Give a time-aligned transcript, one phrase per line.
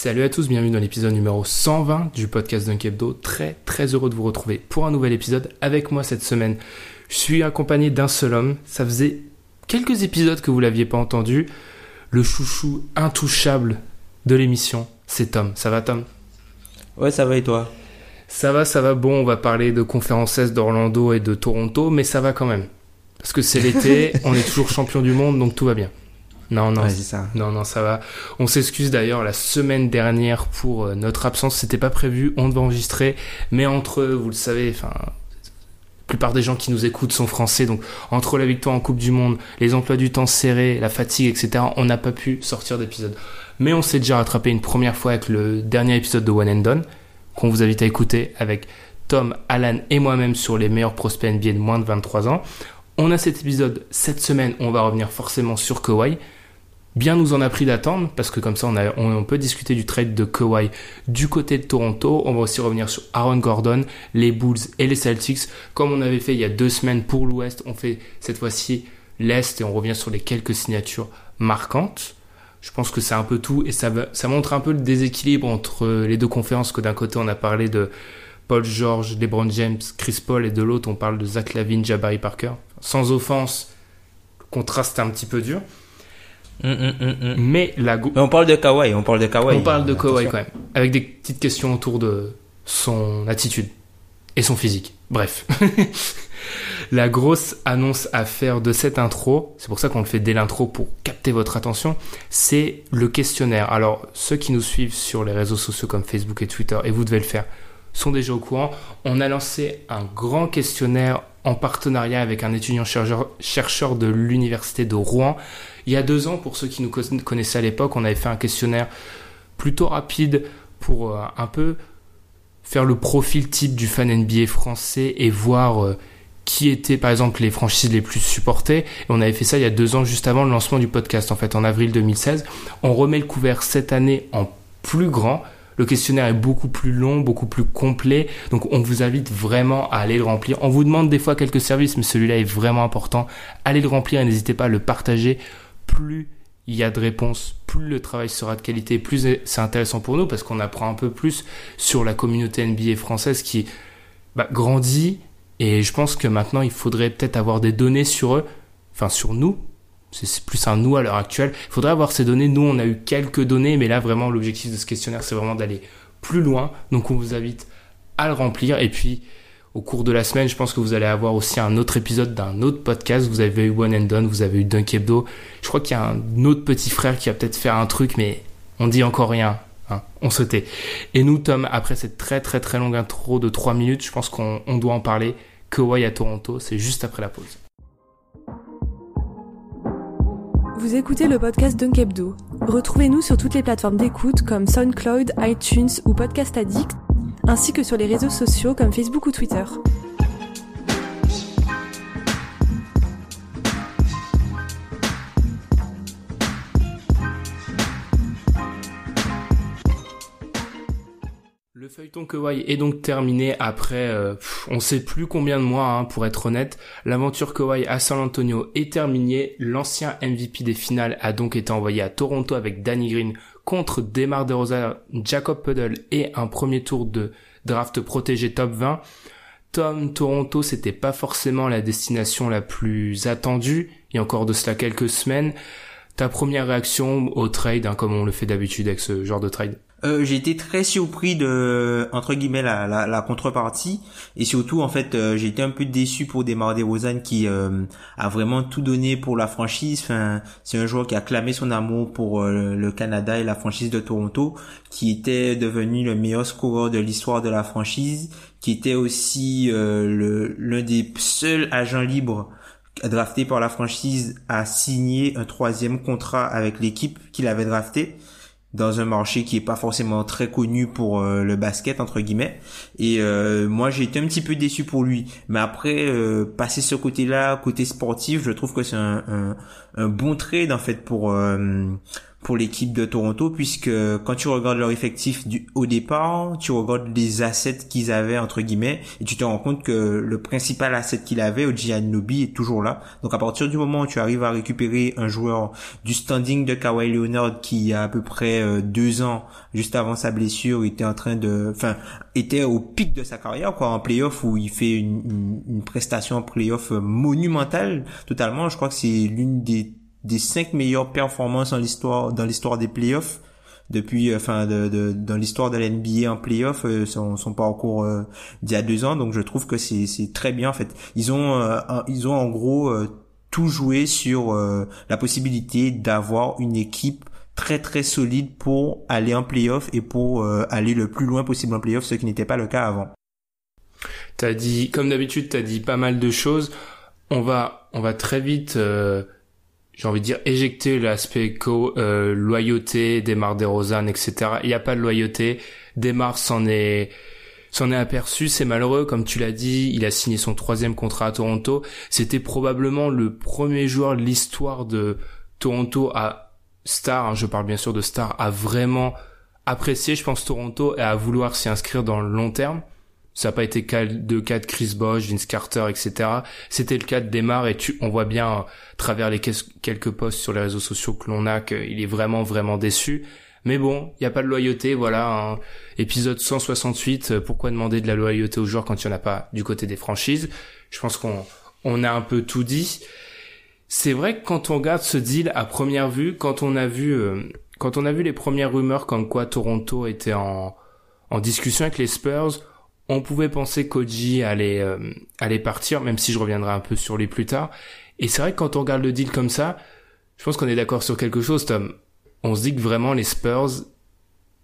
[0.00, 3.14] Salut à tous, bienvenue dans l'épisode numéro 120 du podcast Dunk Hebdo.
[3.14, 6.56] Très très heureux de vous retrouver pour un nouvel épisode avec moi cette semaine.
[7.08, 8.54] Je suis accompagné d'un seul homme.
[8.64, 9.22] Ça faisait
[9.66, 11.48] quelques épisodes que vous l'aviez pas entendu.
[12.12, 13.80] Le chouchou intouchable
[14.24, 15.50] de l'émission, c'est Tom.
[15.56, 16.04] Ça va Tom?
[16.96, 17.68] Ouais, ça va et toi?
[18.28, 18.94] Ça va, ça va.
[18.94, 22.66] Bon, on va parler de conférences d'Orlando et de Toronto, mais ça va quand même.
[23.18, 25.90] Parce que c'est l'été, on est toujours champion du monde, donc tout va bien.
[26.50, 27.26] Non, non, Ouais, ça.
[27.34, 28.00] Non, non, ça va.
[28.38, 31.56] On s'excuse d'ailleurs la semaine dernière pour euh, notre absence.
[31.56, 33.16] C'était pas prévu, on devait enregistrer.
[33.50, 35.12] Mais entre, eux, vous le savez, enfin, la
[36.06, 37.66] plupart des gens qui nous écoutent sont français.
[37.66, 41.28] Donc, entre la victoire en Coupe du Monde, les emplois du temps serrés, la fatigue,
[41.28, 43.14] etc., on n'a pas pu sortir d'épisode.
[43.58, 46.60] Mais on s'est déjà rattrapé une première fois avec le dernier épisode de One and
[46.60, 46.82] Done,
[47.34, 48.68] qu'on vous invite à écouter avec
[49.08, 52.42] Tom, Alan et moi-même sur les meilleurs prospects NBA de moins de 23 ans.
[52.96, 56.18] On a cet épisode cette semaine, on va revenir forcément sur Kawhi.
[56.98, 60.16] Bien nous en a pris d'attendre parce que comme ça on, peut discuter du trade
[60.16, 60.68] de Kawhi
[61.06, 62.22] du côté de Toronto.
[62.24, 65.42] On va aussi revenir sur Aaron Gordon, les Bulls et les Celtics.
[65.74, 68.86] Comme on avait fait il y a deux semaines pour l'Ouest, on fait cette fois-ci
[69.20, 72.16] l'Est et on revient sur les quelques signatures marquantes.
[72.62, 73.92] Je pense que c'est un peu tout et ça
[74.24, 77.68] montre un peu le déséquilibre entre les deux conférences que d'un côté on a parlé
[77.68, 77.92] de
[78.48, 82.18] Paul George, LeBron James, Chris Paul et de l'autre on parle de Zach Lavine, Jabari
[82.18, 82.54] Parker.
[82.80, 83.70] Sans offense,
[84.40, 85.60] le contraste est un petit peu dur.
[86.64, 86.70] Hum,
[87.00, 87.34] hum, hum.
[87.38, 89.56] Mais la go- Mais on parle de Kawhi, on parle de Kawhi.
[89.56, 90.30] on parle de Kawhi Attention.
[90.30, 92.32] quand même, avec des petites questions autour de
[92.64, 93.68] son attitude
[94.36, 94.94] et son physique.
[95.10, 95.46] Bref.
[96.92, 100.32] La grosse annonce à faire de cette intro, c'est pour ça qu'on le fait dès
[100.32, 101.96] l'intro pour capter votre attention,
[102.30, 103.70] c'est le questionnaire.
[103.72, 107.04] Alors, ceux qui nous suivent sur les réseaux sociaux comme Facebook et Twitter, et vous
[107.04, 107.44] devez le faire,
[107.92, 108.70] sont déjà au courant.
[109.04, 114.84] On a lancé un grand questionnaire en partenariat avec un étudiant chercheur, chercheur de l'université
[114.84, 115.36] de Rouen.
[115.88, 118.14] Il y a deux ans, pour ceux qui nous conna- connaissaient à l'époque, on avait
[118.14, 118.88] fait un questionnaire
[119.56, 120.44] plutôt rapide
[120.80, 121.76] pour euh, un peu
[122.62, 125.96] faire le profil type du fan NBA français et voir euh,
[126.44, 128.80] qui étaient par exemple les franchises les plus supportées.
[128.80, 130.88] Et on avait fait ça il y a deux ans, juste avant le lancement du
[130.88, 132.44] podcast, en fait, en avril 2016.
[132.82, 134.46] On remet le couvert cette année en
[134.82, 135.42] plus grand.
[135.78, 138.26] Le questionnaire est beaucoup plus long, beaucoup plus complet.
[138.50, 140.58] Donc on vous invite vraiment à aller le remplir.
[140.60, 143.26] On vous demande des fois quelques services, mais celui-là est vraiment important.
[143.64, 145.38] Allez le remplir et n'hésitez pas à le partager.
[145.88, 146.28] Plus
[146.68, 150.18] il y a de réponses, plus le travail sera de qualité, plus c'est intéressant pour
[150.18, 151.46] nous parce qu'on apprend un peu plus
[151.78, 153.66] sur la communauté NBA française qui
[154.36, 155.18] bah, grandit
[155.60, 158.44] et je pense que maintenant il faudrait peut-être avoir des données sur eux,
[158.92, 159.58] enfin sur nous.
[160.10, 161.52] C'est plus un nous à l'heure actuelle.
[161.54, 162.48] Il faudrait avoir ces données.
[162.48, 165.54] Nous, on a eu quelques données, mais là, vraiment, l'objectif de ce questionnaire, c'est vraiment
[165.54, 165.82] d'aller
[166.22, 166.72] plus loin.
[166.90, 167.66] Donc, on vous invite
[168.16, 168.78] à le remplir.
[168.78, 169.22] Et puis,
[169.78, 172.34] au cours de la semaine, je pense que vous allez avoir aussi un autre épisode
[172.34, 173.28] d'un autre podcast.
[173.28, 175.24] Vous avez eu One and Done, vous avez eu Dunk Hebdo.
[175.62, 178.16] Je crois qu'il y a un autre petit frère qui va peut-être faire un truc,
[178.16, 178.42] mais
[178.80, 179.60] on dit encore rien.
[179.88, 180.64] Hein, on se tait.
[181.14, 184.28] Et nous, Tom, après cette très très très longue intro de 3 minutes, je pense
[184.28, 185.36] qu'on on doit en parler.
[185.70, 187.56] Kawhi à Toronto, c'est juste après la pause.
[190.80, 192.34] Vous écoutez le podcast Dunk Hebdo.
[192.62, 196.96] Retrouvez-nous sur toutes les plateformes d'écoute comme SoundCloud, iTunes ou Podcast Addict,
[197.48, 199.64] ainsi que sur les réseaux sociaux comme Facebook ou Twitter.
[211.72, 214.34] Le feuilleton Kawhi est donc terminé après euh,
[214.68, 216.78] on sait plus combien de mois hein, pour être honnête.
[217.06, 219.56] L'aventure Kawhi à San Antonio est terminée.
[219.58, 223.32] L'ancien MVP des finales a donc été envoyé à Toronto avec Danny Green
[223.68, 227.32] contre Demar DeRozan, Jacob Puddle et un premier tour de
[227.66, 229.02] draft protégé top 20.
[229.72, 233.90] Tom, Toronto, c'était pas forcément la destination la plus attendue.
[234.10, 235.52] Il y a encore de cela quelques semaines.
[236.16, 239.50] Ta première réaction au trade, hein, comme on le fait d'habitude avec ce genre de
[239.50, 239.78] trade?
[240.04, 244.00] Euh, j'ai été très surpris de entre guillemets la, la, la contrepartie
[244.36, 247.82] et surtout en fait euh, j'ai été un peu déçu pour Demar Derozan qui euh,
[248.16, 250.00] a vraiment tout donné pour la franchise.
[250.04, 253.56] Enfin, c'est un joueur qui a clamé son amour pour euh, le Canada et la
[253.56, 254.54] franchise de Toronto,
[254.88, 258.30] qui était devenu le meilleur scoreur de l'histoire de la franchise,
[258.60, 262.50] qui était aussi euh, l'un des seuls agents libres
[263.04, 268.16] drafté par la franchise à signer un troisième contrat avec l'équipe qu'il avait drafté
[268.74, 272.60] dans un marché qui est pas forcément très connu pour euh, le basket entre guillemets.
[272.98, 275.26] Et euh, moi j'ai été un petit peu déçu pour lui.
[275.48, 279.56] Mais après euh, passer ce côté là côté sportif je trouve que c'est un, un,
[279.94, 281.86] un bon trade en fait pour euh,
[282.42, 283.90] pour l'équipe de Toronto puisque
[284.24, 288.60] quand tu regardes leur effectif du, au départ, tu regardes les assets qu'ils avaient entre
[288.60, 289.92] guillemets et tu te rends compte que
[290.24, 293.00] le principal asset qu'il avait, Oji Anunoby, est toujours là.
[293.22, 295.72] Donc à partir du moment où tu arrives à récupérer un joueur
[296.04, 299.44] du standing de Kawhi Leonard qui a à peu près euh, deux ans
[299.74, 301.96] juste avant sa blessure était en train de, enfin
[302.34, 305.82] était au pic de sa carrière quoi en playoff où il fait une, une, une
[305.82, 308.68] prestation en playoff monumentale totalement.
[308.68, 312.88] Je crois que c'est l'une des des cinq meilleures performances en l'histoire dans l'histoire des
[312.88, 313.40] playoffs.
[313.90, 318.24] Depuis enfin de, de, dans l'histoire de l'NBA en playoff euh, son, son parcours euh,
[318.62, 319.16] d'il y a deux ans.
[319.16, 320.94] Donc je trouve que c'est c'est très bien en fait.
[321.16, 323.08] Ils ont euh, ils ont en gros euh,
[323.50, 327.24] tout joué sur euh, la possibilité d'avoir une équipe
[327.54, 331.74] très très solide pour aller en playoff et pour euh, aller le plus loin possible
[331.74, 333.08] en playoff ce qui n'était pas le cas avant.
[334.36, 336.70] T'as dit, comme d'habitude, t'as dit pas mal de choses.
[337.30, 339.24] On va, on va très vite, euh,
[339.98, 344.52] j'ai envie de dire, éjecter l'aspect co, euh, loyauté, Demar DeRozan, etc.
[344.62, 345.58] Il n'y a pas de loyauté.
[345.96, 347.10] Demar s'en est,
[347.72, 348.48] s'en est aperçu.
[348.48, 349.90] C'est malheureux, comme tu l'as dit.
[349.92, 351.82] Il a signé son troisième contrat à Toronto.
[352.10, 355.18] C'était probablement le premier joueur de l'histoire de
[355.58, 356.52] Toronto à
[356.84, 357.26] star.
[357.26, 359.14] hein, je parle bien sûr de star, à vraiment
[359.66, 362.82] apprécier, je pense, Toronto et à vouloir s'y inscrire dans le long terme.
[363.38, 366.28] Ça n'a pas été de cas de Chris Bosh, Vince Carter, etc.
[366.70, 370.10] C'était le cas de Demar et tu, on voit bien à travers les ques- quelques
[370.10, 373.24] posts sur les réseaux sociaux que l'on a qu'il est vraiment vraiment déçu.
[373.64, 375.52] Mais bon, il n'y a pas de loyauté, voilà.
[375.52, 375.58] un
[375.98, 379.20] épisode 168, euh, pourquoi demander de la loyauté aux joueurs quand il n'y en a
[379.20, 380.48] pas du côté des franchises?
[380.90, 381.46] Je pense qu'on
[381.84, 382.98] on a un peu tout dit.
[383.86, 387.12] C'est vrai que quand on regarde ce deal à première vue, quand on a vu,
[387.12, 387.42] euh,
[387.78, 390.74] quand on a vu les premières rumeurs comme quoi Toronto était en,
[391.30, 392.62] en discussion avec les Spurs,
[393.08, 397.16] on pouvait penser qu'Oji allait, euh, allait partir, même si je reviendrai un peu sur
[397.16, 397.70] lui plus tard.
[398.18, 399.78] Et c'est vrai que quand on regarde le deal comme ça,
[400.36, 401.94] je pense qu'on est d'accord sur quelque chose, Tom.
[402.42, 403.70] On se dit que vraiment les Spurs,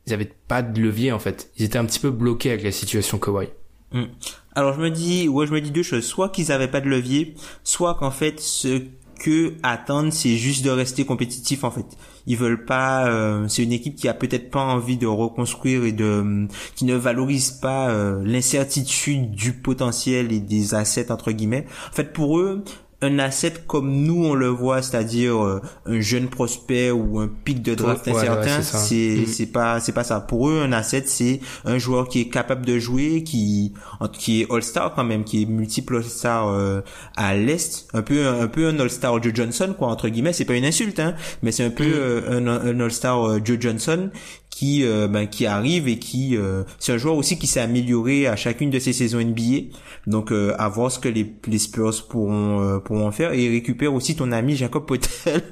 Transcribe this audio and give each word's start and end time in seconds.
ils 0.07 0.13
avaient 0.13 0.31
pas 0.49 0.63
de 0.63 0.81
levier 0.81 1.13
en 1.13 1.19
fait. 1.19 1.51
Ils 1.57 1.65
étaient 1.65 1.79
un 1.79 1.85
petit 1.87 1.99
peu 1.99 2.11
bloqués 2.11 2.51
avec 2.51 2.63
la 2.63 2.73
situation 2.73 3.19
Kawhi. 3.19 3.49
Mm. 3.93 4.05
Alors 4.55 4.75
je 4.75 4.81
me 4.81 4.91
dis, 4.91 5.29
ouais, 5.29 5.47
je 5.47 5.53
me 5.53 5.61
dis 5.61 5.71
deux 5.71 5.83
choses. 5.83 6.05
Soit 6.05 6.29
qu'ils 6.29 6.53
avaient 6.53 6.71
pas 6.71 6.81
de 6.81 6.89
levier, 6.89 7.35
soit 7.65 7.95
qu'en 7.95 8.11
fait 8.11 8.39
ce 8.41 8.83
que 9.25 9.55
attendent, 9.63 10.13
c'est 10.13 10.37
juste 10.37 10.67
de 10.67 10.71
rester 10.71 11.07
compétitif 11.07 11.65
en 11.65 11.71
fait. 11.71 11.87
Ils 12.27 12.37
veulent 12.37 12.67
pas. 12.67 13.07
euh, 13.09 13.49
c'est 13.49 13.63
une 13.63 13.73
équipe 13.73 13.97
qui 13.97 14.07
a 14.07 14.13
peut-être 14.13 14.51
pas 14.51 14.61
envie 14.61 14.99
de 14.99 15.07
reconstruire 15.07 15.85
et 15.85 15.93
de 15.93 16.47
qui 16.77 16.85
ne 16.85 16.95
valorise 16.95 17.51
pas 17.51 17.89
euh, 17.89 18.23
l'incertitude 18.23 19.31
du 19.31 19.55
potentiel 19.55 20.31
et 20.31 20.41
des 20.41 20.75
assets 20.75 21.11
entre 21.11 21.33
guillemets. 21.33 21.65
En 21.91 21.95
fait, 21.95 22.13
pour 22.13 22.39
eux. 22.39 22.65
Un 23.03 23.19
asset 23.19 23.53
comme 23.67 23.91
nous 24.05 24.25
on 24.25 24.35
le 24.35 24.49
voit, 24.49 24.81
c'est-à-dire 24.83 25.43
euh, 25.45 25.61
un 25.87 26.01
jeune 26.01 26.29
prospect 26.29 26.91
ou 26.91 27.19
un 27.19 27.29
pic 27.29 27.61
de 27.63 27.75
draft 27.75 28.07
Ouais, 28.07 28.13
incertain, 28.17 28.63
c'est 28.63 28.95
Mm. 28.95 29.27
c'est 29.27 29.47
pas 29.47 29.81
c'est 29.81 29.93
pas 29.93 30.05
ça. 30.05 30.21
Pour 30.21 30.49
eux, 30.49 30.63
un 30.63 30.73
asset 30.73 31.05
c'est 31.07 31.41
un 31.65 31.79
joueur 31.79 32.09
qui 32.09 32.21
est 32.21 32.29
capable 32.29 32.65
de 32.65 32.79
jouer, 32.79 33.23
qui 33.25 33.75
qui 34.13 34.43
est 34.43 34.51
All-Star 34.51 34.95
quand 34.95 35.05
même, 35.05 35.25
qui 35.25 35.43
est 35.43 35.47
multiple 35.47 35.97
All-Star 35.97 36.49
euh, 36.49 36.81
à 37.17 37.35
l'est, 37.35 37.89
un 37.95 38.03
peu 38.03 38.27
un 38.27 38.47
peu 38.49 38.69
un 38.69 38.79
All-Star 38.79 39.23
Joe 39.23 39.35
Johnson 39.35 39.75
quoi 39.79 39.89
entre 39.89 40.09
guillemets. 40.09 40.33
C'est 40.33 40.45
pas 40.45 40.55
une 40.55 40.65
insulte 40.65 41.01
hein, 41.01 41.15
mais 41.43 41.53
c'est 41.53 41.65
un 41.65 41.71
peu 41.71 41.85
euh, 41.85 42.39
un, 42.39 42.47
un 42.47 42.81
All-Star 42.81 43.23
euh, 43.29 43.41
Joe 43.45 43.59
Johnson 43.61 44.11
qui 44.57 44.85
euh, 44.85 45.09
ben, 45.09 45.27
qui 45.27 45.47
arrive 45.47 45.89
et 45.89 45.99
qui 45.99 46.37
euh, 46.37 46.63
c'est 46.79 46.93
un 46.93 46.97
joueur 46.97 47.17
aussi 47.17 47.39
qui 47.41 47.49
s'est 47.49 47.61
amélioré 47.61 48.29
à 48.29 48.37
chacune 48.37 48.71
de 48.71 48.79
ses 48.79 48.93
saisons 48.93 49.21
NBA. 49.21 49.75
Donc 50.07 50.31
euh, 50.31 50.55
à 50.59 50.69
voir 50.69 50.93
ce 50.93 51.01
que 51.01 51.09
les, 51.09 51.35
les 51.49 51.59
Spurs 51.59 52.07
pourront 52.09 52.61
euh, 52.63 52.79
pourront 52.79 53.09
en 53.09 53.11
faire 53.11 53.33
et 53.33 53.49
récupère 53.49 53.93
aussi 53.93 54.15
ton 54.15 54.31
ami 54.31 54.55
Jacob 54.55 54.87
Potel. 54.87 55.43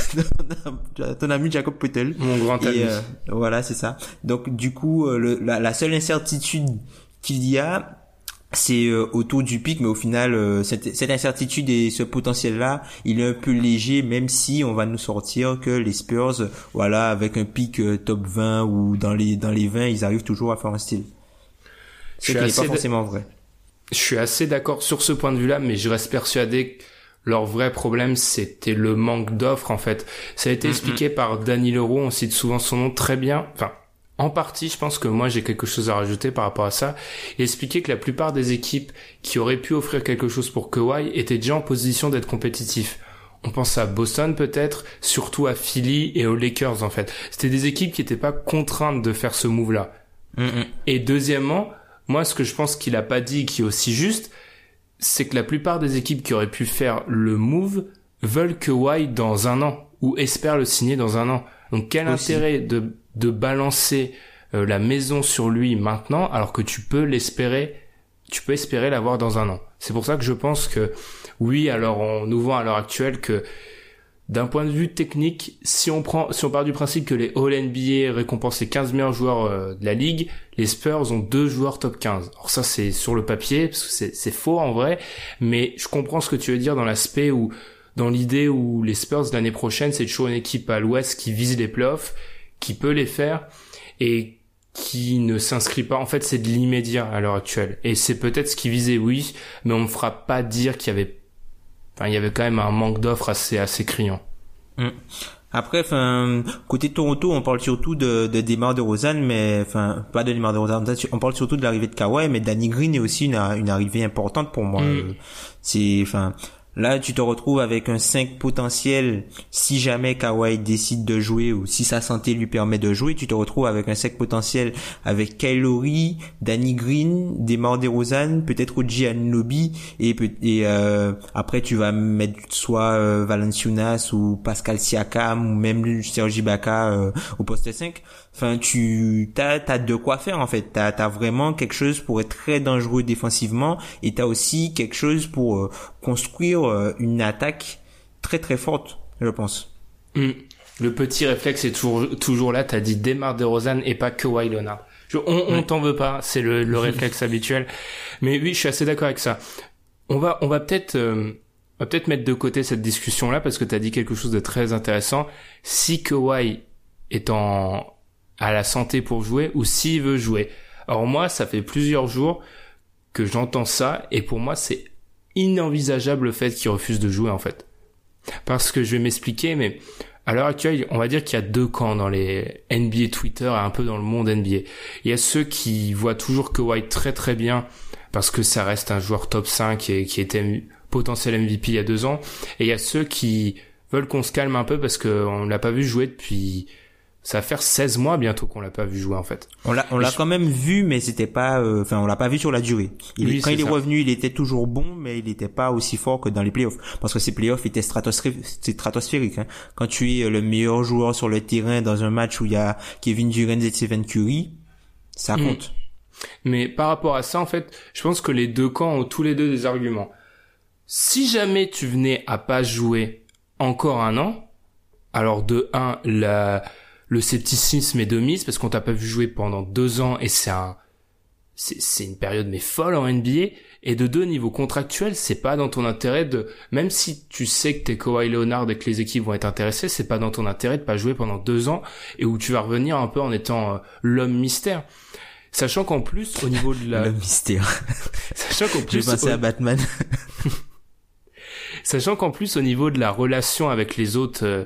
ton 1.18 1.30
ami 1.30 1.50
Jacob 1.50 1.74
Potel. 1.74 2.14
Mon 2.18 2.38
grand 2.38 2.64
ami. 2.64 2.78
euh, 2.82 3.00
voilà, 3.28 3.62
c'est 3.62 3.74
ça. 3.74 3.96
Donc 4.24 4.54
du 4.56 4.72
coup, 4.72 5.06
euh, 5.06 5.18
le- 5.18 5.38
la, 5.42 5.60
la 5.60 5.74
seule 5.74 5.92
incertitude 5.94 6.66
qu'il 7.22 7.44
y 7.44 7.58
a, 7.58 7.99
c'est 8.52 8.86
euh, 8.86 9.06
autour 9.12 9.42
du 9.42 9.60
pic, 9.60 9.80
mais 9.80 9.86
au 9.86 9.94
final, 9.94 10.34
euh, 10.34 10.62
cette, 10.64 10.94
cette 10.96 11.10
incertitude 11.10 11.70
et 11.70 11.90
ce 11.90 12.02
potentiel-là, 12.02 12.82
il 13.04 13.20
est 13.20 13.28
un 13.28 13.32
peu 13.32 13.52
léger, 13.52 14.02
même 14.02 14.28
si 14.28 14.64
on 14.64 14.74
va 14.74 14.86
nous 14.86 14.98
sortir 14.98 15.58
que 15.60 15.70
les 15.70 15.92
Spurs, 15.92 16.48
voilà, 16.74 17.10
avec 17.10 17.36
un 17.36 17.44
pic 17.44 17.78
euh, 17.80 17.96
top 17.96 18.26
20 18.26 18.64
ou 18.64 18.96
dans 18.96 19.14
les 19.14 19.36
dans 19.36 19.50
les 19.50 19.68
20, 19.68 19.86
ils 19.88 20.04
arrivent 20.04 20.24
toujours 20.24 20.52
à 20.52 20.56
faire 20.56 20.72
un 20.72 20.78
style. 20.78 21.04
Je 22.20 22.26
Ce 22.26 22.32
suis 22.32 22.32
qui 22.32 22.38
n'est 22.38 22.44
assez 22.44 22.60
pas 22.62 22.66
forcément 22.66 23.02
vrai. 23.04 23.24
Je 23.92 23.96
suis 23.98 24.18
assez 24.18 24.46
d'accord 24.46 24.82
sur 24.82 25.02
ce 25.02 25.12
point 25.12 25.32
de 25.32 25.38
vue-là, 25.38 25.58
mais 25.58 25.76
je 25.76 25.88
reste 25.88 26.10
persuadé 26.10 26.76
que 26.76 26.84
leur 27.24 27.44
vrai 27.44 27.72
problème, 27.72 28.16
c'était 28.16 28.74
le 28.74 28.96
manque 28.96 29.36
d'offres, 29.36 29.70
en 29.70 29.78
fait. 29.78 30.06
Ça 30.36 30.50
a 30.50 30.52
été 30.52 30.68
expliqué 30.68 31.10
par 31.10 31.38
Danny 31.38 31.70
Leroux, 31.70 31.98
on 31.98 32.10
cite 32.10 32.32
souvent 32.32 32.58
son 32.58 32.76
nom 32.76 32.90
très 32.90 33.16
bien. 33.16 33.46
Enfin, 33.54 33.72
en 34.20 34.28
partie, 34.28 34.68
je 34.68 34.76
pense 34.76 34.98
que 34.98 35.08
moi, 35.08 35.30
j'ai 35.30 35.42
quelque 35.42 35.66
chose 35.66 35.88
à 35.88 35.94
rajouter 35.94 36.30
par 36.30 36.44
rapport 36.44 36.66
à 36.66 36.70
ça. 36.70 36.94
Il 37.38 37.42
expliquait 37.42 37.80
que 37.80 37.90
la 37.90 37.96
plupart 37.96 38.34
des 38.34 38.52
équipes 38.52 38.92
qui 39.22 39.38
auraient 39.38 39.56
pu 39.56 39.72
offrir 39.72 40.04
quelque 40.04 40.28
chose 40.28 40.50
pour 40.50 40.70
Kawhi 40.70 41.10
étaient 41.14 41.38
déjà 41.38 41.56
en 41.56 41.62
position 41.62 42.10
d'être 42.10 42.26
compétitifs. 42.26 42.98
On 43.44 43.50
pense 43.50 43.78
à 43.78 43.86
Boston 43.86 44.34
peut-être, 44.34 44.84
surtout 45.00 45.46
à 45.46 45.54
Philly 45.54 46.12
et 46.14 46.26
aux 46.26 46.36
Lakers 46.36 46.82
en 46.82 46.90
fait. 46.90 47.10
C'était 47.30 47.48
des 47.48 47.64
équipes 47.64 47.94
qui 47.94 48.02
n'étaient 48.02 48.18
pas 48.18 48.32
contraintes 48.32 49.00
de 49.00 49.14
faire 49.14 49.34
ce 49.34 49.48
move-là. 49.48 49.94
Mm. 50.36 50.64
Et 50.86 50.98
deuxièmement, 50.98 51.70
moi, 52.06 52.26
ce 52.26 52.34
que 52.34 52.44
je 52.44 52.54
pense 52.54 52.76
qu'il 52.76 52.96
a 52.96 53.02
pas 53.02 53.22
dit, 53.22 53.46
qui 53.46 53.62
est 53.62 53.64
aussi 53.64 53.94
juste, 53.94 54.30
c'est 54.98 55.28
que 55.28 55.34
la 55.34 55.44
plupart 55.44 55.78
des 55.78 55.96
équipes 55.96 56.22
qui 56.22 56.34
auraient 56.34 56.50
pu 56.50 56.66
faire 56.66 57.04
le 57.08 57.38
move 57.38 57.86
veulent 58.22 58.58
Kawhi 58.58 59.08
dans 59.08 59.48
un 59.48 59.62
an 59.62 59.88
ou 60.02 60.18
espèrent 60.18 60.58
le 60.58 60.66
signer 60.66 60.96
dans 60.96 61.16
un 61.16 61.30
an. 61.30 61.46
Donc 61.72 61.88
quel 61.88 62.06
Aussi. 62.06 62.34
intérêt 62.34 62.58
de, 62.58 62.92
de 63.14 63.30
balancer 63.30 64.12
euh, 64.54 64.66
la 64.66 64.78
maison 64.78 65.22
sur 65.22 65.50
lui 65.50 65.76
maintenant 65.76 66.26
alors 66.30 66.52
que 66.52 66.62
tu 66.62 66.80
peux 66.82 67.02
l'espérer, 67.02 67.76
tu 68.30 68.42
peux 68.42 68.52
espérer 68.52 68.90
l'avoir 68.90 69.18
dans 69.18 69.38
un 69.38 69.48
an. 69.48 69.60
C'est 69.78 69.92
pour 69.92 70.04
ça 70.04 70.16
que 70.16 70.24
je 70.24 70.32
pense 70.32 70.68
que 70.68 70.92
oui, 71.38 71.70
alors 71.70 72.00
on 72.00 72.26
nous 72.26 72.40
vend 72.40 72.56
à 72.56 72.62
l'heure 72.62 72.76
actuelle 72.76 73.20
que 73.20 73.44
d'un 74.30 74.46
point 74.46 74.64
de 74.64 74.70
vue 74.70 74.88
technique, 74.88 75.58
si 75.62 75.90
on 75.90 76.02
prend, 76.02 76.30
si 76.30 76.44
on 76.44 76.50
part 76.50 76.64
du 76.64 76.72
principe 76.72 77.04
que 77.04 77.16
les 77.16 77.32
All 77.34 77.52
NBA 77.52 78.12
récompensent 78.14 78.60
les 78.60 78.68
15 78.68 78.92
meilleurs 78.92 79.12
joueurs 79.12 79.46
euh, 79.46 79.74
de 79.74 79.84
la 79.84 79.94
ligue, 79.94 80.30
les 80.56 80.66
Spurs 80.66 81.10
ont 81.10 81.18
deux 81.18 81.48
joueurs 81.48 81.80
top 81.80 81.98
15. 81.98 82.30
Alors 82.34 82.48
ça, 82.48 82.62
c'est 82.62 82.92
sur 82.92 83.16
le 83.16 83.24
papier, 83.24 83.66
parce 83.66 83.82
que 83.82 84.14
c'est, 84.14 84.30
faux 84.30 84.60
en 84.60 84.70
vrai, 84.70 85.00
mais 85.40 85.74
je 85.76 85.88
comprends 85.88 86.20
ce 86.20 86.30
que 86.30 86.36
tu 86.36 86.52
veux 86.52 86.58
dire 86.58 86.76
dans 86.76 86.84
l'aspect 86.84 87.32
où, 87.32 87.52
dans 87.96 88.08
l'idée 88.08 88.46
où 88.46 88.84
les 88.84 88.94
Spurs 88.94 89.24
l'année 89.32 89.50
prochaine, 89.50 89.92
c'est 89.92 90.06
toujours 90.06 90.28
une 90.28 90.34
équipe 90.34 90.70
à 90.70 90.78
l'ouest 90.78 91.18
qui 91.18 91.32
vise 91.32 91.58
les 91.58 91.66
playoffs, 91.66 92.14
qui 92.60 92.74
peut 92.74 92.90
les 92.90 93.06
faire, 93.06 93.46
et 93.98 94.38
qui 94.72 95.18
ne 95.18 95.38
s'inscrit 95.38 95.82
pas. 95.82 95.96
En 95.96 96.06
fait, 96.06 96.22
c'est 96.22 96.38
de 96.38 96.46
l'immédiat 96.46 97.06
à 97.06 97.20
l'heure 97.20 97.34
actuelle. 97.34 97.78
Et 97.82 97.94
c'est 97.94 98.18
peut-être 98.18 98.48
ce 98.48 98.56
qui 98.56 98.70
visait, 98.70 98.98
oui, 98.98 99.34
mais 99.64 99.74
on 99.74 99.80
me 99.80 99.88
fera 99.88 100.26
pas 100.26 100.42
dire 100.42 100.78
qu'il 100.78 100.88
y 100.88 100.96
avait 100.96 101.16
Enfin, 101.96 102.08
il 102.08 102.14
y 102.14 102.16
avait 102.16 102.30
quand 102.30 102.44
même 102.44 102.58
un 102.58 102.70
manque 102.70 103.00
d'offres 103.00 103.28
assez 103.28 103.58
assez 103.58 103.84
criant. 103.84 104.22
Après, 105.52 105.80
enfin, 105.80 106.42
côté 106.68 106.90
Toronto, 106.90 107.32
on 107.32 107.42
parle 107.42 107.60
surtout 107.60 107.94
de, 107.94 108.26
de 108.26 108.40
Demar 108.40 108.74
de 108.74 108.80
Rosanne, 108.80 109.22
mais 109.22 109.58
enfin, 109.60 110.06
pas 110.12 110.24
de 110.24 110.32
Demar 110.32 110.52
de 110.52 110.58
Rosanne. 110.58 110.86
On 111.12 111.18
parle 111.18 111.34
surtout 111.34 111.56
de 111.56 111.62
l'arrivée 111.62 111.88
de 111.88 111.94
Kawhi, 111.94 112.28
mais 112.28 112.40
Danny 112.40 112.68
Green 112.68 112.94
est 112.94 113.00
aussi 113.00 113.26
une, 113.26 113.34
une 113.34 113.68
arrivée 113.68 114.04
importante 114.04 114.52
pour 114.52 114.64
moi. 114.64 114.80
Mm. 114.80 114.86
Euh, 114.86 115.12
C'est, 115.60 115.98
enfin, 116.02 116.34
là, 116.76 116.98
tu 116.98 117.14
te 117.14 117.20
retrouves 117.20 117.60
avec 117.60 117.88
un 117.88 117.98
5 117.98 118.38
potentiel. 118.38 119.24
Si 119.50 119.78
jamais 119.78 120.16
Kawhi 120.16 120.58
décide 120.58 121.04
de 121.04 121.20
jouer 121.20 121.52
ou 121.52 121.66
si 121.66 121.84
sa 121.84 122.00
santé 122.00 122.34
lui 122.34 122.46
permet 122.46 122.78
de 122.78 122.92
jouer, 122.92 123.14
tu 123.14 123.26
te 123.26 123.34
retrouves 123.34 123.66
avec 123.66 123.88
un 123.88 123.94
5 123.94 124.16
potentiel 124.16 124.72
avec 125.04 125.38
Kyle 125.38 125.60
Lowry, 125.60 126.18
Danny 126.40 126.74
Green, 126.74 127.44
Demar 127.44 127.78
DeRozan, 127.78 128.42
peut-être 128.42 128.78
Oji 128.78 129.06
Anunoby 129.06 129.72
et, 129.98 130.14
euh, 130.66 131.12
après 131.34 131.60
tu 131.60 131.76
vas 131.76 131.92
mettre 131.92 132.38
soit 132.50 132.92
euh, 132.92 133.26
ou 134.12 134.36
Pascal 134.36 134.78
Siakam 134.78 135.50
ou 135.50 135.54
même 135.54 136.02
Serge 136.02 136.36
Ibaka 136.36 136.90
euh, 136.92 137.12
au 137.38 137.44
poste 137.44 137.70
5. 137.70 138.02
Enfin, 138.34 138.58
tu 138.58 139.32
t'as 139.34 139.58
t'as 139.60 139.78
de 139.78 139.94
quoi 139.96 140.16
faire 140.18 140.38
en 140.38 140.46
fait. 140.46 140.62
T'as 140.72 140.92
t'as 140.92 141.08
vraiment 141.08 141.52
quelque 141.52 141.74
chose 141.74 142.00
pour 142.00 142.20
être 142.20 142.28
très 142.30 142.60
dangereux 142.60 143.02
défensivement 143.02 143.78
et 144.02 144.14
t'as 144.14 144.24
aussi 144.24 144.72
quelque 144.72 144.94
chose 144.94 145.26
pour 145.26 145.56
euh, 145.56 145.70
construire 146.00 146.64
euh, 146.68 146.92
une 146.98 147.20
attaque 147.20 147.80
très 148.22 148.38
très 148.38 148.56
forte, 148.56 148.98
je 149.20 149.28
pense. 149.28 149.74
Hmm. 150.14 150.30
Le 150.80 150.94
petit 150.94 151.26
réflexe 151.26 151.64
est 151.64 151.72
toujours 151.72 152.18
toujours 152.18 152.52
là. 152.52 152.64
T'as 152.64 152.80
dit 152.80 152.96
Demar 152.96 153.34
Derozan 153.34 153.80
et 153.84 153.94
pas 153.94 154.10
Kawhi 154.10 154.48
Leonard. 154.48 154.86
Je- 155.08 155.18
on 155.18 155.46
on 155.48 155.62
t'en 155.62 155.80
veut 155.80 155.96
pas, 155.96 156.20
c'est 156.22 156.40
le, 156.40 156.62
le 156.64 156.78
réflexe 156.88 157.22
habituel. 157.22 157.66
Mais 158.22 158.38
oui, 158.40 158.54
je 158.54 158.60
suis 158.60 158.68
assez 158.68 158.84
d'accord 158.86 159.06
avec 159.06 159.18
ça. 159.18 159.38
On 160.08 160.18
va 160.18 160.38
on 160.40 160.46
va 160.46 160.60
peut-être 160.60 160.94
euh, 160.94 161.32
on 161.78 161.84
va 161.84 161.86
peut-être 161.86 162.06
mettre 162.08 162.24
de 162.24 162.32
côté 162.32 162.62
cette 162.62 162.80
discussion 162.80 163.30
là 163.30 163.40
parce 163.40 163.58
que 163.58 163.64
t'as 163.64 163.78
dit 163.80 163.90
quelque 163.90 164.14
chose 164.14 164.30
de 164.30 164.40
très 164.40 164.72
intéressant. 164.72 165.26
Si 165.62 166.02
Kawhi 166.02 166.60
est 167.10 167.28
en 167.28 167.84
à 168.40 168.52
la 168.52 168.64
santé 168.64 169.02
pour 169.02 169.22
jouer 169.22 169.50
ou 169.54 169.64
s'il 169.64 170.02
veut 170.02 170.16
jouer. 170.16 170.50
Alors 170.88 171.06
moi, 171.06 171.28
ça 171.28 171.46
fait 171.46 171.62
plusieurs 171.62 172.08
jours 172.08 172.42
que 173.12 173.24
j'entends 173.24 173.64
ça 173.64 174.06
et 174.10 174.22
pour 174.22 174.40
moi, 174.40 174.56
c'est 174.56 174.84
inenvisageable 175.36 176.26
le 176.26 176.32
fait 176.32 176.50
qu'il 176.50 176.70
refuse 176.70 176.98
de 176.98 177.08
jouer 177.08 177.30
en 177.30 177.38
fait. 177.38 177.66
Parce 178.44 178.72
que 178.72 178.82
je 178.82 178.96
vais 178.96 179.02
m'expliquer, 179.02 179.54
mais 179.54 179.78
à 180.26 180.34
l'heure 180.34 180.46
actuelle, 180.46 180.86
on 180.90 180.98
va 180.98 181.08
dire 181.08 181.24
qu'il 181.24 181.38
y 181.38 181.42
a 181.42 181.46
deux 181.46 181.66
camps 181.66 181.96
dans 181.96 182.08
les 182.08 182.62
NBA 182.70 183.08
Twitter 183.12 183.46
et 183.46 183.48
un 183.48 183.70
peu 183.70 183.84
dans 183.84 183.96
le 183.96 184.02
monde 184.02 184.28
NBA. 184.28 184.66
Il 185.04 185.10
y 185.10 185.12
a 185.12 185.16
ceux 185.16 185.44
qui 185.44 185.92
voient 185.92 186.14
toujours 186.14 186.52
Kawhi 186.52 186.88
très 186.88 187.12
très 187.12 187.34
bien 187.34 187.66
parce 188.12 188.30
que 188.30 188.42
ça 188.42 188.64
reste 188.64 188.90
un 188.90 189.00
joueur 189.00 189.28
top 189.28 189.46
5 189.46 189.90
et 189.90 190.04
qui 190.04 190.20
était 190.20 190.64
potentiel 190.90 191.40
MVP 191.40 191.68
il 191.68 191.74
y 191.74 191.78
a 191.78 191.84
deux 191.84 192.04
ans. 192.04 192.20
Et 192.58 192.64
il 192.64 192.66
y 192.66 192.72
a 192.72 192.78
ceux 192.78 193.04
qui 193.04 193.56
veulent 193.92 194.08
qu'on 194.08 194.22
se 194.22 194.32
calme 194.32 194.56
un 194.56 194.64
peu 194.64 194.78
parce 194.80 194.98
qu'on 194.98 195.44
l'a 195.46 195.58
pas 195.58 195.70
vu 195.70 195.84
jouer 195.84 196.06
depuis... 196.06 196.66
Ça 197.30 197.38
va 197.38 197.42
faire 197.42 197.62
16 197.62 197.96
mois 197.98 198.16
bientôt 198.18 198.48
qu'on 198.48 198.60
l'a 198.60 198.72
pas 198.72 198.84
vu 198.84 198.98
jouer 198.98 199.14
en 199.16 199.22
fait. 199.22 199.48
On 199.64 199.70
l'a 199.72 199.86
on 199.92 199.98
l'a 199.98 200.10
je- 200.10 200.16
quand 200.16 200.26
même 200.26 200.48
vu, 200.48 200.82
mais 200.82 200.98
c'était 200.98 201.28
pas, 201.28 201.60
euh, 201.60 201.82
enfin 201.82 201.98
on 202.00 202.06
l'a 202.06 202.16
pas 202.16 202.26
vu 202.26 202.38
sur 202.38 202.50
la 202.50 202.60
durée. 202.60 202.90
Il 203.18 203.28
est- 203.28 203.30
Oui, 203.30 203.40
quand 203.40 203.50
c'est 203.50 203.54
il 203.54 203.60
est 203.60 203.68
revenu, 203.68 204.00
il 204.00 204.08
était 204.08 204.30
toujours 204.30 204.66
bon, 204.66 204.84
mais 204.96 205.20
il 205.20 205.26
n'était 205.26 205.46
pas 205.48 205.70
aussi 205.70 205.96
fort 205.96 206.20
que 206.20 206.28
dans 206.28 206.42
les 206.42 206.50
playoffs, 206.50 206.76
parce 207.00 207.12
que 207.12 207.20
ces 207.20 207.32
playoffs 207.32 207.64
étaient 207.66 207.82
stratosphériques. 207.82 209.38
Hein. 209.38 209.46
Quand 209.76 209.86
tu 209.86 210.10
es 210.18 210.28
le 210.28 210.42
meilleur 210.42 210.82
joueur 210.82 211.14
sur 211.14 211.28
le 211.28 211.40
terrain 211.40 211.82
dans 211.82 212.02
un 212.02 212.10
match 212.10 212.40
où 212.40 212.46
il 212.46 212.52
y 212.52 212.56
a 212.56 212.76
Kevin 213.00 213.30
Durant 213.30 213.60
et 213.60 213.70
Stephen 213.70 214.04
Curry, 214.04 214.52
ça 215.16 215.36
Mm. 215.36 215.46
compte. 215.46 215.72
Mais 216.44 216.68
par 216.68 216.88
rapport 216.88 217.14
à 217.16 217.22
ça, 217.22 217.40
en 217.40 217.46
fait, 217.46 217.70
je 217.94 218.02
pense 218.02 218.20
que 218.20 218.32
les 218.32 218.48
deux 218.48 218.68
camps 218.68 218.92
ont 218.94 219.04
tous 219.04 219.22
les 219.22 219.34
deux 219.34 219.50
des 219.50 219.66
arguments. 219.66 220.10
Si 220.86 221.28
jamais 221.28 221.70
tu 221.70 221.86
venais 221.86 222.24
à 222.26 222.38
pas 222.38 222.62
jouer 222.64 223.24
encore 223.60 224.02
un 224.02 224.16
an, 224.18 224.50
alors 225.12 225.42
de 225.42 225.70
un, 225.72 225.98
la, 226.04 226.62
le 227.10 227.20
scepticisme 227.20 228.00
est 228.00 228.06
de 228.06 228.18
mise 228.18 228.44
parce 228.44 228.56
qu'on 228.56 228.70
t'a 228.70 228.80
pas 228.80 228.92
vu 228.92 229.06
jouer 229.06 229.26
pendant 229.28 229.60
deux 229.62 230.00
ans 230.00 230.18
et 230.20 230.28
c'est 230.28 230.50
un, 230.50 230.76
c'est, 231.56 231.80
c'est 231.82 232.04
une 232.04 232.16
période 232.16 232.46
mais 232.48 232.60
folle 232.60 232.94
en 232.94 233.06
NBA. 233.06 233.48
Et 233.82 233.96
de 233.96 234.06
deux, 234.06 234.24
niveau 234.24 234.50
contractuel, 234.50 235.16
c'est 235.16 235.40
pas 235.40 235.56
dans 235.56 235.68
ton 235.70 235.84
intérêt 235.86 236.24
de, 236.26 236.48
même 236.70 236.90
si 236.90 237.26
tu 237.28 237.46
sais 237.46 237.78
que 237.78 237.84
t'es 237.84 237.98
Kawhi 237.98 238.28
Leonard 238.28 238.70
et 238.70 238.78
que 238.78 238.84
les 238.88 239.00
équipes 239.00 239.24
vont 239.24 239.32
être 239.34 239.46
intéressées, 239.46 239.88
c'est 239.88 240.06
pas 240.06 240.18
dans 240.18 240.30
ton 240.30 240.46
intérêt 240.46 240.76
de 240.78 240.82
pas 240.84 240.96
jouer 240.98 241.14
pendant 241.14 241.38
deux 241.38 241.68
ans 241.68 241.82
et 242.18 242.24
où 242.26 242.36
tu 242.38 242.52
vas 242.52 242.60
revenir 242.60 242.96
un 242.98 243.08
peu 243.08 243.20
en 243.22 243.32
étant 243.32 243.74
euh, 243.74 243.78
l'homme 244.02 244.38
mystère. 244.38 244.84
Sachant 245.50 245.82
qu'en 245.84 246.02
plus, 246.02 246.44
au 246.44 246.48
niveau 246.48 246.74
de 246.74 246.88
la, 246.90 247.04
Le 247.06 247.12
mystère. 247.12 247.82
sachant 248.34 248.68
qu'en 248.70 248.80
J'ai 248.80 248.84
plus, 248.86 249.06
pensé 249.06 249.26
au- 249.26 249.30
à 249.30 249.36
Batman. 249.36 249.78
Sachant 251.82 252.16
qu'en 252.16 252.30
plus, 252.30 252.56
au 252.56 252.62
niveau 252.62 252.90
de 252.90 252.98
la 253.00 253.10
relation 253.10 253.70
avec 253.70 253.96
les 253.96 254.16
autres, 254.16 254.44
euh, 254.44 254.64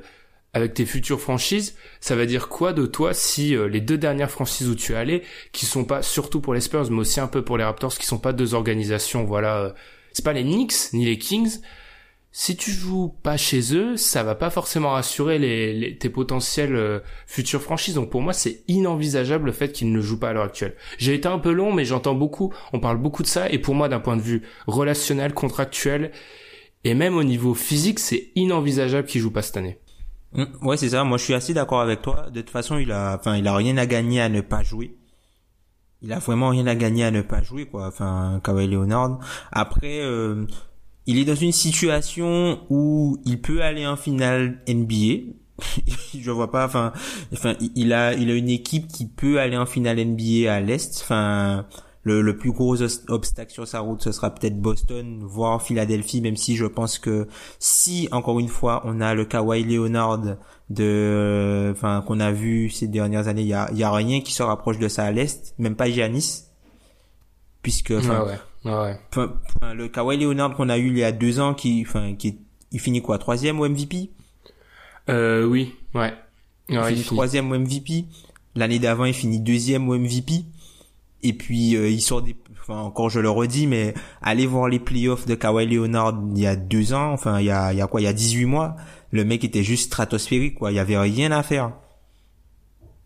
avec 0.54 0.72
tes 0.74 0.86
futures 0.86 1.20
franchises, 1.20 1.74
ça 2.00 2.16
va 2.16 2.26
dire 2.26 2.48
quoi 2.48 2.72
de 2.72 2.86
toi 2.86 3.12
si 3.12 3.54
euh, 3.56 3.68
les 3.68 3.80
deux 3.80 3.98
dernières 3.98 4.30
franchises 4.30 4.68
où 4.68 4.74
tu 4.74 4.92
es 4.92 4.96
allé, 4.96 5.22
qui 5.52 5.66
sont 5.66 5.84
pas, 5.84 6.00
surtout 6.02 6.40
pour 6.40 6.54
les 6.54 6.60
Spurs, 6.60 6.90
mais 6.90 7.00
aussi 7.00 7.20
un 7.20 7.26
peu 7.26 7.42
pour 7.42 7.58
les 7.58 7.64
Raptors, 7.64 7.94
qui 7.98 8.06
sont 8.06 8.18
pas 8.18 8.32
deux 8.32 8.54
organisations, 8.54 9.24
voilà, 9.24 9.58
euh, 9.58 9.72
c'est 10.12 10.24
pas 10.24 10.32
les 10.32 10.44
Knicks 10.44 10.92
ni 10.92 11.04
les 11.04 11.18
Kings. 11.18 11.58
Si 12.36 12.56
tu 12.56 12.72
joues 12.72 13.14
pas 13.22 13.36
chez 13.36 13.76
eux, 13.76 13.96
ça 13.96 14.24
va 14.24 14.34
pas 14.34 14.50
forcément 14.50 14.90
rassurer 14.90 15.38
les, 15.38 15.72
les- 15.72 15.96
tes 15.98 16.08
potentielles 16.08 16.74
euh, 16.74 16.98
futures 17.28 17.62
franchises. 17.62 17.94
Donc 17.94 18.10
pour 18.10 18.22
moi, 18.22 18.32
c'est 18.32 18.62
inenvisageable 18.66 19.46
le 19.46 19.52
fait 19.52 19.70
qu'ils 19.70 19.92
ne 19.92 20.00
jouent 20.00 20.18
pas 20.18 20.30
à 20.30 20.32
l'heure 20.32 20.44
actuelle. 20.44 20.74
J'ai 20.98 21.14
été 21.14 21.28
un 21.28 21.38
peu 21.38 21.52
long, 21.52 21.72
mais 21.72 21.84
j'entends 21.84 22.14
beaucoup, 22.14 22.52
on 22.72 22.80
parle 22.80 22.98
beaucoup 22.98 23.22
de 23.22 23.28
ça, 23.28 23.48
et 23.50 23.58
pour 23.60 23.76
moi, 23.76 23.88
d'un 23.88 24.00
point 24.00 24.16
de 24.16 24.22
vue 24.22 24.42
relationnel, 24.66 25.32
contractuel, 25.32 26.10
et 26.82 26.94
même 26.94 27.16
au 27.16 27.22
niveau 27.24 27.54
physique, 27.54 28.00
c'est 28.00 28.30
inenvisageable 28.34 29.06
qu'il 29.06 29.20
joue 29.20 29.30
pas 29.30 29.42
cette 29.42 29.56
année. 29.56 29.78
Mm, 30.34 30.44
Ouais, 30.62 30.76
c'est 30.76 30.90
ça. 30.90 31.04
Moi, 31.04 31.18
je 31.18 31.24
suis 31.24 31.34
assez 31.34 31.54
d'accord 31.54 31.80
avec 31.80 32.02
toi. 32.02 32.26
De 32.30 32.40
toute 32.40 32.50
façon, 32.50 32.78
il 32.78 32.92
a, 32.92 33.16
enfin, 33.18 33.36
il 33.36 33.46
a 33.48 33.54
rien 33.56 33.76
à 33.76 33.86
gagner 33.86 34.20
à 34.20 34.28
ne 34.28 34.40
pas 34.40 34.62
jouer. 34.62 34.96
Il 36.02 36.12
a 36.12 36.18
vraiment 36.18 36.50
rien 36.50 36.66
à 36.66 36.74
gagner 36.74 37.04
à 37.04 37.10
ne 37.10 37.22
pas 37.22 37.42
jouer, 37.42 37.66
quoi. 37.66 37.86
Enfin, 37.88 38.40
Kawhi 38.44 38.66
Leonard. 38.68 39.18
Après, 39.52 40.00
euh, 40.02 40.46
il 41.06 41.18
est 41.18 41.24
dans 41.24 41.34
une 41.34 41.52
situation 41.52 42.60
où 42.70 43.18
il 43.24 43.40
peut 43.40 43.62
aller 43.62 43.86
en 43.86 43.96
finale 43.96 44.60
NBA. 44.68 45.32
je 46.18 46.30
vois 46.30 46.50
pas, 46.50 46.66
enfin, 46.66 46.92
enfin, 47.32 47.54
il- 47.76 47.92
a, 47.92 48.12
il 48.14 48.30
a 48.30 48.34
une 48.34 48.48
équipe 48.50 48.88
qui 48.88 49.06
peut 49.06 49.40
aller 49.40 49.56
en 49.56 49.66
finale 49.66 49.98
NBA 49.98 50.52
à 50.54 50.60
l'est. 50.60 51.00
Enfin, 51.02 51.66
le, 52.04 52.22
le 52.22 52.36
plus 52.36 52.52
gros 52.52 52.80
os- 52.82 53.02
obstacle 53.08 53.52
sur 53.52 53.66
sa 53.66 53.80
route, 53.80 54.02
ce 54.02 54.12
sera 54.12 54.30
peut-être 54.32 54.60
Boston, 54.60 55.20
voire 55.22 55.60
Philadelphie, 55.62 56.20
même 56.20 56.36
si 56.36 56.54
je 56.56 56.66
pense 56.66 56.98
que 56.98 57.26
si, 57.58 58.08
encore 58.12 58.38
une 58.40 58.48
fois, 58.48 58.82
on 58.84 59.00
a 59.00 59.14
le 59.14 59.24
Kawhi 59.24 59.64
Leonard 59.64 60.20
de, 60.70 61.70
enfin, 61.74 62.02
qu'on 62.06 62.20
a 62.20 62.30
vu 62.32 62.70
ces 62.70 62.86
dernières 62.88 63.28
années, 63.28 63.42
il 63.42 63.48
y 63.48 63.54
a, 63.54 63.70
y 63.72 63.82
a 63.82 63.90
rien 63.92 64.20
qui 64.20 64.32
se 64.32 64.42
rapproche 64.42 64.78
de 64.78 64.88
ça 64.88 65.04
à 65.04 65.10
l'Est, 65.12 65.54
même 65.58 65.76
pas 65.76 65.90
Giannis. 65.90 66.44
Puisque, 67.62 67.92
enfin, 67.92 68.24
ouais, 68.64 68.70
ouais, 68.70 68.98
le 69.74 69.88
Kawhi 69.88 70.18
Leonard 70.18 70.54
qu'on 70.54 70.68
a 70.68 70.76
eu 70.76 70.88
il 70.88 70.98
y 70.98 71.04
a 71.04 71.12
deux 71.12 71.40
ans, 71.40 71.54
qui, 71.54 71.82
enfin, 71.86 72.14
qui, 72.14 72.38
il 72.72 72.80
finit 72.80 73.00
quoi, 73.00 73.18
troisième 73.18 73.58
au 73.60 73.68
MVP? 73.68 74.10
Euh, 75.08 75.44
oui, 75.46 75.74
ouais. 75.94 76.12
Il 76.68 76.78
Ouais, 76.78 76.88
finit 76.88 77.00
il 77.00 77.04
finit. 77.04 77.16
troisième 77.16 77.50
au 77.52 77.58
MVP. 77.58 78.04
L'année 78.54 78.78
d'avant, 78.78 79.04
il 79.04 79.14
finit 79.14 79.40
deuxième 79.40 79.88
au 79.88 79.98
MVP. 79.98 80.44
Et 81.24 81.32
puis, 81.32 81.74
euh, 81.76 81.88
il 81.88 82.00
sort 82.00 82.22
des, 82.22 82.36
enfin, 82.60 82.78
encore 82.78 83.10
je 83.10 83.18
le 83.18 83.30
redis, 83.30 83.66
mais 83.66 83.94
allez 84.22 84.46
voir 84.46 84.68
les 84.68 84.78
playoffs 84.78 85.26
de 85.26 85.34
Kawhi 85.34 85.66
Leonard 85.66 86.14
il 86.36 86.38
y 86.40 86.46
a 86.46 86.54
deux 86.54 86.92
ans, 86.92 87.12
enfin, 87.12 87.40
il 87.40 87.46
y 87.46 87.50
a, 87.50 87.72
il 87.72 87.78
y 87.78 87.82
a 87.82 87.86
quoi, 87.88 88.00
il 88.00 88.04
y 88.04 88.06
a 88.06 88.12
18 88.12 88.44
mois. 88.44 88.76
Le 89.10 89.24
mec 89.24 89.42
était 89.44 89.62
juste 89.64 89.86
stratosphérique, 89.86 90.54
quoi. 90.56 90.70
Il 90.70 90.74
y 90.76 90.78
avait 90.78 90.98
rien 90.98 91.32
à 91.32 91.42
faire. 91.42 91.72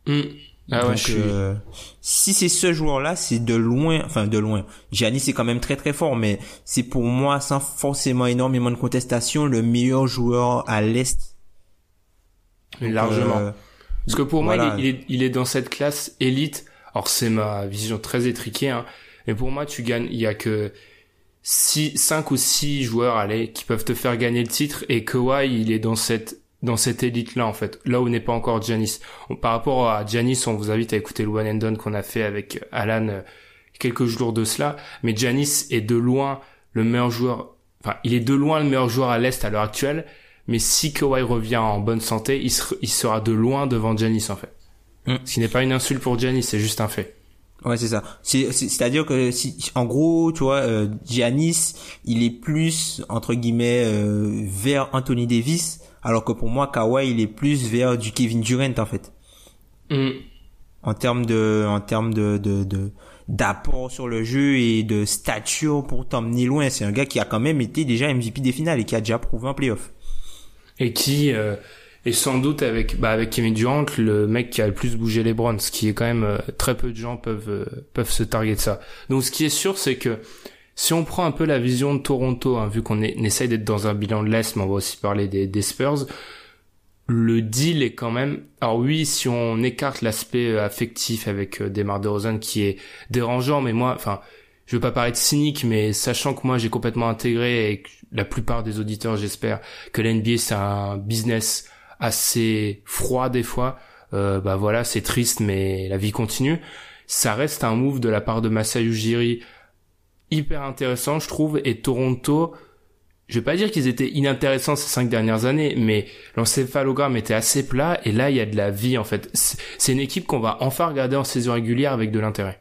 Hmm. 0.07 0.23
Ah 0.71 0.89
ouais, 0.89 0.89
Donc, 0.89 0.97
je 0.97 1.03
suis... 1.03 1.15
euh, 1.17 1.55
si 2.03 2.35
c'est 2.35 2.49
ce 2.49 2.73
joueur-là, 2.75 3.17
c'est 3.17 3.39
de 3.43 3.55
loin, 3.55 4.03
enfin 4.05 4.27
de 4.27 4.37
loin. 4.39 4.67
Giannis 4.93 5.25
est 5.29 5.33
quand 5.33 5.45
même 5.45 5.61
très 5.61 5.77
très 5.77 5.95
fort, 5.95 6.15
mais 6.17 6.39
c'est 6.67 6.83
pour 6.83 7.05
moi, 7.05 7.41
sans 7.41 7.61
forcément 7.61 8.27
énormément 8.27 8.71
de 8.71 8.77
contestation, 8.77 9.47
le 9.47 9.63
meilleur 9.63 10.07
joueur 10.07 10.69
à 10.69 10.83
l'est 10.83 11.37
largement. 12.81 13.39
euh, 13.39 13.51
Parce 14.07 14.17
que 14.17 14.23
pour 14.23 14.43
moi, 14.43 14.57
Voilà. 14.57 14.75
il 14.79 14.85
est, 14.87 14.89
il 14.91 14.97
est, 14.97 15.05
il 15.09 15.23
est 15.23 15.31
dans 15.31 15.45
cette 15.45 15.71
classe 15.71 16.17
élite. 16.21 16.65
Alors 16.95 17.09
c'est 17.09 17.31
ma 17.31 17.67
vision 17.67 17.99
très 17.99 18.27
étriquée, 18.27 18.71
hein. 18.71 18.85
Mais 19.27 19.35
pour 19.35 19.51
moi, 19.51 19.67
tu 19.67 19.83
gagnes, 19.83 20.09
il 20.11 20.17
y 20.19 20.27
a 20.27 20.35
que 20.35 20.73
six, 21.43 21.97
cinq 21.99 22.31
ou 22.31 22.37
six 22.37 22.83
joueurs, 22.83 23.17
allez, 23.17 23.53
qui 23.53 23.65
peuvent 23.65 23.85
te 23.85 23.95
faire 23.95 24.17
gagner 24.17 24.43
le 24.43 24.49
titre. 24.49 24.85
Et 24.89 25.05
Kawhi, 25.05 25.61
il 25.61 25.71
est 25.73 25.79
dans 25.79 25.97
cette, 25.97 26.41
dans 26.63 26.77
cette 26.77 27.03
élite-là, 27.03 27.47
en 27.47 27.53
fait. 27.53 27.79
Là 27.85 28.01
où 28.01 28.09
n'est 28.09 28.21
pas 28.21 28.33
encore. 28.33 28.61
On- 29.29 29.37
Par 29.37 29.53
rapport 29.53 29.89
à 29.91 30.05
Giannis, 30.07 30.45
on 30.47 30.55
vous 30.55 30.71
invite 30.71 30.93
à 30.93 30.97
écouter 30.97 31.25
le 31.25 31.29
one 31.29 31.47
and 31.47 31.55
done 31.55 31.77
qu'on 31.77 31.95
a 31.95 32.03
fait 32.03 32.23
avec 32.23 32.61
Alan 32.73 33.09
euh, 33.09 33.21
quelques 33.79 34.07
jours 34.07 34.33
de 34.33 34.45
cela. 34.45 34.77
Mais 35.03 35.15
Giannis 35.17 35.67
est 35.71 35.83
de 35.83 35.97
loin 35.97 36.41
le 36.73 36.85
meilleur 36.85 37.11
joueur, 37.11 37.55
enfin, 37.85 37.97
il 38.05 38.15
est 38.15 38.21
de 38.21 38.35
loin 38.35 38.61
le 38.61 38.65
meilleur 38.67 38.89
joueur 38.89 39.11
à 39.11 39.19
l'Est 39.19 39.45
à 39.45 39.51
l'heure 39.51 39.63
actuelle. 39.63 40.07
Mais 40.47 40.59
si 40.59 40.93
Kawhi 40.95 41.21
revient 41.23 41.57
en 41.59 41.79
bonne 41.81 42.01
santé, 42.01 42.41
il, 42.43 42.51
ser- 42.51 42.77
il 42.81 42.89
sera 42.89 43.21
de 43.21 43.33
loin 43.33 43.67
devant 43.67 43.95
Giannis, 43.97 44.27
en 44.31 44.37
fait. 44.37 44.53
Mm. 45.13 45.17
Ce 45.25 45.35
qui 45.35 45.41
n'est 45.41 45.49
pas 45.49 45.63
une 45.63 45.73
insulte 45.73 46.01
pour 46.03 46.19
Giannis, 46.19 46.43
c'est 46.43 46.59
juste 46.61 46.81
un 46.81 46.89
fait. 46.89 47.15
Ouais, 47.65 47.77
c'est 47.77 47.89
ça. 47.89 48.05
C'est, 48.23 48.53
c'est- 48.53 48.69
c'est-à-dire 48.69 49.05
que 49.05 49.31
si, 49.33 49.57
en 49.75 49.85
gros, 49.85 50.31
tu 50.33 50.45
vois, 50.45 50.59
euh, 50.61 50.87
Giannis, 51.05 51.75
il 52.05 52.23
est 52.23 52.31
plus 52.31 53.03
entre 53.09 53.35
guillemets 53.35 53.83
euh, 53.85 54.45
vers 54.47 54.89
Anthony 54.93 55.27
Davis, 55.27 55.81
alors 56.03 56.25
que 56.25 56.33
pour 56.33 56.49
moi, 56.49 56.71
Kawhi, 56.73 57.11
il 57.11 57.21
est 57.21 57.27
plus 57.27 57.67
vers 57.69 57.99
du 57.99 58.13
Kevin 58.13 58.41
Durant 58.43 58.73
en 58.79 58.87
fait, 58.87 59.13
Mm. 59.91 60.11
en 60.83 60.95
termes 60.95 61.27
de, 61.27 61.65
en 61.69 61.81
termes 61.81 62.15
de, 62.15 62.39
de, 62.39 62.63
de 62.65 62.91
d'apport 63.27 63.91
sur 63.91 64.09
le 64.09 64.25
jeu 64.25 64.57
et 64.59 64.83
de 64.85 65.05
stature 65.05 65.87
pour 65.87 66.07
t'emmener 66.09 66.47
loin. 66.47 66.71
C'est 66.71 66.85
un 66.87 66.93
gars 66.93 67.05
qui 67.07 67.19
a 67.21 67.25
quand 67.27 67.41
même 67.41 67.61
été 67.61 67.85
déjà 67.85 68.13
MVP 68.13 68.41
des 68.41 68.53
finales 68.53 68.81
et 68.81 68.85
qui 68.85 68.95
a 68.95 69.01
déjà 69.01 69.19
prouvé 69.19 69.49
en 69.49 69.55
playoff. 69.55 69.93
et 70.79 70.93
qui 70.95 71.33
euh, 71.33 71.57
est 72.05 72.13
sans 72.13 72.39
doute 72.39 72.63
avec 72.63 72.99
bah 72.99 73.11
avec 73.11 73.31
Kevin 73.31 73.55
Durant 73.55 73.85
le 73.99 74.27
mec 74.27 74.51
qui 74.51 74.63
a 74.63 74.67
le 74.67 74.75
plus 74.75 74.97
bougé 74.97 75.23
les 75.23 75.35
Browns, 75.35 75.61
ce 75.61 75.71
qui 75.71 75.89
est 75.89 75.95
quand 75.95 76.05
même 76.05 76.25
euh, 76.25 76.39
très 76.57 76.77
peu 76.77 76.91
de 76.91 76.97
gens 76.97 77.17
peuvent 77.17 77.49
euh, 77.49 77.65
peuvent 77.95 78.11
se 78.11 78.23
targuer 78.23 78.55
de 78.55 78.61
ça. 78.61 78.81
Donc 79.11 79.25
ce 79.25 79.31
qui 79.31 79.45
est 79.45 79.51
sûr 79.51 79.79
c'est 79.79 79.97
que 79.97 80.19
si 80.79 80.93
on 80.93 81.05
prend 81.05 81.25
un 81.25 81.33
peu 81.33 81.45
la 81.45 81.59
vision 81.59 81.97
de 81.97 82.01
Toronto, 82.01 82.57
hein, 82.57 82.69
vu 82.69 82.83
qu'on 82.83 83.03
essaye 83.03 83.49
d'être 83.49 83.65
dans 83.65 83.89
un 83.89 83.95
bilan 83.95 84.23
de 84.23 84.29
l'Est, 84.29 84.55
mais 84.55 84.63
on 84.63 84.69
va 84.69 84.75
aussi 84.75 84.97
parler 84.97 85.27
des, 85.27 85.49
des 85.49 85.61
Spurs, 85.61 86.07
le 87.09 87.43
deal 87.43 87.83
est 87.83 87.95
quand 87.95 88.13
même... 88.13 88.45
Alors 88.61 88.77
oui, 88.77 89.05
si 89.05 89.29
on 89.29 89.61
écarte 89.65 90.03
l'aspect 90.03 90.51
euh, 90.51 90.65
affectif 90.65 91.27
avec 91.27 91.61
euh, 91.61 91.69
Demar 91.69 91.99
DeRozan 91.99 92.39
qui 92.39 92.63
est 92.63 92.77
dérangeant, 93.11 93.61
mais 93.61 93.73
moi, 93.73 93.93
enfin, 93.97 94.21
je 94.67 94.77
veux 94.77 94.81
pas 94.81 94.93
paraître 94.93 95.19
cynique, 95.19 95.65
mais 95.65 95.93
sachant 95.93 96.33
que 96.33 96.47
moi 96.47 96.59
j'ai 96.59 96.69
complètement 96.69 97.09
intégré 97.09 97.73
et 97.73 97.83
que 97.83 97.89
la 98.13 98.25
plupart 98.25 98.63
des 98.63 98.79
auditeurs, 98.79 99.17
j'espère, 99.17 99.61
que 99.93 100.01
l'NBA 100.01 100.37
c'est 100.37 100.55
un 100.55 100.97
business 100.97 101.69
assez 102.01 102.83
froid 102.85 103.29
des 103.29 103.43
fois, 103.43 103.79
euh, 104.15 104.41
bah 104.41 104.57
voilà, 104.57 104.85
c'est 104.85 105.03
triste, 105.03 105.41
mais 105.41 105.89
la 105.89 105.97
vie 105.97 106.13
continue. 106.13 106.61
Ça 107.07 107.35
reste 107.35 107.65
un 107.65 107.75
move 107.75 108.01
de 108.01 108.09
la 108.09 108.21
part 108.21 108.43
de 108.43 108.49
Masai 108.49 108.83
Ujiri 108.83 109.43
hyper 110.31 110.63
intéressant, 110.63 111.19
je 111.19 111.29
trouve, 111.29 111.61
et 111.65 111.81
Toronto, 111.81 112.55
je 113.29 113.39
vais 113.39 113.45
pas 113.45 113.57
dire 113.57 113.71
qu'ils 113.71 113.89
étaient 113.89 114.09
inintéressants 114.09 114.77
ces 114.77 114.89
cinq 114.89 115.09
dernières 115.09 115.45
années, 115.45 115.75
mais 115.77 116.07
l'encéphalogramme 116.37 117.17
était 117.17 117.35
assez 117.35 117.67
plat, 117.67 118.01
et 118.05 118.13
là, 118.13 118.31
il 118.31 118.37
y 118.37 118.41
a 118.41 118.47
de 118.47 118.57
la 118.57 118.71
vie, 118.71 118.99
en 118.99 119.05
fait. 119.05 119.31
C'est 119.35 119.93
une 119.93 120.01
équipe 120.01 120.27
qu'on 120.27 120.41
va 120.41 120.59
enfin 120.61 120.87
regarder 120.87 121.17
en 121.17 121.25
saison 121.25 121.53
régulière 121.53 121.93
avec 121.93 122.11
de 122.11 122.21
l'intérêt. 122.21 122.61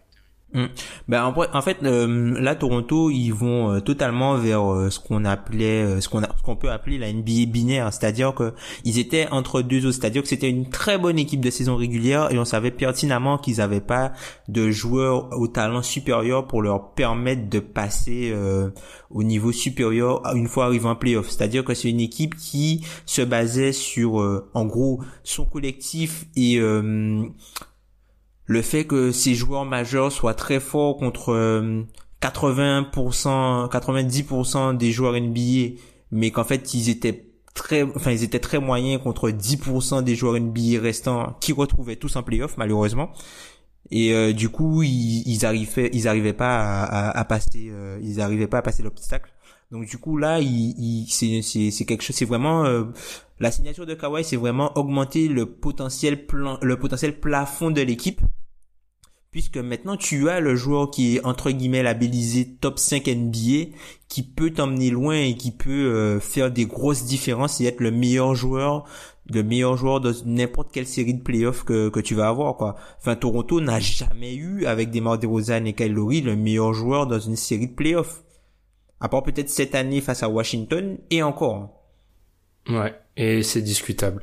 Ben 1.08 1.24
en, 1.26 1.62
fait 1.62 1.78
euh, 1.84 2.40
là 2.40 2.56
Toronto 2.56 3.10
ils 3.10 3.32
vont 3.32 3.72
euh, 3.72 3.80
totalement 3.80 4.36
vers 4.36 4.72
euh, 4.72 4.90
ce 4.90 5.00
qu'on 5.00 5.26
appelait 5.26 6.02
ce 6.02 6.10
qu'on 6.10 6.22
ce 6.22 6.44
qu'on 6.44 6.56
peut 6.56 6.72
appeler 6.72 6.98
la 6.98 7.12
NBA 7.12 7.46
binaire, 7.48 7.92
c'est-à-dire 7.94 8.34
que 8.34 8.54
ils 8.84 9.00
étaient 9.00 9.28
entre 9.30 9.62
deux 9.62 9.86
autres, 9.86 9.98
c'est-à-dire 10.00 10.22
que 10.22 10.28
c'était 10.28 10.50
une 10.50 10.70
très 10.70 10.98
bonne 10.98 11.20
équipe 11.20 11.42
de 11.42 11.50
saison 11.50 11.76
régulière 11.76 12.32
et 12.32 12.40
on 12.40 12.46
savait 12.46 12.72
pertinemment 12.72 13.38
qu'ils 13.38 13.62
avaient 13.62 13.82
pas 13.82 14.14
de 14.48 14.70
joueurs 14.70 15.30
au 15.38 15.48
talent 15.48 15.82
supérieur 15.82 16.48
pour 16.48 16.62
leur 16.62 16.92
permettre 16.92 17.50
de 17.50 17.60
passer 17.60 18.34
au 19.10 19.24
niveau 19.24 19.52
supérieur 19.52 20.22
une 20.36 20.48
fois 20.48 20.65
arrivé 20.65 20.88
en 20.88 20.96
playoff. 20.96 21.30
C'est-à-dire 21.30 21.63
que 21.63 21.74
c'est 21.74 21.89
une 21.89 22.00
équipe 22.00 22.36
qui 22.36 22.86
se 23.06 23.22
basait 23.22 23.72
sur 23.72 24.15
en 24.54 24.65
gros 24.65 25.02
son 25.24 25.46
collectif 25.46 26.26
et 26.36 26.60
le 28.48 28.62
fait 28.62 28.86
que 28.86 29.12
ces 29.12 29.36
joueurs 29.36 29.66
majeurs 29.66 30.12
soient 30.12 30.34
très 30.34 30.60
forts 30.60 30.98
contre 30.98 31.34
euh, 31.34 31.84
80%, 32.22 33.70
90% 33.70 34.78
des 34.78 34.92
joueurs 34.92 35.14
NBA, 35.20 35.76
mais 36.12 36.32
qu'en 36.32 36.44
fait 36.44 36.74
ils 36.74 36.90
étaient 36.90 37.26
très, 37.54 37.84
enfin 37.84 38.12
ils 38.12 38.24
étaient 38.24 38.40
très 38.40 38.60
moyens 38.60 39.02
contre 39.02 39.30
10% 39.30 40.02
des 40.04 40.16
joueurs 40.16 40.40
NBA 40.40 40.80
restants 40.82 41.36
qui 41.42 41.54
retrouvaient 41.54 41.96
tous 41.98 42.16
en 42.16 42.24
playoff 42.24 42.58
malheureusement. 42.58 43.12
Et 43.92 44.14
euh, 44.14 44.34
du 44.34 44.50
coup 44.50 44.84
ils, 44.84 45.24
ils 45.28 45.46
arrivaient, 45.46 45.90
ils 45.94 46.08
arrivaient 46.08 46.34
pas 46.34 46.60
à, 46.60 46.84
à- 47.10 47.20
à 47.20 47.26
passer, 47.26 47.68
euh, 47.70 48.00
ils 48.04 48.22
arrivaient 48.22 48.48
pas 48.48 48.60
à 48.60 48.62
passer 48.62 48.84
l'obstacle. 48.84 49.32
Donc 49.72 49.86
du 49.86 49.98
coup 49.98 50.18
là, 50.18 50.40
c'est 51.10 51.86
quelque 51.86 52.02
chose, 52.02 52.16
c'est 52.16 52.26
vraiment 52.26 52.66
euh, 52.66 52.86
la 53.39 53.52
signature 53.52 53.86
de 53.86 53.93
Kawhi, 53.93 54.23
c'est 54.23 54.36
vraiment 54.36 54.76
augmenter 54.78 55.28
le 55.28 55.45
potentiel 55.45 56.26
plan, 56.26 56.58
le 56.62 56.78
potentiel 56.78 57.19
plafond 57.19 57.71
de 57.71 57.82
l'équipe 57.82 58.21
puisque 59.32 59.58
maintenant 59.58 59.97
tu 59.97 60.30
as 60.30 60.39
le 60.39 60.56
joueur 60.56 60.89
qui 60.89 61.17
est 61.17 61.26
entre 61.26 61.52
guillemets 61.52 61.84
labellisé 61.84 62.56
top 62.60 62.80
5 62.80 63.08
NBA 63.08 63.76
qui 64.08 64.23
peut 64.23 64.52
t'emmener 64.52 64.89
loin 64.89 65.15
et 65.15 65.36
qui 65.36 65.52
peut 65.52 65.69
euh, 65.69 66.19
faire 66.19 66.50
des 66.50 66.65
grosses 66.65 67.04
différences 67.04 67.62
et 67.62 67.65
être 67.65 67.82
le 67.82 67.91
meilleur 67.91 68.34
joueur 68.34 68.86
le 69.30 69.43
meilleur 69.43 69.76
joueur 69.76 70.00
de 70.00 70.13
n'importe 70.26 70.71
quelle 70.71 70.88
série 70.88 71.13
de 71.13 71.21
playoffs 71.21 71.63
que, 71.63 71.89
que 71.89 72.00
tu 72.00 72.15
vas 72.15 72.30
avoir 72.30 72.56
quoi. 72.56 72.78
Enfin 72.97 73.15
Toronto 73.15 73.60
n'a 73.62 73.80
jamais 73.80 74.34
eu 74.36 74.65
avec 74.65 74.89
des 74.89 75.02
DeRozan 75.02 75.65
et 75.65 75.73
Kyle 75.73 75.93
le 75.93 76.36
meilleur 76.36 76.73
joueur 76.73 77.08
dans 77.08 77.19
une 77.19 77.36
série 77.36 77.67
de 77.67 77.76
playoffs. 77.76 78.23
À 79.00 79.10
part 79.10 79.23
peut-être 79.23 79.50
cette 79.50 79.76
année 79.76 80.02
face 80.02 80.23
à 80.23 80.30
Washington 80.30 80.97
et 81.12 81.21
encore. 81.21 81.84
Ouais, 82.69 82.95
et 83.17 83.43
c'est 83.43 83.62
discutable. 83.62 84.21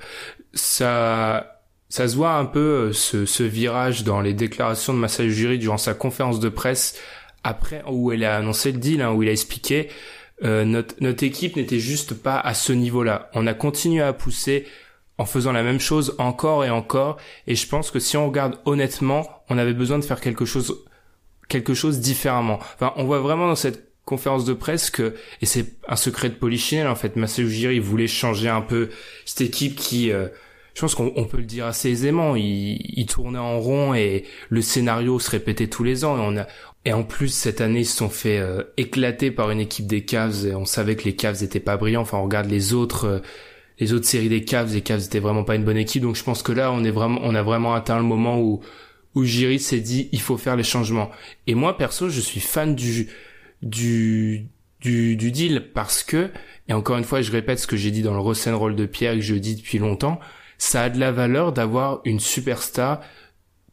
Ça, 0.55 1.61
ça 1.89 2.09
se 2.09 2.17
voit 2.17 2.35
un 2.35 2.47
peu 2.47 2.61
euh, 2.61 2.93
ce, 2.93 3.27
ce 3.27 3.43
virage 3.43 4.05
dans 4.05 4.21
les 4.21 4.33
déclarations 4.33 4.95
de 4.95 4.99
Masai 4.99 5.27
Ujiri 5.27 5.59
durant 5.59 5.79
sa 5.79 5.95
conférence 5.95 6.41
de 6.41 6.49
presse 6.49 6.99
après 7.43 7.83
où 7.87 8.13
elle 8.13 8.25
a 8.25 8.37
annoncé 8.37 8.73
le 8.73 8.79
deal, 8.79 9.03
hein, 9.03 9.13
où 9.13 9.23
il 9.23 9.29
a 9.29 9.33
expliqué 9.33 9.91
euh, 10.43 10.65
notre 10.65 10.97
notre 11.01 11.23
équipe 11.23 11.57
n'était 11.57 11.79
juste 11.79 12.15
pas 12.15 12.39
à 12.39 12.55
ce 12.55 12.73
niveau-là. 12.73 13.31
On 13.35 13.47
a 13.47 13.55
continué 13.55 14.03
à 14.03 14.13
pousser 14.13 14.67
en 15.17 15.27
faisant 15.27 15.53
la 15.53 15.63
même 15.63 15.79
chose 15.79 16.17
encore 16.19 16.65
et 16.65 16.71
encore. 16.71 17.19
Et 17.47 17.55
je 17.55 17.69
pense 17.69 17.91
que 17.91 18.01
si 18.01 18.17
on 18.17 18.27
regarde 18.27 18.59
honnêtement, 18.65 19.45
on 19.49 19.59
avait 19.59 19.75
besoin 19.75 19.99
de 19.99 20.05
faire 20.05 20.21
quelque 20.21 20.45
chose 20.45 20.85
quelque 21.49 21.75
chose 21.75 22.01
différemment. 22.01 22.59
Enfin, 22.75 22.93
on 22.97 23.05
voit 23.05 23.21
vraiment 23.21 23.47
dans 23.47 23.55
cette 23.55 23.94
conférence 24.05 24.45
de 24.45 24.53
presse 24.53 24.91
que 24.91 25.15
et 25.41 25.47
c'est 25.47 25.75
un 25.89 25.97
secret 25.97 26.29
de 26.29 26.35
polichinelle 26.35 26.89
en 26.89 26.95
fait. 26.95 27.17
Masai 27.17 27.43
Ujiri 27.43 27.79
voulait 27.79 28.07
changer 28.07 28.49
un 28.49 28.61
peu 28.61 28.91
cette 29.25 29.41
équipe 29.41 29.77
qui 29.77 30.13
euh, 30.13 30.29
je 30.75 30.81
pense 30.81 30.95
qu'on 30.95 31.13
on 31.17 31.25
peut 31.25 31.39
le 31.39 31.45
dire 31.45 31.67
assez 31.67 31.89
aisément. 31.89 32.37
Il, 32.37 32.79
il 32.99 33.07
tournait 33.07 33.39
en 33.39 33.59
rond 33.61 33.95
et 33.95 34.25
le 34.49 34.61
scénario 34.61 35.19
se 35.19 35.31
répétait 35.31 35.69
tous 35.69 35.85
les 35.85 36.05
ans. 36.05 36.17
Et 36.19 36.21
on 36.21 36.37
a 36.37 36.47
et 36.85 36.93
en 36.93 37.03
plus 37.03 37.29
cette 37.29 37.61
année 37.61 37.81
ils 37.81 37.87
se 37.87 37.97
sont 37.97 38.11
fait 38.11 38.39
euh, 38.39 38.63
éclater 38.77 39.31
par 39.31 39.51
une 39.51 39.61
équipe 39.61 39.87
des 39.87 40.05
Cavs 40.05 40.47
et 40.47 40.55
on 40.55 40.67
savait 40.67 40.97
que 40.97 41.05
les 41.05 41.17
Cavs 41.17 41.43
étaient 41.43 41.61
pas 41.61 41.77
brillants. 41.77 42.03
Enfin 42.03 42.19
on 42.19 42.25
regarde 42.25 42.51
les 42.51 42.75
autres 42.75 43.07
euh, 43.07 43.19
les 43.79 43.93
autres 43.93 44.07
séries 44.07 44.29
des 44.29 44.45
Cavs 44.45 44.75
les 44.75 44.83
Cavs 44.83 45.05
étaient 45.05 45.21
vraiment 45.21 45.45
pas 45.45 45.55
une 45.55 45.65
bonne 45.65 45.79
équipe. 45.79 46.03
Donc 46.03 46.17
je 46.17 46.25
pense 46.25 46.43
que 46.43 46.53
là 46.53 46.73
on 46.73 46.85
est 46.85 46.91
vraiment 46.91 47.21
on 47.23 47.35
a 47.35 47.43
vraiment 47.43 47.75
atteint 47.75 47.97
le 47.97 48.03
moment 48.03 48.39
où 48.41 48.61
où 49.15 49.25
Jiri 49.25 49.61
s'est 49.61 49.81
dit 49.81 50.09
il 50.13 50.21
faut 50.21 50.37
faire 50.37 50.57
les 50.57 50.65
changements. 50.65 51.11
Et 51.47 51.55
moi 51.55 51.79
perso 51.79 52.11
je 52.11 52.21
suis 52.21 52.41
fan 52.41 52.75
du 52.75 53.09
du, 53.65 54.47
du, 54.81 55.17
du 55.17 55.33
deal 55.33 55.71
parce 55.75 56.05
que, 56.05 56.31
et 56.69 56.73
encore 56.73 56.97
une 56.97 57.05
fois, 57.05 57.23
je 57.23 57.33
répète 57.33 57.59
ce 57.59 57.67
que 57.67 57.77
j'ai 57.77 57.91
dit 57.91 58.03
dans 58.03 58.15
le 58.15 58.21
Roll 58.21 58.77
de 58.77 58.87
Pierre 58.87 59.15
que 59.15 59.21
je 59.21 59.35
dis 59.35 59.57
depuis 59.57 59.79
longtemps, 59.79 60.21
ça 60.59 60.83
a 60.83 60.91
de 60.91 61.01
la 61.01 61.11
valeur 61.11 61.53
d'avoir 61.53 62.01
une 62.05 62.21
superstar 62.21 63.01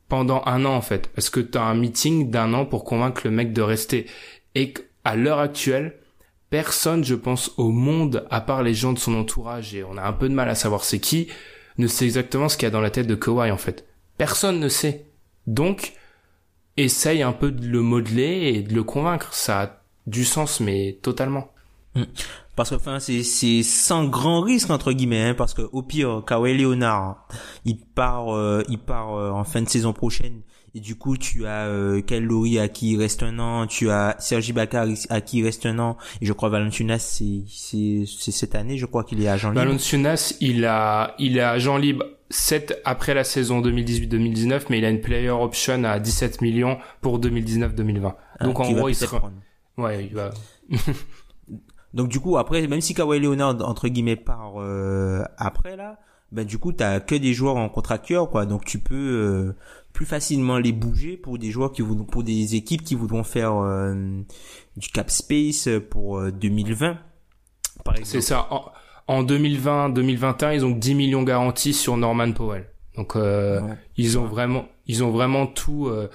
pendant 0.07 0.41
un 0.45 0.65
an 0.65 0.73
en 0.73 0.81
fait, 0.81 1.07
parce 1.07 1.29
que 1.29 1.39
tu 1.39 1.57
as 1.57 1.63
un 1.63 1.75
meeting 1.75 2.31
d'un 2.31 2.53
an 2.53 2.65
pour 2.65 2.83
convaincre 2.83 3.21
le 3.25 3.31
mec 3.31 3.53
de 3.53 3.61
rester. 3.61 4.07
Et 4.55 4.73
à 5.03 5.15
l'heure 5.15 5.39
actuelle, 5.39 5.97
personne, 6.49 7.03
je 7.03 7.15
pense, 7.15 7.51
au 7.57 7.69
monde, 7.69 8.27
à 8.29 8.41
part 8.41 8.63
les 8.63 8.73
gens 8.73 8.93
de 8.93 8.99
son 8.99 9.15
entourage, 9.15 9.73
et 9.73 9.83
on 9.83 9.97
a 9.97 10.03
un 10.03 10.13
peu 10.13 10.27
de 10.27 10.33
mal 10.33 10.49
à 10.49 10.55
savoir 10.55 10.83
c'est 10.83 10.99
qui, 10.99 11.27
ne 11.77 11.87
sait 11.87 12.05
exactement 12.05 12.49
ce 12.49 12.57
qu'il 12.57 12.65
y 12.65 12.67
a 12.67 12.71
dans 12.71 12.81
la 12.81 12.89
tête 12.89 13.07
de 13.07 13.15
Kawhi 13.15 13.51
en 13.51 13.57
fait. 13.57 13.85
Personne 14.17 14.59
ne 14.59 14.67
sait. 14.67 15.05
Donc, 15.47 15.93
essaye 16.77 17.23
un 17.23 17.31
peu 17.31 17.51
de 17.51 17.65
le 17.65 17.81
modeler 17.81 18.53
et 18.53 18.61
de 18.61 18.73
le 18.73 18.83
convaincre. 18.83 19.33
Ça 19.33 19.80
du 20.07 20.25
sens, 20.25 20.59
mais 20.59 20.97
totalement. 21.01 21.51
Parce 22.55 22.69
que 22.69 22.75
enfin 22.75 22.99
c'est 22.99 23.23
c'est 23.23 23.63
sans 23.63 24.05
grand 24.05 24.41
risque 24.41 24.69
entre 24.69 24.93
guillemets 24.93 25.29
hein, 25.29 25.33
parce 25.33 25.53
que 25.53 25.63
au 25.73 25.81
pire 25.81 26.23
Kawhi 26.25 26.57
Leonard 26.57 27.27
il 27.65 27.77
part 27.77 28.33
euh, 28.33 28.63
il 28.69 28.77
part 28.77 29.15
euh, 29.15 29.29
en 29.31 29.43
fin 29.43 29.61
de 29.61 29.67
saison 29.67 29.91
prochaine 29.91 30.41
et 30.73 30.79
du 30.79 30.95
coup 30.95 31.17
tu 31.17 31.45
as 31.47 31.65
euh, 31.65 32.01
Kyle 32.01 32.23
Lowry 32.23 32.59
à 32.59 32.69
qui 32.69 32.91
il 32.91 32.97
reste 32.97 33.23
un 33.23 33.39
an, 33.39 33.67
tu 33.67 33.89
as 33.89 34.15
Sergi 34.19 34.51
Ibaka 34.51 34.85
à 35.09 35.21
qui 35.21 35.39
il 35.39 35.43
reste 35.43 35.65
un 35.65 35.79
an 35.79 35.97
et 36.21 36.25
je 36.25 36.31
crois 36.31 36.47
Valanciunas 36.47 36.99
c'est 36.99 38.05
cette 38.05 38.55
année 38.55 38.77
je 38.77 38.85
crois 38.85 39.03
qu'il 39.03 39.21
est 39.21 39.27
agent 39.27 39.49
libre. 39.49 39.61
Valanciunas, 39.61 40.35
il 40.39 40.63
a 40.65 41.15
il 41.19 41.37
est 41.37 41.41
agent 41.41 41.77
libre 41.77 42.05
7 42.29 42.81
après 42.85 43.13
la 43.13 43.23
saison 43.25 43.61
2018-2019, 43.61 44.63
mais 44.69 44.77
il 44.77 44.85
a 44.85 44.89
une 44.89 45.01
player 45.01 45.29
option 45.29 45.83
à 45.83 45.99
17 45.99 46.41
millions 46.41 46.77
pour 47.01 47.19
2019-2020. 47.19 48.05
Hein, 48.05 48.45
Donc 48.45 48.59
en 48.61 48.71
gros, 48.71 48.87
il 48.87 48.95
sera... 48.95 49.19
prendre. 49.19 49.35
Ouais, 49.77 50.05
il 50.05 50.13
va... 50.15 50.31
Donc 51.93 52.07
du 52.07 52.19
coup 52.21 52.37
après 52.37 52.65
même 52.67 52.79
si 52.81 52.93
Kawhi 52.93 53.19
Leonard 53.19 53.57
entre 53.67 53.89
guillemets 53.89 54.15
part 54.15 54.53
euh, 54.61 55.23
après 55.37 55.75
là, 55.75 55.99
ben 56.31 56.45
du 56.45 56.57
coup 56.57 56.71
t'as 56.71 57.01
que 57.01 57.15
des 57.15 57.33
joueurs 57.33 57.57
en 57.57 57.67
contracteur 57.67 58.29
quoi, 58.29 58.45
donc 58.45 58.63
tu 58.63 58.79
peux 58.79 58.95
euh, 58.95 59.55
plus 59.91 60.05
facilement 60.05 60.57
les 60.57 60.71
bouger 60.71 61.17
pour 61.17 61.37
des 61.37 61.51
joueurs 61.51 61.73
qui 61.73 61.81
voudront 61.81 62.05
pour 62.05 62.23
des 62.23 62.55
équipes 62.55 62.83
qui 62.83 62.95
voudront 62.95 63.23
faire 63.25 63.55
euh, 63.55 64.21
du 64.77 64.87
cap 64.87 65.09
space 65.09 65.67
pour 65.89 66.19
euh, 66.19 66.31
2020 66.31 66.97
par 67.83 67.95
exemple. 67.97 68.07
C'est 68.09 68.21
ça. 68.21 68.47
En, 68.51 68.71
en 69.07 69.23
2020-2021, 69.23 70.53
ils 70.55 70.65
ont 70.65 70.69
10 70.71 70.95
millions 70.95 71.23
garantis 71.23 71.73
sur 71.73 71.97
Norman 71.97 72.31
Powell. 72.31 72.67
Donc 72.95 73.17
euh, 73.17 73.59
Ouais. 73.61 73.77
ils 73.97 74.17
ont 74.17 74.25
vraiment, 74.27 74.65
ils 74.87 75.03
ont 75.03 75.11
vraiment 75.11 75.45
tout, 75.47 75.87
euh, 75.87 76.09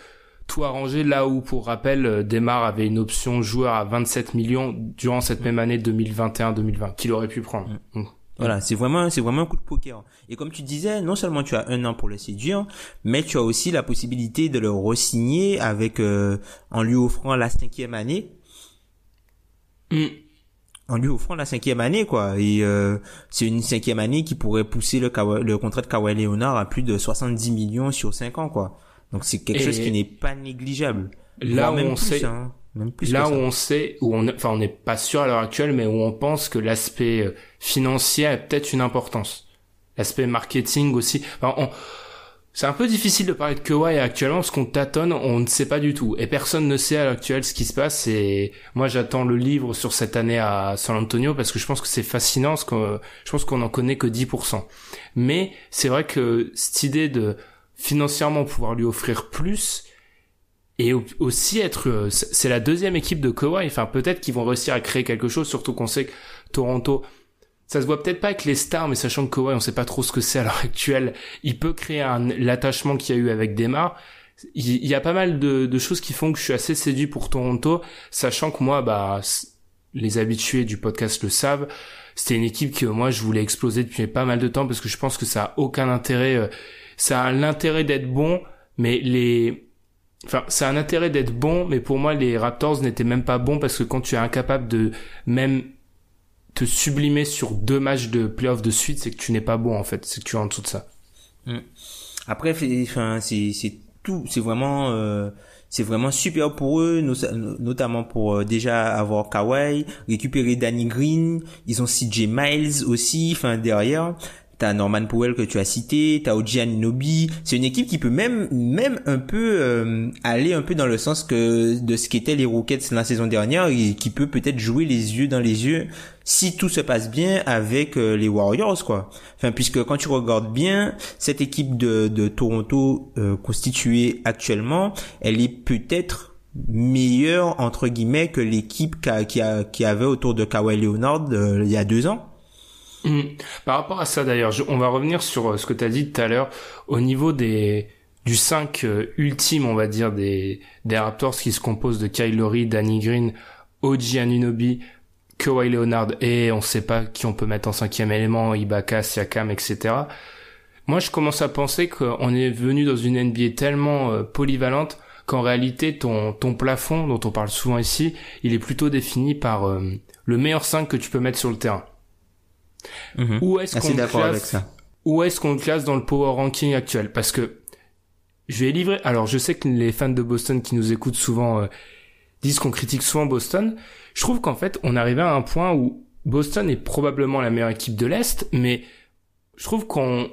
tout 0.46 0.64
arrangé 0.64 1.04
là 1.04 1.26
où, 1.26 1.40
pour 1.40 1.66
rappel, 1.66 2.06
euh, 2.06 2.22
Demar 2.22 2.64
avait 2.64 2.86
une 2.86 2.98
option 2.98 3.42
joueur 3.42 3.74
à 3.74 3.84
27 3.84 4.34
millions 4.34 4.74
durant 4.96 5.20
cette 5.20 5.42
même 5.42 5.58
année 5.58 5.78
2021-2020 5.78 6.94
qu'il 6.94 7.12
aurait 7.12 7.28
pu 7.28 7.40
prendre. 7.40 7.68
Donc, 7.94 8.06
Voilà, 8.38 8.60
c'est 8.60 8.74
vraiment 8.74 9.08
c'est 9.10 9.20
vraiment 9.20 9.42
un 9.42 9.46
coup 9.46 9.56
de 9.56 9.62
poker. 9.62 10.04
Et 10.28 10.36
comme 10.36 10.50
tu 10.50 10.62
disais, 10.62 11.00
non 11.00 11.16
seulement 11.16 11.42
tu 11.42 11.56
as 11.56 11.68
un 11.68 11.84
an 11.84 11.94
pour 11.94 12.08
le 12.08 12.18
séduire, 12.18 12.66
mais 13.02 13.22
tu 13.22 13.38
as 13.38 13.42
aussi 13.42 13.70
la 13.70 13.82
possibilité 13.82 14.48
de 14.48 14.58
le 14.58 14.70
re-signer 14.70 15.58
avec 15.58 16.00
euh, 16.00 16.38
en 16.70 16.82
lui 16.82 16.94
offrant 16.94 17.34
la 17.34 17.48
cinquième 17.48 17.94
année. 17.94 18.32
Mm. 19.90 20.06
En 20.88 20.98
lui 20.98 21.08
offrant 21.08 21.34
la 21.34 21.46
cinquième 21.46 21.80
année, 21.80 22.06
quoi. 22.06 22.38
Et 22.38 22.62
euh, 22.62 22.98
c'est 23.30 23.46
une 23.48 23.62
cinquième 23.62 23.98
année 23.98 24.22
qui 24.22 24.36
pourrait 24.36 24.64
pousser 24.64 25.00
le, 25.00 25.10
le 25.42 25.58
contrat 25.58 25.80
de 25.82 25.86
Kawhi 25.88 26.14
Leonard 26.14 26.56
à 26.56 26.68
plus 26.68 26.82
de 26.84 26.96
70 26.96 27.50
millions 27.50 27.90
sur 27.90 28.14
5 28.14 28.38
ans, 28.38 28.48
quoi. 28.48 28.78
Donc 29.16 29.24
c'est 29.24 29.38
quelque 29.38 29.60
Et 29.62 29.64
chose 29.64 29.78
qui 29.80 29.90
n'est 29.90 30.04
pas 30.04 30.34
négligeable. 30.34 31.10
Là 31.40 31.72
où 31.72 31.74
même 31.76 31.86
on 31.88 31.94
plus, 31.94 32.04
sait- 32.04 32.24
hein. 32.24 32.52
Même 32.74 32.92
plus 32.92 33.10
là 33.10 33.28
où 33.30 33.32
on 33.32 33.50
sait, 33.50 33.96
où 34.02 34.14
on, 34.14 34.28
enfin, 34.28 34.50
on 34.50 34.58
n'est 34.58 34.68
pas 34.68 34.98
sûr 34.98 35.22
à 35.22 35.26
l'heure 35.26 35.38
actuelle, 35.38 35.72
mais 35.72 35.86
où 35.86 36.02
on 36.02 36.12
pense 36.12 36.50
que 36.50 36.58
l'aspect 36.58 37.20
euh, 37.22 37.34
financier 37.58 38.26
a 38.26 38.36
peut-être 38.36 38.74
une 38.74 38.82
importance. 38.82 39.48
L'aspect 39.96 40.26
marketing 40.26 40.92
aussi. 40.92 41.24
Enfin, 41.40 41.54
on- 41.56 41.70
c'est 42.52 42.66
un 42.66 42.74
peu 42.74 42.86
difficile 42.86 43.24
de 43.26 43.32
parler 43.32 43.54
de 43.54 43.60
Kawhi 43.60 43.98
actuellement 43.98 44.36
parce 44.38 44.50
qu'on 44.50 44.64
tâtonne, 44.66 45.12
on 45.14 45.40
ne 45.40 45.46
sait 45.46 45.68
pas 45.68 45.78
du 45.80 45.92
tout. 45.94 46.16
Et 46.18 46.26
personne 46.26 46.68
ne 46.68 46.76
sait 46.76 46.96
à 46.98 47.04
l'heure 47.04 47.12
actuelle 47.14 47.44
ce 47.44 47.54
qui 47.54 47.64
se 47.64 47.72
passe. 47.74 48.06
Et 48.06 48.52
moi, 48.74 48.88
j'attends 48.88 49.24
le 49.24 49.36
livre 49.36 49.72
sur 49.74 49.92
cette 49.94 50.16
année 50.16 50.38
à 50.38 50.74
San 50.76 50.96
Antonio 50.96 51.34
parce 51.34 51.52
que 51.52 51.58
je 51.58 51.66
pense 51.66 51.80
que 51.82 51.86
c'est 51.88 52.02
fascinant, 52.02 52.50
parce 52.50 52.64
que 52.64 52.98
je 53.24 53.30
pense 53.30 53.44
qu'on 53.46 53.60
en 53.62 53.68
connaît 53.70 53.96
que 53.96 54.06
10%. 54.06 54.66
Mais 55.16 55.52
c'est 55.70 55.88
vrai 55.88 56.04
que 56.04 56.50
cette 56.54 56.82
idée 56.82 57.08
de 57.10 57.36
financièrement 57.76 58.44
pouvoir 58.44 58.74
lui 58.74 58.84
offrir 58.84 59.30
plus, 59.30 59.84
et 60.78 60.92
au- 60.92 61.04
aussi 61.20 61.58
être 61.60 61.88
euh, 61.88 62.10
c'est 62.10 62.48
la 62.48 62.60
deuxième 62.60 62.96
équipe 62.96 63.20
de 63.20 63.30
Kawhi. 63.30 63.66
Enfin 63.66 63.86
peut-être 63.86 64.20
qu'ils 64.20 64.34
vont 64.34 64.44
réussir 64.44 64.74
à 64.74 64.80
créer 64.80 65.04
quelque 65.04 65.28
chose 65.28 65.48
surtout 65.48 65.72
qu'on 65.72 65.86
sait 65.86 66.06
que 66.06 66.12
Toronto 66.52 67.02
ça 67.66 67.80
se 67.80 67.86
voit 67.86 68.02
peut-être 68.02 68.20
pas 68.20 68.28
avec 68.28 68.44
les 68.44 68.54
stars 68.54 68.88
mais 68.88 68.94
sachant 68.94 69.26
que 69.26 69.34
Kawhi 69.36 69.54
on 69.54 69.60
sait 69.60 69.72
pas 69.72 69.84
trop 69.86 70.02
ce 70.02 70.12
que 70.12 70.20
c'est 70.20 70.38
à 70.38 70.44
l'heure 70.44 70.60
actuelle 70.64 71.14
il 71.42 71.58
peut 71.58 71.72
créer 71.72 72.02
un 72.02 72.20
l'attachement 72.28 72.96
qu'il 72.96 73.16
y 73.16 73.18
a 73.18 73.22
eu 73.22 73.30
avec 73.30 73.54
Demar. 73.54 73.96
Il, 74.54 74.86
y 74.86 74.94
a 74.94 75.00
pas 75.00 75.14
mal 75.14 75.38
de, 75.38 75.64
de 75.64 75.78
choses 75.78 76.02
qui 76.02 76.12
font 76.12 76.30
que 76.30 76.38
je 76.38 76.44
suis 76.44 76.52
assez 76.52 76.74
séduit 76.74 77.06
pour 77.06 77.30
Toronto 77.30 77.80
sachant 78.10 78.50
que 78.50 78.62
moi 78.62 78.82
bah 78.82 79.22
les 79.94 80.18
habitués 80.18 80.64
du 80.66 80.76
podcast 80.76 81.22
le 81.22 81.30
savent 81.30 81.68
c'était 82.14 82.34
une 82.34 82.44
équipe 82.44 82.74
que 82.76 82.84
moi 82.86 83.10
je 83.10 83.22
voulais 83.22 83.42
exploser 83.42 83.82
depuis 83.82 84.06
pas 84.06 84.26
mal 84.26 84.38
de 84.38 84.48
temps 84.48 84.66
parce 84.66 84.80
que 84.82 84.88
je 84.90 84.98
pense 84.98 85.16
que 85.16 85.24
ça 85.24 85.42
a 85.44 85.54
aucun 85.58 85.88
intérêt 85.88 86.36
euh, 86.36 86.48
ça 86.96 87.22
a 87.24 87.32
l'intérêt 87.32 87.84
d'être 87.84 88.12
bon 88.12 88.40
mais 88.78 88.98
les 88.98 89.62
Enfin, 90.24 90.42
c'est 90.48 90.64
un 90.64 90.76
intérêt 90.76 91.10
d'être 91.10 91.30
bon, 91.32 91.66
mais 91.68 91.78
pour 91.78 91.98
moi, 91.98 92.12
les 92.14 92.36
Raptors 92.36 92.80
n'étaient 92.82 93.04
même 93.04 93.22
pas 93.22 93.38
bons 93.38 93.58
parce 93.60 93.78
que 93.78 93.84
quand 93.84 94.00
tu 94.00 94.16
es 94.16 94.18
incapable 94.18 94.66
de 94.66 94.90
même 95.26 95.62
te 96.54 96.64
sublimer 96.64 97.24
sur 97.24 97.52
deux 97.52 97.78
matchs 97.78 98.08
de 98.08 98.26
playoff 98.26 98.60
de 98.62 98.70
suite, 98.70 98.98
c'est 98.98 99.10
que 99.12 99.16
tu 99.18 99.30
n'es 99.30 99.42
pas 99.42 99.56
bon 99.58 99.76
en 99.76 99.84
fait, 99.84 100.04
c'est 100.04 100.24
que 100.24 100.28
tu 100.28 100.34
es 100.36 100.38
en 100.38 100.46
dessous 100.46 100.62
de 100.62 100.66
ça. 100.66 100.86
Après, 102.26 102.54
fait- 102.54 102.82
enfin, 102.82 103.20
c'est 103.20 103.52
tout, 104.02 104.24
c'est 104.28 104.40
vraiment 104.40 104.90
euh, 104.90 105.30
c'est 105.68 105.82
vraiment 105.82 106.10
super 106.10 106.56
pour 106.56 106.80
eux, 106.80 107.00
no- 107.02 107.14
notamment 107.58 108.02
pour 108.02 108.36
euh, 108.36 108.44
déjà 108.44 108.86
avoir 108.96 109.28
Kawhi, 109.30 109.84
récupérer 110.08 110.56
Danny 110.56 110.86
Green, 110.86 111.42
ils 111.66 111.82
ont 111.82 111.86
CJ 111.86 112.26
Miles 112.26 112.84
aussi, 112.86 113.32
enfin 113.36 113.58
derrière. 113.58 114.14
T'as 114.58 114.72
Norman 114.72 115.04
Powell 115.04 115.34
que 115.34 115.42
tu 115.42 115.58
as 115.58 115.66
cité, 115.66 116.22
t'as 116.24 116.34
Oji 116.34 116.60
Anunoby. 116.60 117.28
C'est 117.44 117.56
une 117.56 117.64
équipe 117.64 117.86
qui 117.88 117.98
peut 117.98 118.08
même 118.08 118.48
même 118.50 119.00
un 119.04 119.18
peu 119.18 119.36
euh, 119.60 120.08
aller 120.24 120.54
un 120.54 120.62
peu 120.62 120.74
dans 120.74 120.86
le 120.86 120.96
sens 120.96 121.24
que 121.24 121.78
de 121.78 121.96
ce 121.96 122.08
qu'étaient 122.08 122.36
les 122.36 122.46
Rockets 122.46 122.90
la 122.90 123.04
saison 123.04 123.26
dernière 123.26 123.66
et 123.66 123.94
qui 123.94 124.08
peut 124.08 124.26
peut-être 124.28 124.58
jouer 124.58 124.86
les 124.86 125.18
yeux 125.18 125.28
dans 125.28 125.40
les 125.40 125.66
yeux 125.66 125.88
si 126.24 126.56
tout 126.56 126.70
se 126.70 126.80
passe 126.80 127.10
bien 127.10 127.42
avec 127.44 127.98
euh, 127.98 128.16
les 128.16 128.28
Warriors 128.28 128.82
quoi. 128.82 129.10
Enfin 129.36 129.52
puisque 129.52 129.84
quand 129.84 129.98
tu 129.98 130.08
regardes 130.08 130.50
bien 130.54 130.94
cette 131.18 131.42
équipe 131.42 131.76
de, 131.76 132.08
de 132.08 132.26
Toronto 132.28 133.12
euh, 133.18 133.36
constituée 133.36 134.22
actuellement, 134.24 134.94
elle 135.20 135.38
est 135.42 135.48
peut-être 135.48 136.34
meilleure 136.68 137.60
entre 137.60 137.88
guillemets 137.88 138.28
que 138.28 138.40
l'équipe 138.40 138.96
qui, 139.02 139.26
qui, 139.26 139.40
a- 139.42 139.64
qui 139.64 139.84
avait 139.84 140.06
autour 140.06 140.34
de 140.34 140.44
Kawhi 140.46 140.78
Leonard 140.78 141.26
il 141.30 141.70
y 141.70 141.76
a 141.76 141.84
deux 141.84 142.06
ans. 142.06 142.24
Mhm. 143.06 143.36
Par 143.64 143.76
rapport 143.76 144.00
à 144.00 144.04
ça 144.04 144.24
d'ailleurs, 144.24 144.52
on 144.68 144.78
va 144.78 144.88
revenir 144.88 145.22
sur 145.22 145.52
euh, 145.52 145.56
ce 145.56 145.66
que 145.66 145.72
tu 145.72 145.84
as 145.84 145.88
dit 145.88 146.10
tout 146.10 146.20
à 146.20 146.28
l'heure 146.28 146.50
au 146.88 147.00
niveau 147.00 147.32
des 147.32 147.88
du 148.24 148.34
5 148.34 148.82
euh, 148.84 149.12
ultime, 149.16 149.66
on 149.66 149.74
va 149.74 149.86
dire 149.86 150.12
des 150.12 150.60
des 150.84 150.98
Raptors 150.98 151.36
qui 151.36 151.52
se 151.52 151.60
composent 151.60 152.00
de 152.00 152.08
Kyle 152.08 152.36
Danny 152.68 152.98
Green, 152.98 153.32
OG 153.82 154.16
Anunoby, 154.18 154.80
Kawhi 155.38 155.70
Leonard 155.70 156.08
et 156.20 156.50
on 156.50 156.60
sait 156.60 156.84
pas 156.84 157.04
qui 157.04 157.26
on 157.26 157.32
peut 157.32 157.46
mettre 157.46 157.68
en 157.68 157.72
cinquième 157.72 158.10
élément, 158.10 158.54
Ibaka, 158.54 159.02
Siakam, 159.04 159.50
etc. 159.52 159.94
Moi, 160.88 161.00
je 161.00 161.10
commence 161.10 161.42
à 161.42 161.48
penser 161.48 161.88
qu'on 161.88 162.34
est 162.34 162.50
venu 162.50 162.84
dans 162.84 162.96
une 162.96 163.22
NBA 163.22 163.50
tellement 163.56 164.10
euh, 164.10 164.22
polyvalente 164.24 164.98
qu'en 165.26 165.42
réalité, 165.42 165.98
ton, 165.98 166.32
ton 166.32 166.54
plafond, 166.54 167.06
dont 167.06 167.20
on 167.24 167.32
parle 167.32 167.48
souvent 167.48 167.78
ici, 167.78 168.14
il 168.42 168.52
est 168.52 168.60
plutôt 168.60 168.90
défini 168.90 169.34
par 169.34 169.66
le 170.24 170.38
meilleur 170.38 170.64
5 170.64 170.86
que 170.86 170.96
tu 170.96 171.10
peux 171.10 171.18
mettre 171.18 171.38
sur 171.38 171.50
le 171.50 171.56
terrain. 171.56 171.84
Mhm. 173.16 173.38
Où 173.42 173.60
est-ce 173.60 173.76
Assez 173.76 173.92
qu'on 173.92 173.96
le 173.96 174.06
classe 174.06 174.24
avec 174.24 174.42
ça. 174.42 174.72
Où 175.04 175.22
est-ce 175.22 175.40
qu'on 175.40 175.56
classe 175.56 175.84
dans 175.84 175.96
le 175.96 176.04
power 176.04 176.32
ranking 176.32 176.74
actuel? 176.74 177.12
Parce 177.12 177.32
que 177.32 177.60
je 178.48 178.64
vais 178.64 178.72
livrer. 178.72 179.00
Alors, 179.04 179.26
je 179.26 179.38
sais 179.38 179.54
que 179.54 179.68
les 179.68 179.92
fans 179.92 180.08
de 180.08 180.22
Boston 180.22 180.62
qui 180.62 180.74
nous 180.74 180.92
écoutent 180.92 181.16
souvent 181.16 181.60
euh, 181.60 181.66
disent 182.42 182.58
qu'on 182.58 182.70
critique 182.70 183.02
souvent 183.02 183.26
Boston. 183.26 183.76
Je 184.14 184.22
trouve 184.22 184.40
qu'en 184.40 184.54
fait, 184.54 184.78
on 184.82 184.96
arrivait 184.96 185.22
à 185.22 185.34
un 185.34 185.42
point 185.42 185.72
où 185.72 186.04
Boston 186.24 186.68
est 186.70 186.76
probablement 186.76 187.40
la 187.40 187.50
meilleure 187.50 187.70
équipe 187.70 187.96
de 187.96 188.06
l'Est, 188.06 188.48
mais 188.52 188.82
je 189.56 189.64
trouve 189.64 189.86
qu'on 189.86 190.28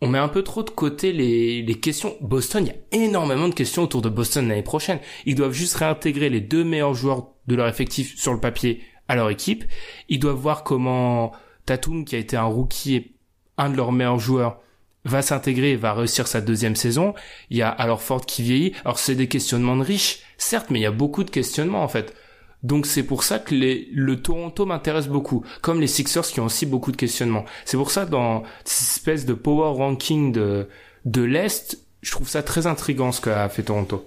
on 0.00 0.08
met 0.08 0.18
un 0.18 0.28
peu 0.28 0.42
trop 0.42 0.62
de 0.62 0.70
côté 0.70 1.12
les, 1.12 1.62
les 1.62 1.74
questions. 1.74 2.16
Boston, 2.20 2.64
il 2.64 2.68
y 2.68 2.70
a 2.70 3.04
énormément 3.04 3.48
de 3.48 3.54
questions 3.54 3.82
autour 3.82 4.02
de 4.02 4.08
Boston 4.08 4.48
l'année 4.48 4.62
prochaine. 4.62 4.98
Ils 5.24 5.34
doivent 5.34 5.52
juste 5.52 5.74
réintégrer 5.76 6.28
les 6.28 6.40
deux 6.40 6.64
meilleurs 6.64 6.94
joueurs 6.94 7.28
de 7.46 7.54
leur 7.54 7.68
effectif 7.68 8.18
sur 8.18 8.32
le 8.32 8.40
papier 8.40 8.82
à 9.08 9.16
leur 9.16 9.30
équipe. 9.30 9.64
Ils 10.08 10.18
doivent 10.18 10.36
voir 10.36 10.64
comment 10.64 11.32
Tatum, 11.66 12.04
qui 12.04 12.16
a 12.16 12.18
été 12.18 12.36
un 12.36 12.44
rookie 12.44 12.96
et 12.96 13.12
un 13.58 13.70
de 13.70 13.76
leurs 13.76 13.92
meilleurs 13.92 14.18
joueurs, 14.18 14.60
va 15.04 15.22
s'intégrer 15.22 15.72
et 15.72 15.76
va 15.76 15.92
réussir 15.92 16.26
sa 16.26 16.40
deuxième 16.40 16.76
saison. 16.76 17.14
Il 17.50 17.56
y 17.56 17.62
a 17.62 17.68
alors 17.68 18.02
Ford 18.02 18.24
qui 18.24 18.42
vieillit. 18.42 18.72
Alors 18.84 18.98
c'est 18.98 19.14
des 19.14 19.28
questionnements 19.28 19.76
de 19.76 19.82
riches, 19.82 20.20
certes, 20.36 20.70
mais 20.70 20.80
il 20.80 20.82
y 20.82 20.86
a 20.86 20.90
beaucoup 20.92 21.24
de 21.24 21.30
questionnements 21.30 21.82
en 21.82 21.88
fait. 21.88 22.14
Donc 22.62 22.86
c'est 22.86 23.04
pour 23.04 23.22
ça 23.22 23.38
que 23.38 23.54
les, 23.54 23.88
le 23.92 24.20
Toronto 24.20 24.66
m'intéresse 24.66 25.06
beaucoup, 25.08 25.44
comme 25.60 25.80
les 25.80 25.86
Sixers 25.86 26.26
qui 26.26 26.40
ont 26.40 26.46
aussi 26.46 26.66
beaucoup 26.66 26.90
de 26.90 26.96
questionnements. 26.96 27.44
C'est 27.64 27.76
pour 27.76 27.90
ça 27.90 28.06
dans 28.06 28.42
cette 28.64 28.88
espèce 28.88 29.26
de 29.26 29.34
power 29.34 29.76
ranking 29.76 30.32
de 30.32 30.68
de 31.04 31.22
l'est, 31.22 31.78
je 32.02 32.10
trouve 32.10 32.28
ça 32.28 32.42
très 32.42 32.66
intriguant 32.66 33.12
ce 33.12 33.20
qu'a 33.20 33.48
fait 33.48 33.62
Toronto. 33.62 34.04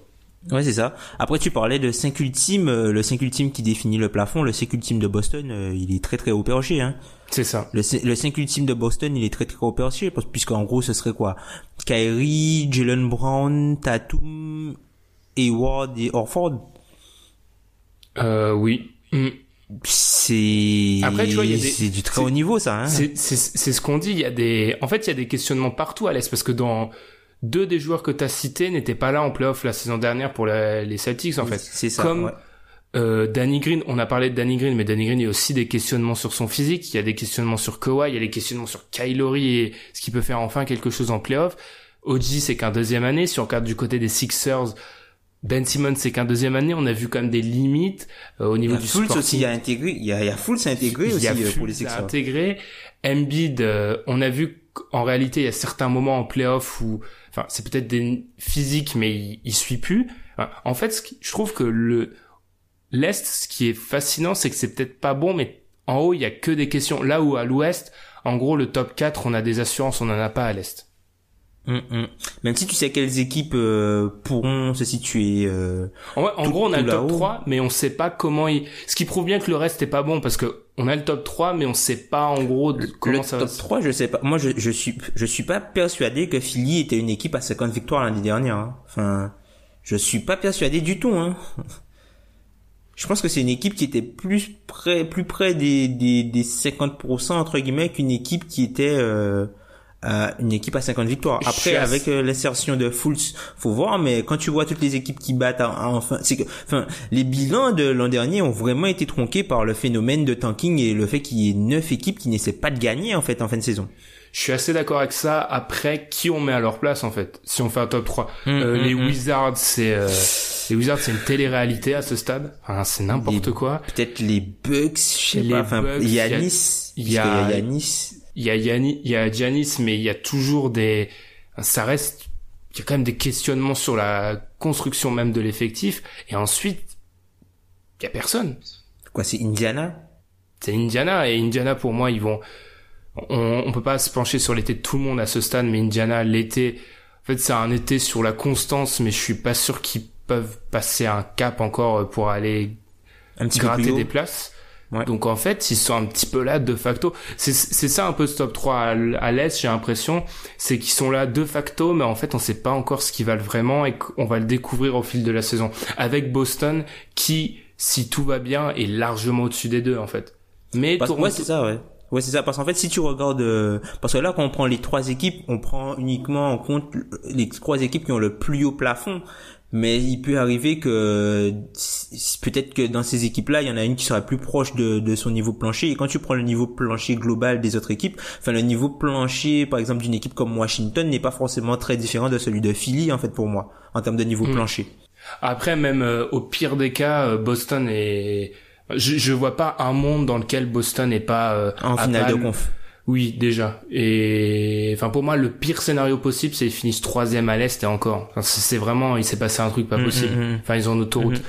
Ouais, 0.50 0.62
c'est 0.62 0.72
ça. 0.72 0.94
Après, 1.18 1.38
tu 1.38 1.50
parlais 1.50 1.78
de 1.78 1.92
5 1.92 2.18
ultimes, 2.20 2.68
euh, 2.68 2.92
le 2.92 3.02
5 3.02 3.20
ultime 3.20 3.52
qui 3.52 3.62
définit 3.62 3.98
le 3.98 4.08
plafond, 4.08 4.42
le 4.42 4.52
5 4.52 4.72
ultime 4.72 4.98
de 4.98 5.06
Boston, 5.06 5.50
euh, 5.50 5.74
il 5.74 5.94
est 5.94 6.02
très 6.02 6.16
très 6.16 6.30
haut 6.30 6.42
perché, 6.42 6.80
hein. 6.80 6.94
C'est 7.30 7.44
ça. 7.44 7.68
Le, 7.72 7.82
le 8.04 8.14
5 8.14 8.36
ultime 8.38 8.66
de 8.66 8.74
Boston, 8.74 9.16
il 9.16 9.24
est 9.24 9.32
très 9.32 9.46
très 9.46 9.56
parce- 10.10 10.26
puisqu'en 10.26 10.64
gros, 10.64 10.82
ce 10.82 10.92
serait 10.92 11.12
quoi? 11.12 11.36
Kyrie, 11.86 12.68
Jalen 12.72 13.08
Brown, 13.08 13.78
Tatum, 13.80 14.74
Hayward 15.36 15.96
et 15.98 16.10
Orford. 16.12 16.72
Euh, 18.18 18.52
oui. 18.52 18.90
Mm. 19.12 19.28
C'est, 19.84 21.00
Après, 21.04 21.28
tu 21.28 21.34
vois, 21.34 21.44
il 21.44 21.52
y 21.52 21.54
a 21.54 21.56
des- 21.62 21.62
c'est 21.70 21.88
du 21.90 22.02
très 22.02 22.20
haut 22.22 22.30
niveau, 22.30 22.58
ça, 22.58 22.82
hein. 22.82 22.86
C'est 22.88 23.16
c'est 23.16 23.36
c'est 23.36 23.72
ce 23.72 23.80
qu'on 23.80 23.98
dit. 23.98 24.10
Il 24.10 24.18
y 24.18 24.24
a 24.24 24.30
des, 24.32 24.74
en 24.80 24.88
fait, 24.88 25.06
il 25.06 25.08
y 25.08 25.12
a 25.12 25.14
des 25.14 25.28
questionnements 25.28 25.70
partout 25.70 26.08
à 26.08 26.12
l'est 26.12 26.28
parce 26.28 26.42
que 26.42 26.50
dans 26.50 26.90
deux 27.44 27.66
des 27.66 27.78
joueurs 27.78 28.02
que 28.02 28.10
tu 28.10 28.24
as 28.24 28.28
cités 28.28 28.70
n'étaient 28.70 28.96
pas 28.96 29.12
là 29.12 29.22
en 29.22 29.30
playoff 29.30 29.62
la 29.62 29.72
saison 29.72 29.96
dernière 29.96 30.32
pour 30.32 30.46
la- 30.46 30.82
les 30.84 30.98
Celtics 30.98 31.38
en 31.38 31.46
fait. 31.46 31.58
C'est 31.58 31.88
ça, 31.88 32.02
Comme 32.02 32.24
ouais. 32.24 32.32
Euh, 32.96 33.26
Danny 33.28 33.60
Green, 33.60 33.82
on 33.86 33.98
a 33.98 34.06
parlé 34.06 34.30
de 34.30 34.34
Danny 34.34 34.56
Green, 34.56 34.74
mais 34.74 34.84
Danny 34.84 35.06
Green, 35.06 35.20
il 35.20 35.22
y 35.22 35.26
a 35.26 35.28
aussi 35.30 35.54
des 35.54 35.68
questionnements 35.68 36.16
sur 36.16 36.32
son 36.32 36.48
physique, 36.48 36.92
il 36.92 36.96
y 36.96 36.98
a 36.98 37.02
des 37.04 37.14
questionnements 37.14 37.56
sur 37.56 37.78
Kawhi, 37.78 38.10
il 38.10 38.14
y 38.14 38.16
a 38.16 38.20
des 38.20 38.30
questionnements 38.30 38.66
sur 38.66 38.90
Kylori 38.90 39.58
et 39.58 39.72
ce 39.92 40.00
qui 40.00 40.10
peut 40.10 40.22
faire 40.22 40.40
enfin 40.40 40.64
quelque 40.64 40.90
chose 40.90 41.10
en 41.12 41.20
playoff. 41.20 41.56
OG, 42.02 42.22
c'est 42.22 42.56
qu'un 42.56 42.70
deuxième 42.72 43.04
année. 43.04 43.26
Si 43.28 43.38
on 43.38 43.44
regarde 43.44 43.64
du 43.64 43.76
côté 43.76 43.98
des 44.00 44.08
Sixers, 44.08 44.74
Ben 45.42 45.64
Simmons, 45.64 45.94
c'est 45.96 46.10
qu'un 46.10 46.24
deuxième 46.24 46.56
année. 46.56 46.74
On 46.74 46.84
a 46.86 46.92
vu 46.92 47.08
quand 47.08 47.20
même 47.20 47.30
des 47.30 47.42
limites 47.42 48.08
euh, 48.40 48.46
au 48.46 48.58
niveau 48.58 48.74
Il 48.74 48.76
y 48.76 48.78
a 48.78 48.80
du 48.82 48.88
Fultz 48.88 49.04
sporting. 49.10 49.18
aussi 49.18 49.44
à 49.44 49.50
intégrer. 49.50 49.90
Il 49.92 50.04
y 50.04 50.12
a, 50.12 50.20
il 50.20 50.26
y 50.26 50.30
a 50.30 50.36
Fultz 50.36 50.66
à 50.66 50.70
intégrer 50.70 51.06
Il 51.08 51.14
aussi 51.14 51.24
y 51.26 51.28
a 51.28 51.32
euh, 51.32 51.34
pour 51.36 51.44
Fultz 51.52 51.66
les 51.80 51.86
à 51.86 51.88
Sixers. 51.90 52.04
intégrer. 52.04 52.58
Embiid, 53.04 53.60
euh, 53.60 53.98
on 54.06 54.20
a 54.20 54.28
vu 54.30 54.62
qu'en 54.72 55.04
réalité, 55.04 55.42
il 55.42 55.44
y 55.44 55.48
a 55.48 55.52
certains 55.52 55.88
moments 55.88 56.18
en 56.18 56.24
playoff 56.24 56.80
où, 56.80 57.00
enfin, 57.30 57.44
c'est 57.48 57.68
peut-être 57.68 57.86
des 57.86 58.24
physiques, 58.38 58.94
mais 58.94 59.12
il, 59.14 59.40
il 59.44 59.54
suit 59.54 59.76
plus. 59.78 60.08
Enfin, 60.36 60.50
en 60.64 60.74
fait, 60.74 60.90
ce 60.90 61.02
qui- 61.02 61.18
je 61.20 61.30
trouve 61.30 61.52
que 61.54 61.64
le 61.64 62.14
l'est, 62.92 63.24
ce 63.26 63.48
qui 63.48 63.68
est 63.68 63.74
fascinant, 63.74 64.34
c'est 64.34 64.50
que 64.50 64.56
c'est 64.56 64.74
peut-être 64.74 65.00
pas 65.00 65.14
bon, 65.14 65.34
mais 65.34 65.62
en 65.86 65.98
haut, 65.98 66.14
il 66.14 66.20
y 66.20 66.24
a 66.24 66.30
que 66.30 66.50
des 66.50 66.68
questions. 66.68 67.02
Là 67.02 67.20
où 67.22 67.36
à 67.36 67.44
l'ouest, 67.44 67.92
en 68.24 68.36
gros, 68.36 68.56
le 68.56 68.66
top 68.66 68.94
4, 68.94 69.26
on 69.26 69.34
a 69.34 69.42
des 69.42 69.60
assurances, 69.60 70.00
on 70.00 70.08
en 70.10 70.18
a 70.20 70.28
pas 70.28 70.44
à 70.46 70.52
l'est. 70.52 70.86
Hum, 71.66 71.82
hum. 71.90 72.06
Même 72.42 72.56
si 72.56 72.66
tu 72.66 72.74
sais 72.74 72.90
quelles 72.90 73.18
équipes 73.18 73.52
euh, 73.54 74.08
pourront 74.24 74.72
se 74.72 74.84
situer. 74.84 75.44
euh, 75.46 75.88
En, 76.16 76.22
en 76.24 76.44
Tout- 76.44 76.50
gros, 76.50 76.66
on 76.68 76.72
a 76.72 76.80
le 76.80 76.86
top 76.86 76.94
là-haut. 77.08 77.08
3, 77.18 77.44
mais 77.46 77.60
on 77.60 77.68
sait 77.68 77.90
pas 77.90 78.08
comment 78.08 78.48
il... 78.48 78.66
Ce 78.86 78.96
qui 78.96 79.04
prouve 79.04 79.26
bien 79.26 79.38
que 79.38 79.50
le 79.50 79.56
reste 79.56 79.82
est 79.82 79.86
pas 79.86 80.02
bon, 80.02 80.20
parce 80.22 80.36
que 80.38 80.64
on 80.78 80.88
a 80.88 80.96
le 80.96 81.04
top 81.04 81.22
3, 81.22 81.52
mais 81.52 81.66
on 81.66 81.74
sait 81.74 81.98
pas, 82.08 82.24
en 82.26 82.42
gros, 82.44 82.72
de- 82.72 82.86
comment 82.86 83.18
le 83.18 83.22
ça 83.22 83.38
top 83.38 83.48
va 83.48 83.54
se... 83.54 83.58
3, 83.58 83.80
je 83.82 83.90
sais 83.90 84.08
pas. 84.08 84.20
Moi, 84.22 84.38
je, 84.38 84.50
je 84.56 84.70
suis, 84.70 84.96
je 85.14 85.26
suis 85.26 85.42
pas 85.42 85.60
persuadé 85.60 86.28
que 86.30 86.40
Philly 86.40 86.80
était 86.80 86.96
une 86.98 87.10
équipe 87.10 87.34
à 87.34 87.42
50 87.42 87.72
victoires 87.72 88.04
l'année 88.04 88.22
dernière. 88.22 88.56
hein. 88.56 88.76
Enfin, 88.86 89.34
je 89.82 89.96
suis 89.96 90.20
pas 90.20 90.38
persuadé 90.38 90.80
du 90.80 90.98
tout. 90.98 91.12
Hein. 91.14 91.36
Je 93.00 93.06
pense 93.06 93.22
que 93.22 93.28
c'est 93.28 93.40
une 93.40 93.48
équipe 93.48 93.74
qui 93.74 93.84
était 93.84 94.02
plus 94.02 94.50
près, 94.66 95.04
plus 95.06 95.24
près 95.24 95.54
des, 95.54 95.88
des, 95.88 96.22
des 96.22 96.42
50% 96.42 97.32
entre 97.32 97.58
guillemets 97.58 97.88
qu'une 97.88 98.10
équipe 98.10 98.46
qui 98.46 98.62
était 98.62 98.90
euh, 98.94 99.46
à- 100.02 100.34
une 100.38 100.52
équipe 100.52 100.76
à 100.76 100.82
50 100.82 101.08
victoires. 101.08 101.40
Après, 101.46 101.76
avec 101.76 102.08
euh, 102.08 102.20
l'insertion 102.20 102.76
de 102.76 102.90
Fultz, 102.90 103.32
faut 103.56 103.70
voir. 103.72 103.98
Mais 103.98 104.22
quand 104.22 104.36
tu 104.36 104.50
vois 104.50 104.66
toutes 104.66 104.82
les 104.82 104.96
équipes 104.96 105.18
qui 105.18 105.32
battent, 105.32 105.62
en- 105.62 105.70
en- 105.74 105.96
enfin, 105.96 106.18
c'est 106.22 106.36
que, 106.36 106.42
enfin, 106.66 106.86
les 107.10 107.24
bilans 107.24 107.72
de 107.72 107.84
l'an 107.88 108.08
dernier 108.08 108.42
ont 108.42 108.50
vraiment 108.50 108.86
été 108.86 109.06
tronqués 109.06 109.44
par 109.44 109.64
le 109.64 109.72
phénomène 109.72 110.26
de 110.26 110.34
tanking 110.34 110.78
et 110.78 110.92
le 110.92 111.06
fait 111.06 111.20
qu'il 111.22 111.38
y 111.38 111.48
ait 111.50 111.54
neuf 111.54 111.92
équipes 111.92 112.18
qui 112.18 112.28
n'essaient 112.28 112.52
pas 112.52 112.70
de 112.70 112.78
gagner 112.78 113.14
en 113.14 113.22
fait 113.22 113.40
en 113.40 113.48
fin 113.48 113.56
de 113.56 113.62
saison. 113.62 113.88
Je 114.32 114.40
suis 114.40 114.52
assez 114.52 114.74
d'accord 114.74 114.98
avec 114.98 115.12
ça. 115.12 115.40
Après, 115.40 116.06
qui 116.10 116.28
on 116.28 116.38
met 116.40 116.52
à 116.52 116.60
leur 116.60 116.78
place, 116.78 117.02
en 117.02 117.10
fait, 117.10 117.40
si 117.44 117.62
on 117.62 117.70
fait 117.70 117.80
un 117.80 117.86
top 117.86 118.04
3 118.04 118.30
Euh, 118.46 118.76
hum, 118.76 118.82
Les 118.84 118.92
hum. 118.94 119.06
Wizards, 119.06 119.56
c'est... 119.56 119.94
euh, 119.94 120.06
Les 120.70 120.76
Wizards, 120.76 120.98
c'est 121.00 121.10
une 121.10 121.18
télé-réalité 121.24 121.94
à 121.94 122.02
ce 122.02 122.16
stade. 122.16 122.54
Enfin, 122.62 122.84
c'est 122.84 123.04
n'importe 123.04 123.50
quoi. 123.50 123.82
Peut-être 123.94 124.20
les 124.20 124.40
Bucks, 124.40 124.96
je 124.96 125.30
sais 125.30 125.40
Les 125.40 125.50
pas. 125.50 125.60
Enfin, 125.62 125.82
Bucks, 125.82 125.98
il 126.02 126.08
y 126.10 126.20
a- 126.20 126.28
Yanis, 126.28 126.92
il 126.96 127.12
y 127.12 127.18
a- 127.18 127.50
Yanis. 127.50 128.12
Il 128.36 128.44
y 128.44 128.50
a 128.50 128.56
Yanni, 128.56 129.00
il 129.04 129.10
y 129.10 129.16
a 129.16 129.30
Giannis, 129.30 129.76
mais 129.80 129.96
il 129.96 130.02
y 130.02 130.08
a 130.08 130.14
toujours 130.14 130.70
des... 130.70 131.08
Ça 131.58 131.84
reste... 131.84 132.26
Il 132.72 132.78
y 132.78 132.82
a 132.82 132.84
quand 132.84 132.94
même 132.94 133.04
des 133.04 133.16
questionnements 133.16 133.74
sur 133.74 133.96
la 133.96 134.36
construction 134.60 135.10
même 135.10 135.32
de 135.32 135.40
l'effectif. 135.40 136.02
Et 136.28 136.36
ensuite, 136.36 136.96
il 138.00 138.04
y 138.04 138.06
a 138.06 138.10
personne. 138.10 138.56
Quoi, 139.12 139.24
c'est 139.24 139.40
Indiana? 139.42 139.96
C'est 140.60 140.72
Indiana 140.74 141.28
et 141.28 141.38
Indiana 141.40 141.74
pour 141.74 141.92
moi 141.94 142.10
ils 142.10 142.20
vont 142.20 142.38
on, 143.30 143.64
on 143.66 143.72
peut 143.72 143.82
pas 143.82 143.98
se 143.98 144.10
pencher 144.10 144.38
sur 144.38 144.54
l'été 144.54 144.74
de 144.74 144.80
tout 144.80 144.98
le 144.98 145.02
monde 145.02 145.18
à 145.18 145.24
ce 145.26 145.40
stade 145.40 145.64
mais 145.64 145.80
Indiana 145.80 146.22
l'été 146.22 146.78
en 147.22 147.26
fait 147.26 147.38
c'est 147.38 147.54
un 147.54 147.70
été 147.70 147.98
sur 147.98 148.22
la 148.22 148.32
constance 148.32 149.00
mais 149.00 149.10
je 149.10 149.16
suis 149.18 149.34
pas 149.34 149.54
sûr 149.54 149.80
qu'ils 149.80 150.02
peuvent 150.30 150.58
passer 150.70 151.06
un 151.06 151.22
cap 151.22 151.60
encore 151.60 152.08
pour 152.10 152.30
aller 152.30 152.76
Un 153.38 153.48
petit 153.48 153.58
gratter 153.58 153.92
des 153.92 154.04
places 154.04 154.52
Ouais. 154.92 155.04
donc 155.04 155.24
en 155.26 155.36
fait 155.36 155.70
ils 155.70 155.76
sont 155.76 155.94
un 155.94 156.04
petit 156.04 156.26
peu 156.26 156.42
là 156.42 156.58
de 156.58 156.74
facto 156.74 157.12
c'est 157.36 157.52
ça 157.52 158.08
un 158.08 158.12
peu 158.12 158.26
ce 158.26 158.38
top 158.38 158.52
3 158.52 158.74
à, 158.76 158.92
l- 158.94 159.16
à 159.20 159.30
l'est 159.30 159.60
j'ai 159.60 159.68
l'impression 159.68 160.24
c'est 160.58 160.80
qu'ils 160.80 160.90
sont 160.90 161.12
là 161.12 161.26
de 161.26 161.44
facto 161.44 161.92
mais 161.94 162.02
en 162.02 162.16
fait 162.16 162.34
on 162.34 162.40
sait 162.40 162.60
pas 162.60 162.72
encore 162.72 163.00
ce 163.00 163.12
qu'ils 163.12 163.24
valent 163.26 163.40
vraiment 163.52 163.86
et 163.86 163.96
qu'on 163.96 164.24
va 164.24 164.40
le 164.40 164.46
découvrir 164.46 164.96
au 164.96 165.04
fil 165.04 165.22
de 165.22 165.30
la 165.30 165.42
saison 165.42 165.70
avec 165.96 166.32
Boston 166.32 166.82
qui 167.14 167.60
si 167.76 168.08
tout 168.10 168.24
va 168.24 168.40
bien 168.40 168.70
est 168.70 168.88
largement 168.88 169.44
au-dessus 169.44 169.68
des 169.68 169.80
deux 169.80 169.96
en 169.96 170.08
fait 170.08 170.34
mais 170.74 170.98
Parce, 170.98 171.10
Toronto- 171.12 171.22
ouais, 171.24 171.30
c'est 171.30 171.44
ça, 171.44 171.62
ouais. 171.64 171.78
Ouais, 172.10 172.20
c'est 172.20 172.32
ça. 172.32 172.42
Parce 172.42 172.56
qu'en 172.56 172.64
fait, 172.64 172.74
si 172.74 172.88
tu 172.88 172.98
regardes, 172.98 173.40
euh, 173.40 173.78
parce 174.00 174.12
que 174.14 174.18
là, 174.18 174.32
quand 174.34 174.42
on 174.44 174.50
prend 174.50 174.66
les 174.66 174.78
trois 174.78 175.08
équipes, 175.10 175.44
on 175.46 175.58
prend 175.60 175.96
uniquement 175.96 176.52
en 176.52 176.58
compte 176.58 176.92
les 177.24 177.48
trois 177.48 177.80
équipes 177.82 178.04
qui 178.04 178.10
ont 178.12 178.18
le 178.18 178.36
plus 178.36 178.64
haut 178.64 178.72
plafond. 178.72 179.22
Mais 179.72 179.98
il 179.98 180.20
peut 180.20 180.38
arriver 180.38 180.80
que 180.80 181.52
peut-être 182.42 182.74
que 182.74 182.86
dans 182.86 183.04
ces 183.04 183.24
équipes-là, 183.24 183.62
il 183.62 183.68
y 183.68 183.70
en 183.70 183.76
a 183.76 183.84
une 183.84 183.94
qui 183.94 184.04
sera 184.04 184.20
plus 184.20 184.38
proche 184.38 184.74
de, 184.74 184.98
de 184.98 185.14
son 185.14 185.30
niveau 185.30 185.52
plancher. 185.52 185.90
Et 185.90 185.94
quand 185.96 186.08
tu 186.08 186.18
prends 186.18 186.34
le 186.34 186.42
niveau 186.42 186.66
plancher 186.66 187.14
global 187.14 187.60
des 187.60 187.76
autres 187.76 187.90
équipes, 187.92 188.20
enfin 188.40 188.50
le 188.52 188.62
niveau 188.62 188.88
plancher, 188.88 189.66
par 189.66 189.78
exemple, 189.78 190.02
d'une 190.02 190.14
équipe 190.14 190.34
comme 190.34 190.56
Washington 190.58 191.08
n'est 191.08 191.20
pas 191.20 191.30
forcément 191.30 191.76
très 191.76 191.96
différent 191.96 192.28
de 192.28 192.38
celui 192.38 192.60
de 192.60 192.72
Philly, 192.72 193.12
en 193.12 193.18
fait, 193.18 193.32
pour 193.32 193.46
moi, 193.46 193.72
en 193.94 194.00
termes 194.02 194.16
de 194.16 194.24
niveau 194.24 194.46
Mm. 194.46 194.52
plancher. 194.54 194.86
Après, 195.42 195.76
même 195.76 196.02
euh, 196.02 196.26
au 196.32 196.40
pire 196.40 196.76
des 196.76 196.92
cas, 196.92 197.26
euh, 197.26 197.38
Boston 197.38 197.88
est. 197.88 198.52
Je, 198.96 199.18
je 199.18 199.32
vois 199.32 199.56
pas 199.56 199.76
un 199.78 199.92
monde 199.92 200.26
dans 200.26 200.38
lequel 200.38 200.66
Boston 200.66 201.10
n'est 201.10 201.20
pas 201.20 201.52
euh, 201.54 201.70
En 201.82 201.96
finale 201.96 202.32
de 202.32 202.34
conf. 202.34 202.72
Oui, 203.10 203.32
déjà. 203.38 203.80
Et 203.90 204.92
enfin, 204.94 205.10
pour 205.10 205.22
moi, 205.24 205.36
le 205.36 205.50
pire 205.50 205.82
scénario 205.82 206.16
possible, 206.16 206.54
c'est 206.54 206.66
qu'ils 206.66 206.72
finissent 206.74 207.00
troisième 207.00 207.48
à 207.48 207.56
l'est 207.56 207.82
et 207.82 207.86
encore. 207.86 208.28
Enfin, 208.30 208.42
c'est 208.42 208.78
vraiment, 208.78 209.16
il 209.16 209.24
s'est 209.24 209.38
passé 209.38 209.62
un 209.62 209.70
truc 209.70 209.88
pas 209.88 209.98
Mm, 209.98 210.04
possible. 210.04 210.36
mm, 210.36 210.52
mm. 210.52 210.58
Enfin, 210.62 210.76
ils 210.76 210.88
ont 210.88 210.94
une 210.94 211.00
autoroute. 211.02 211.42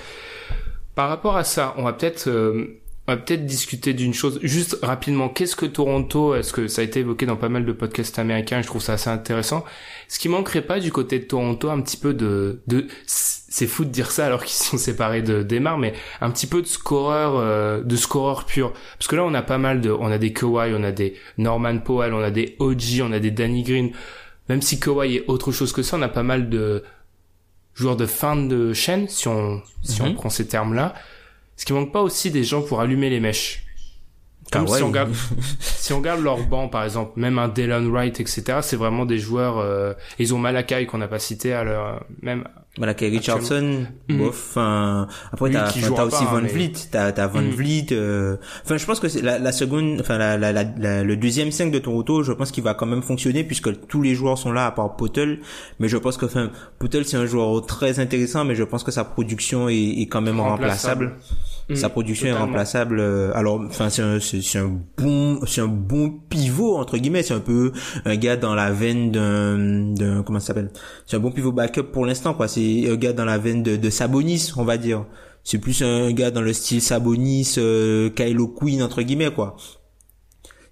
Par 0.95 1.07
rapport 1.09 1.37
à 1.37 1.43
ça, 1.43 1.73
on 1.77 1.83
va 1.83 1.93
peut-être, 1.93 2.27
euh, 2.27 2.80
on 3.11 3.15
va 3.15 3.21
peut-être 3.21 3.45
discuter 3.45 3.93
d'une 3.93 4.13
chose. 4.13 4.39
Juste 4.41 4.77
rapidement, 4.81 5.27
qu'est-ce 5.27 5.55
que 5.57 5.65
Toronto 5.65 6.33
Est-ce 6.33 6.53
que 6.53 6.67
ça 6.67 6.81
a 6.81 6.85
été 6.85 7.01
évoqué 7.01 7.25
dans 7.25 7.35
pas 7.35 7.49
mal 7.49 7.65
de 7.65 7.71
podcasts 7.73 8.17
américains 8.19 8.61
Je 8.61 8.67
trouve 8.67 8.81
ça 8.81 8.93
assez 8.93 9.09
intéressant. 9.09 9.65
Ce 10.07 10.17
qui 10.17 10.29
manquerait 10.29 10.61
pas 10.61 10.79
du 10.79 10.91
côté 10.93 11.19
de 11.19 11.25
Toronto, 11.25 11.69
un 11.69 11.81
petit 11.81 11.97
peu 11.97 12.13
de, 12.13 12.61
de, 12.67 12.87
c'est 13.05 13.67
fou 13.67 13.83
de 13.83 13.89
dire 13.89 14.11
ça 14.11 14.25
alors 14.27 14.43
qu'ils 14.45 14.55
sont 14.65 14.77
séparés 14.77 15.21
de 15.21 15.43
Demar, 15.43 15.77
mais 15.77 15.93
un 16.21 16.31
petit 16.31 16.47
peu 16.47 16.61
de 16.61 16.67
scoreur, 16.67 17.33
euh, 17.35 17.81
de 17.83 17.95
scoreur 17.97 18.45
pur. 18.45 18.71
Parce 18.97 19.07
que 19.09 19.15
là, 19.17 19.23
on 19.25 19.33
a 19.33 19.41
pas 19.41 19.57
mal 19.57 19.81
de, 19.81 19.91
on 19.91 20.09
a 20.09 20.17
des 20.17 20.31
Kawhi, 20.31 20.73
on 20.73 20.83
a 20.83 20.91
des 20.93 21.15
Norman 21.37 21.79
Powell, 21.79 22.13
on 22.13 22.23
a 22.23 22.31
des 22.31 22.55
OG, 22.59 23.01
on 23.03 23.11
a 23.11 23.19
des 23.19 23.31
Danny 23.31 23.63
Green. 23.63 23.91
Même 24.47 24.61
si 24.61 24.79
Kawhi 24.79 25.17
est 25.17 25.25
autre 25.27 25.51
chose 25.51 25.73
que 25.73 25.81
ça, 25.83 25.97
on 25.97 26.01
a 26.01 26.07
pas 26.09 26.23
mal 26.23 26.49
de 26.49 26.83
joueurs 27.73 27.95
de 27.97 28.05
fin 28.05 28.35
de 28.35 28.73
chaîne, 28.73 29.07
si 29.09 29.27
on, 29.27 29.61
si 29.81 30.01
on 30.01 30.07
Mhm. 30.09 30.15
prend 30.15 30.29
ces 30.29 30.47
termes-là. 30.47 30.93
Ce 31.61 31.65
qui 31.67 31.73
manque 31.73 31.91
pas 31.91 32.01
aussi 32.01 32.31
des 32.31 32.43
gens 32.43 32.63
pour 32.63 32.81
allumer 32.81 33.11
les 33.11 33.19
mèches. 33.19 33.67
Comme 34.51 34.65
Ah 34.67 34.71
ouais. 34.71 34.77
si 34.77 34.83
on 34.83 34.87
regarde, 34.87 35.13
si 35.59 35.93
on 35.93 35.97
regarde 35.99 36.21
leur 36.21 36.39
banc, 36.39 36.67
par 36.69 36.83
exemple, 36.83 37.19
même 37.19 37.37
un 37.37 37.49
Dylan 37.49 37.87
Wright, 37.87 38.19
etc., 38.19 38.61
c'est 38.63 38.77
vraiment 38.77 39.05
des 39.05 39.19
joueurs, 39.19 39.59
euh, 39.59 39.93
ils 40.17 40.33
ont 40.33 40.39
Malakai 40.39 40.87
qu'on 40.87 40.97
n'a 40.97 41.07
pas 41.07 41.19
cité 41.19 41.53
à 41.53 41.63
leur, 41.63 42.03
même, 42.23 42.47
Voilà, 42.77 42.93
Kay 42.93 43.09
Richardson, 43.09 43.85
bof, 44.07 44.29
enfin, 44.51 45.05
après 45.33 45.51
t'as, 45.51 45.67
aussi 46.05 46.23
Van 46.23 46.39
Vliet, 46.39 46.71
t'as, 46.89 47.11
t'as 47.11 47.27
Van 47.27 47.41
Mhm. 47.41 47.49
Vliet, 47.49 47.87
euh, 47.91 48.37
enfin, 48.63 48.77
je 48.77 48.85
pense 48.85 49.01
que 49.01 49.09
c'est 49.09 49.21
la, 49.21 49.39
la 49.39 49.51
seconde, 49.51 49.97
enfin, 49.99 50.17
la, 50.17 50.37
la, 50.37 50.53
la, 50.53 51.03
le 51.03 51.17
deuxième 51.17 51.51
5 51.51 51.69
de 51.69 51.79
Toronto, 51.79 52.23
je 52.23 52.31
pense 52.31 52.49
qu'il 52.49 52.63
va 52.63 52.73
quand 52.73 52.85
même 52.85 53.03
fonctionner 53.03 53.43
puisque 53.43 53.87
tous 53.87 54.01
les 54.01 54.15
joueurs 54.15 54.37
sont 54.37 54.53
là 54.53 54.67
à 54.67 54.71
part 54.71 54.95
Potel, 54.95 55.39
mais 55.81 55.89
je 55.89 55.97
pense 55.97 56.15
que, 56.15 56.25
enfin, 56.25 56.49
Potel 56.79 57.03
c'est 57.03 57.17
un 57.17 57.25
joueur 57.25 57.65
très 57.65 57.99
intéressant, 57.99 58.45
mais 58.45 58.55
je 58.55 58.63
pense 58.63 58.85
que 58.85 58.91
sa 58.91 59.03
production 59.03 59.67
est, 59.67 59.75
est 59.75 60.07
quand 60.07 60.21
même 60.21 60.39
Remplaçable. 60.39 61.17
Remplaçable. 61.61 61.77
Sa 61.79 61.89
production 61.89 62.27
est 62.27 62.33
remplaçable. 62.33 62.99
euh, 62.99 63.31
Alors, 63.33 63.61
enfin, 63.61 63.89
c'est 63.89 64.01
un, 64.01 64.19
c'est, 64.19 64.41
c'est 64.41 64.59
un 64.59 64.71
bon, 64.97 65.39
c'est 65.45 65.61
un 65.61 65.67
bon 65.67 66.09
pivot 66.29 66.77
entre 66.77 66.97
guillemets. 66.97 67.23
C'est 67.23 67.33
un 67.33 67.39
peu 67.39 67.71
un 68.05 68.15
gars 68.15 68.37
dans 68.37 68.55
la 68.55 68.71
veine 68.71 69.11
d'un, 69.11 69.57
d'un 69.93 70.23
comment 70.23 70.39
ça 70.39 70.47
s'appelle? 70.47 70.71
C'est 71.05 71.17
un 71.17 71.19
bon 71.19 71.31
pivot 71.31 71.51
backup 71.51 71.83
pour 71.91 72.05
l'instant, 72.05 72.33
quoi. 72.33 72.47
C'est 72.47 72.89
un 72.89 72.95
gars 72.95 73.13
dans 73.13 73.25
la 73.25 73.37
veine 73.37 73.63
de, 73.63 73.75
de 73.77 73.89
Sabonis, 73.89 74.51
on 74.57 74.63
va 74.63 74.77
dire. 74.77 75.05
C'est 75.43 75.57
plus 75.57 75.81
un 75.81 76.11
gars 76.11 76.29
dans 76.31 76.41
le 76.41 76.53
style 76.53 76.81
Sabonis, 76.81 77.55
euh, 77.57 78.09
Kylo 78.11 78.47
Quinn 78.47 78.83
entre 78.83 79.01
guillemets, 79.01 79.31
quoi. 79.31 79.55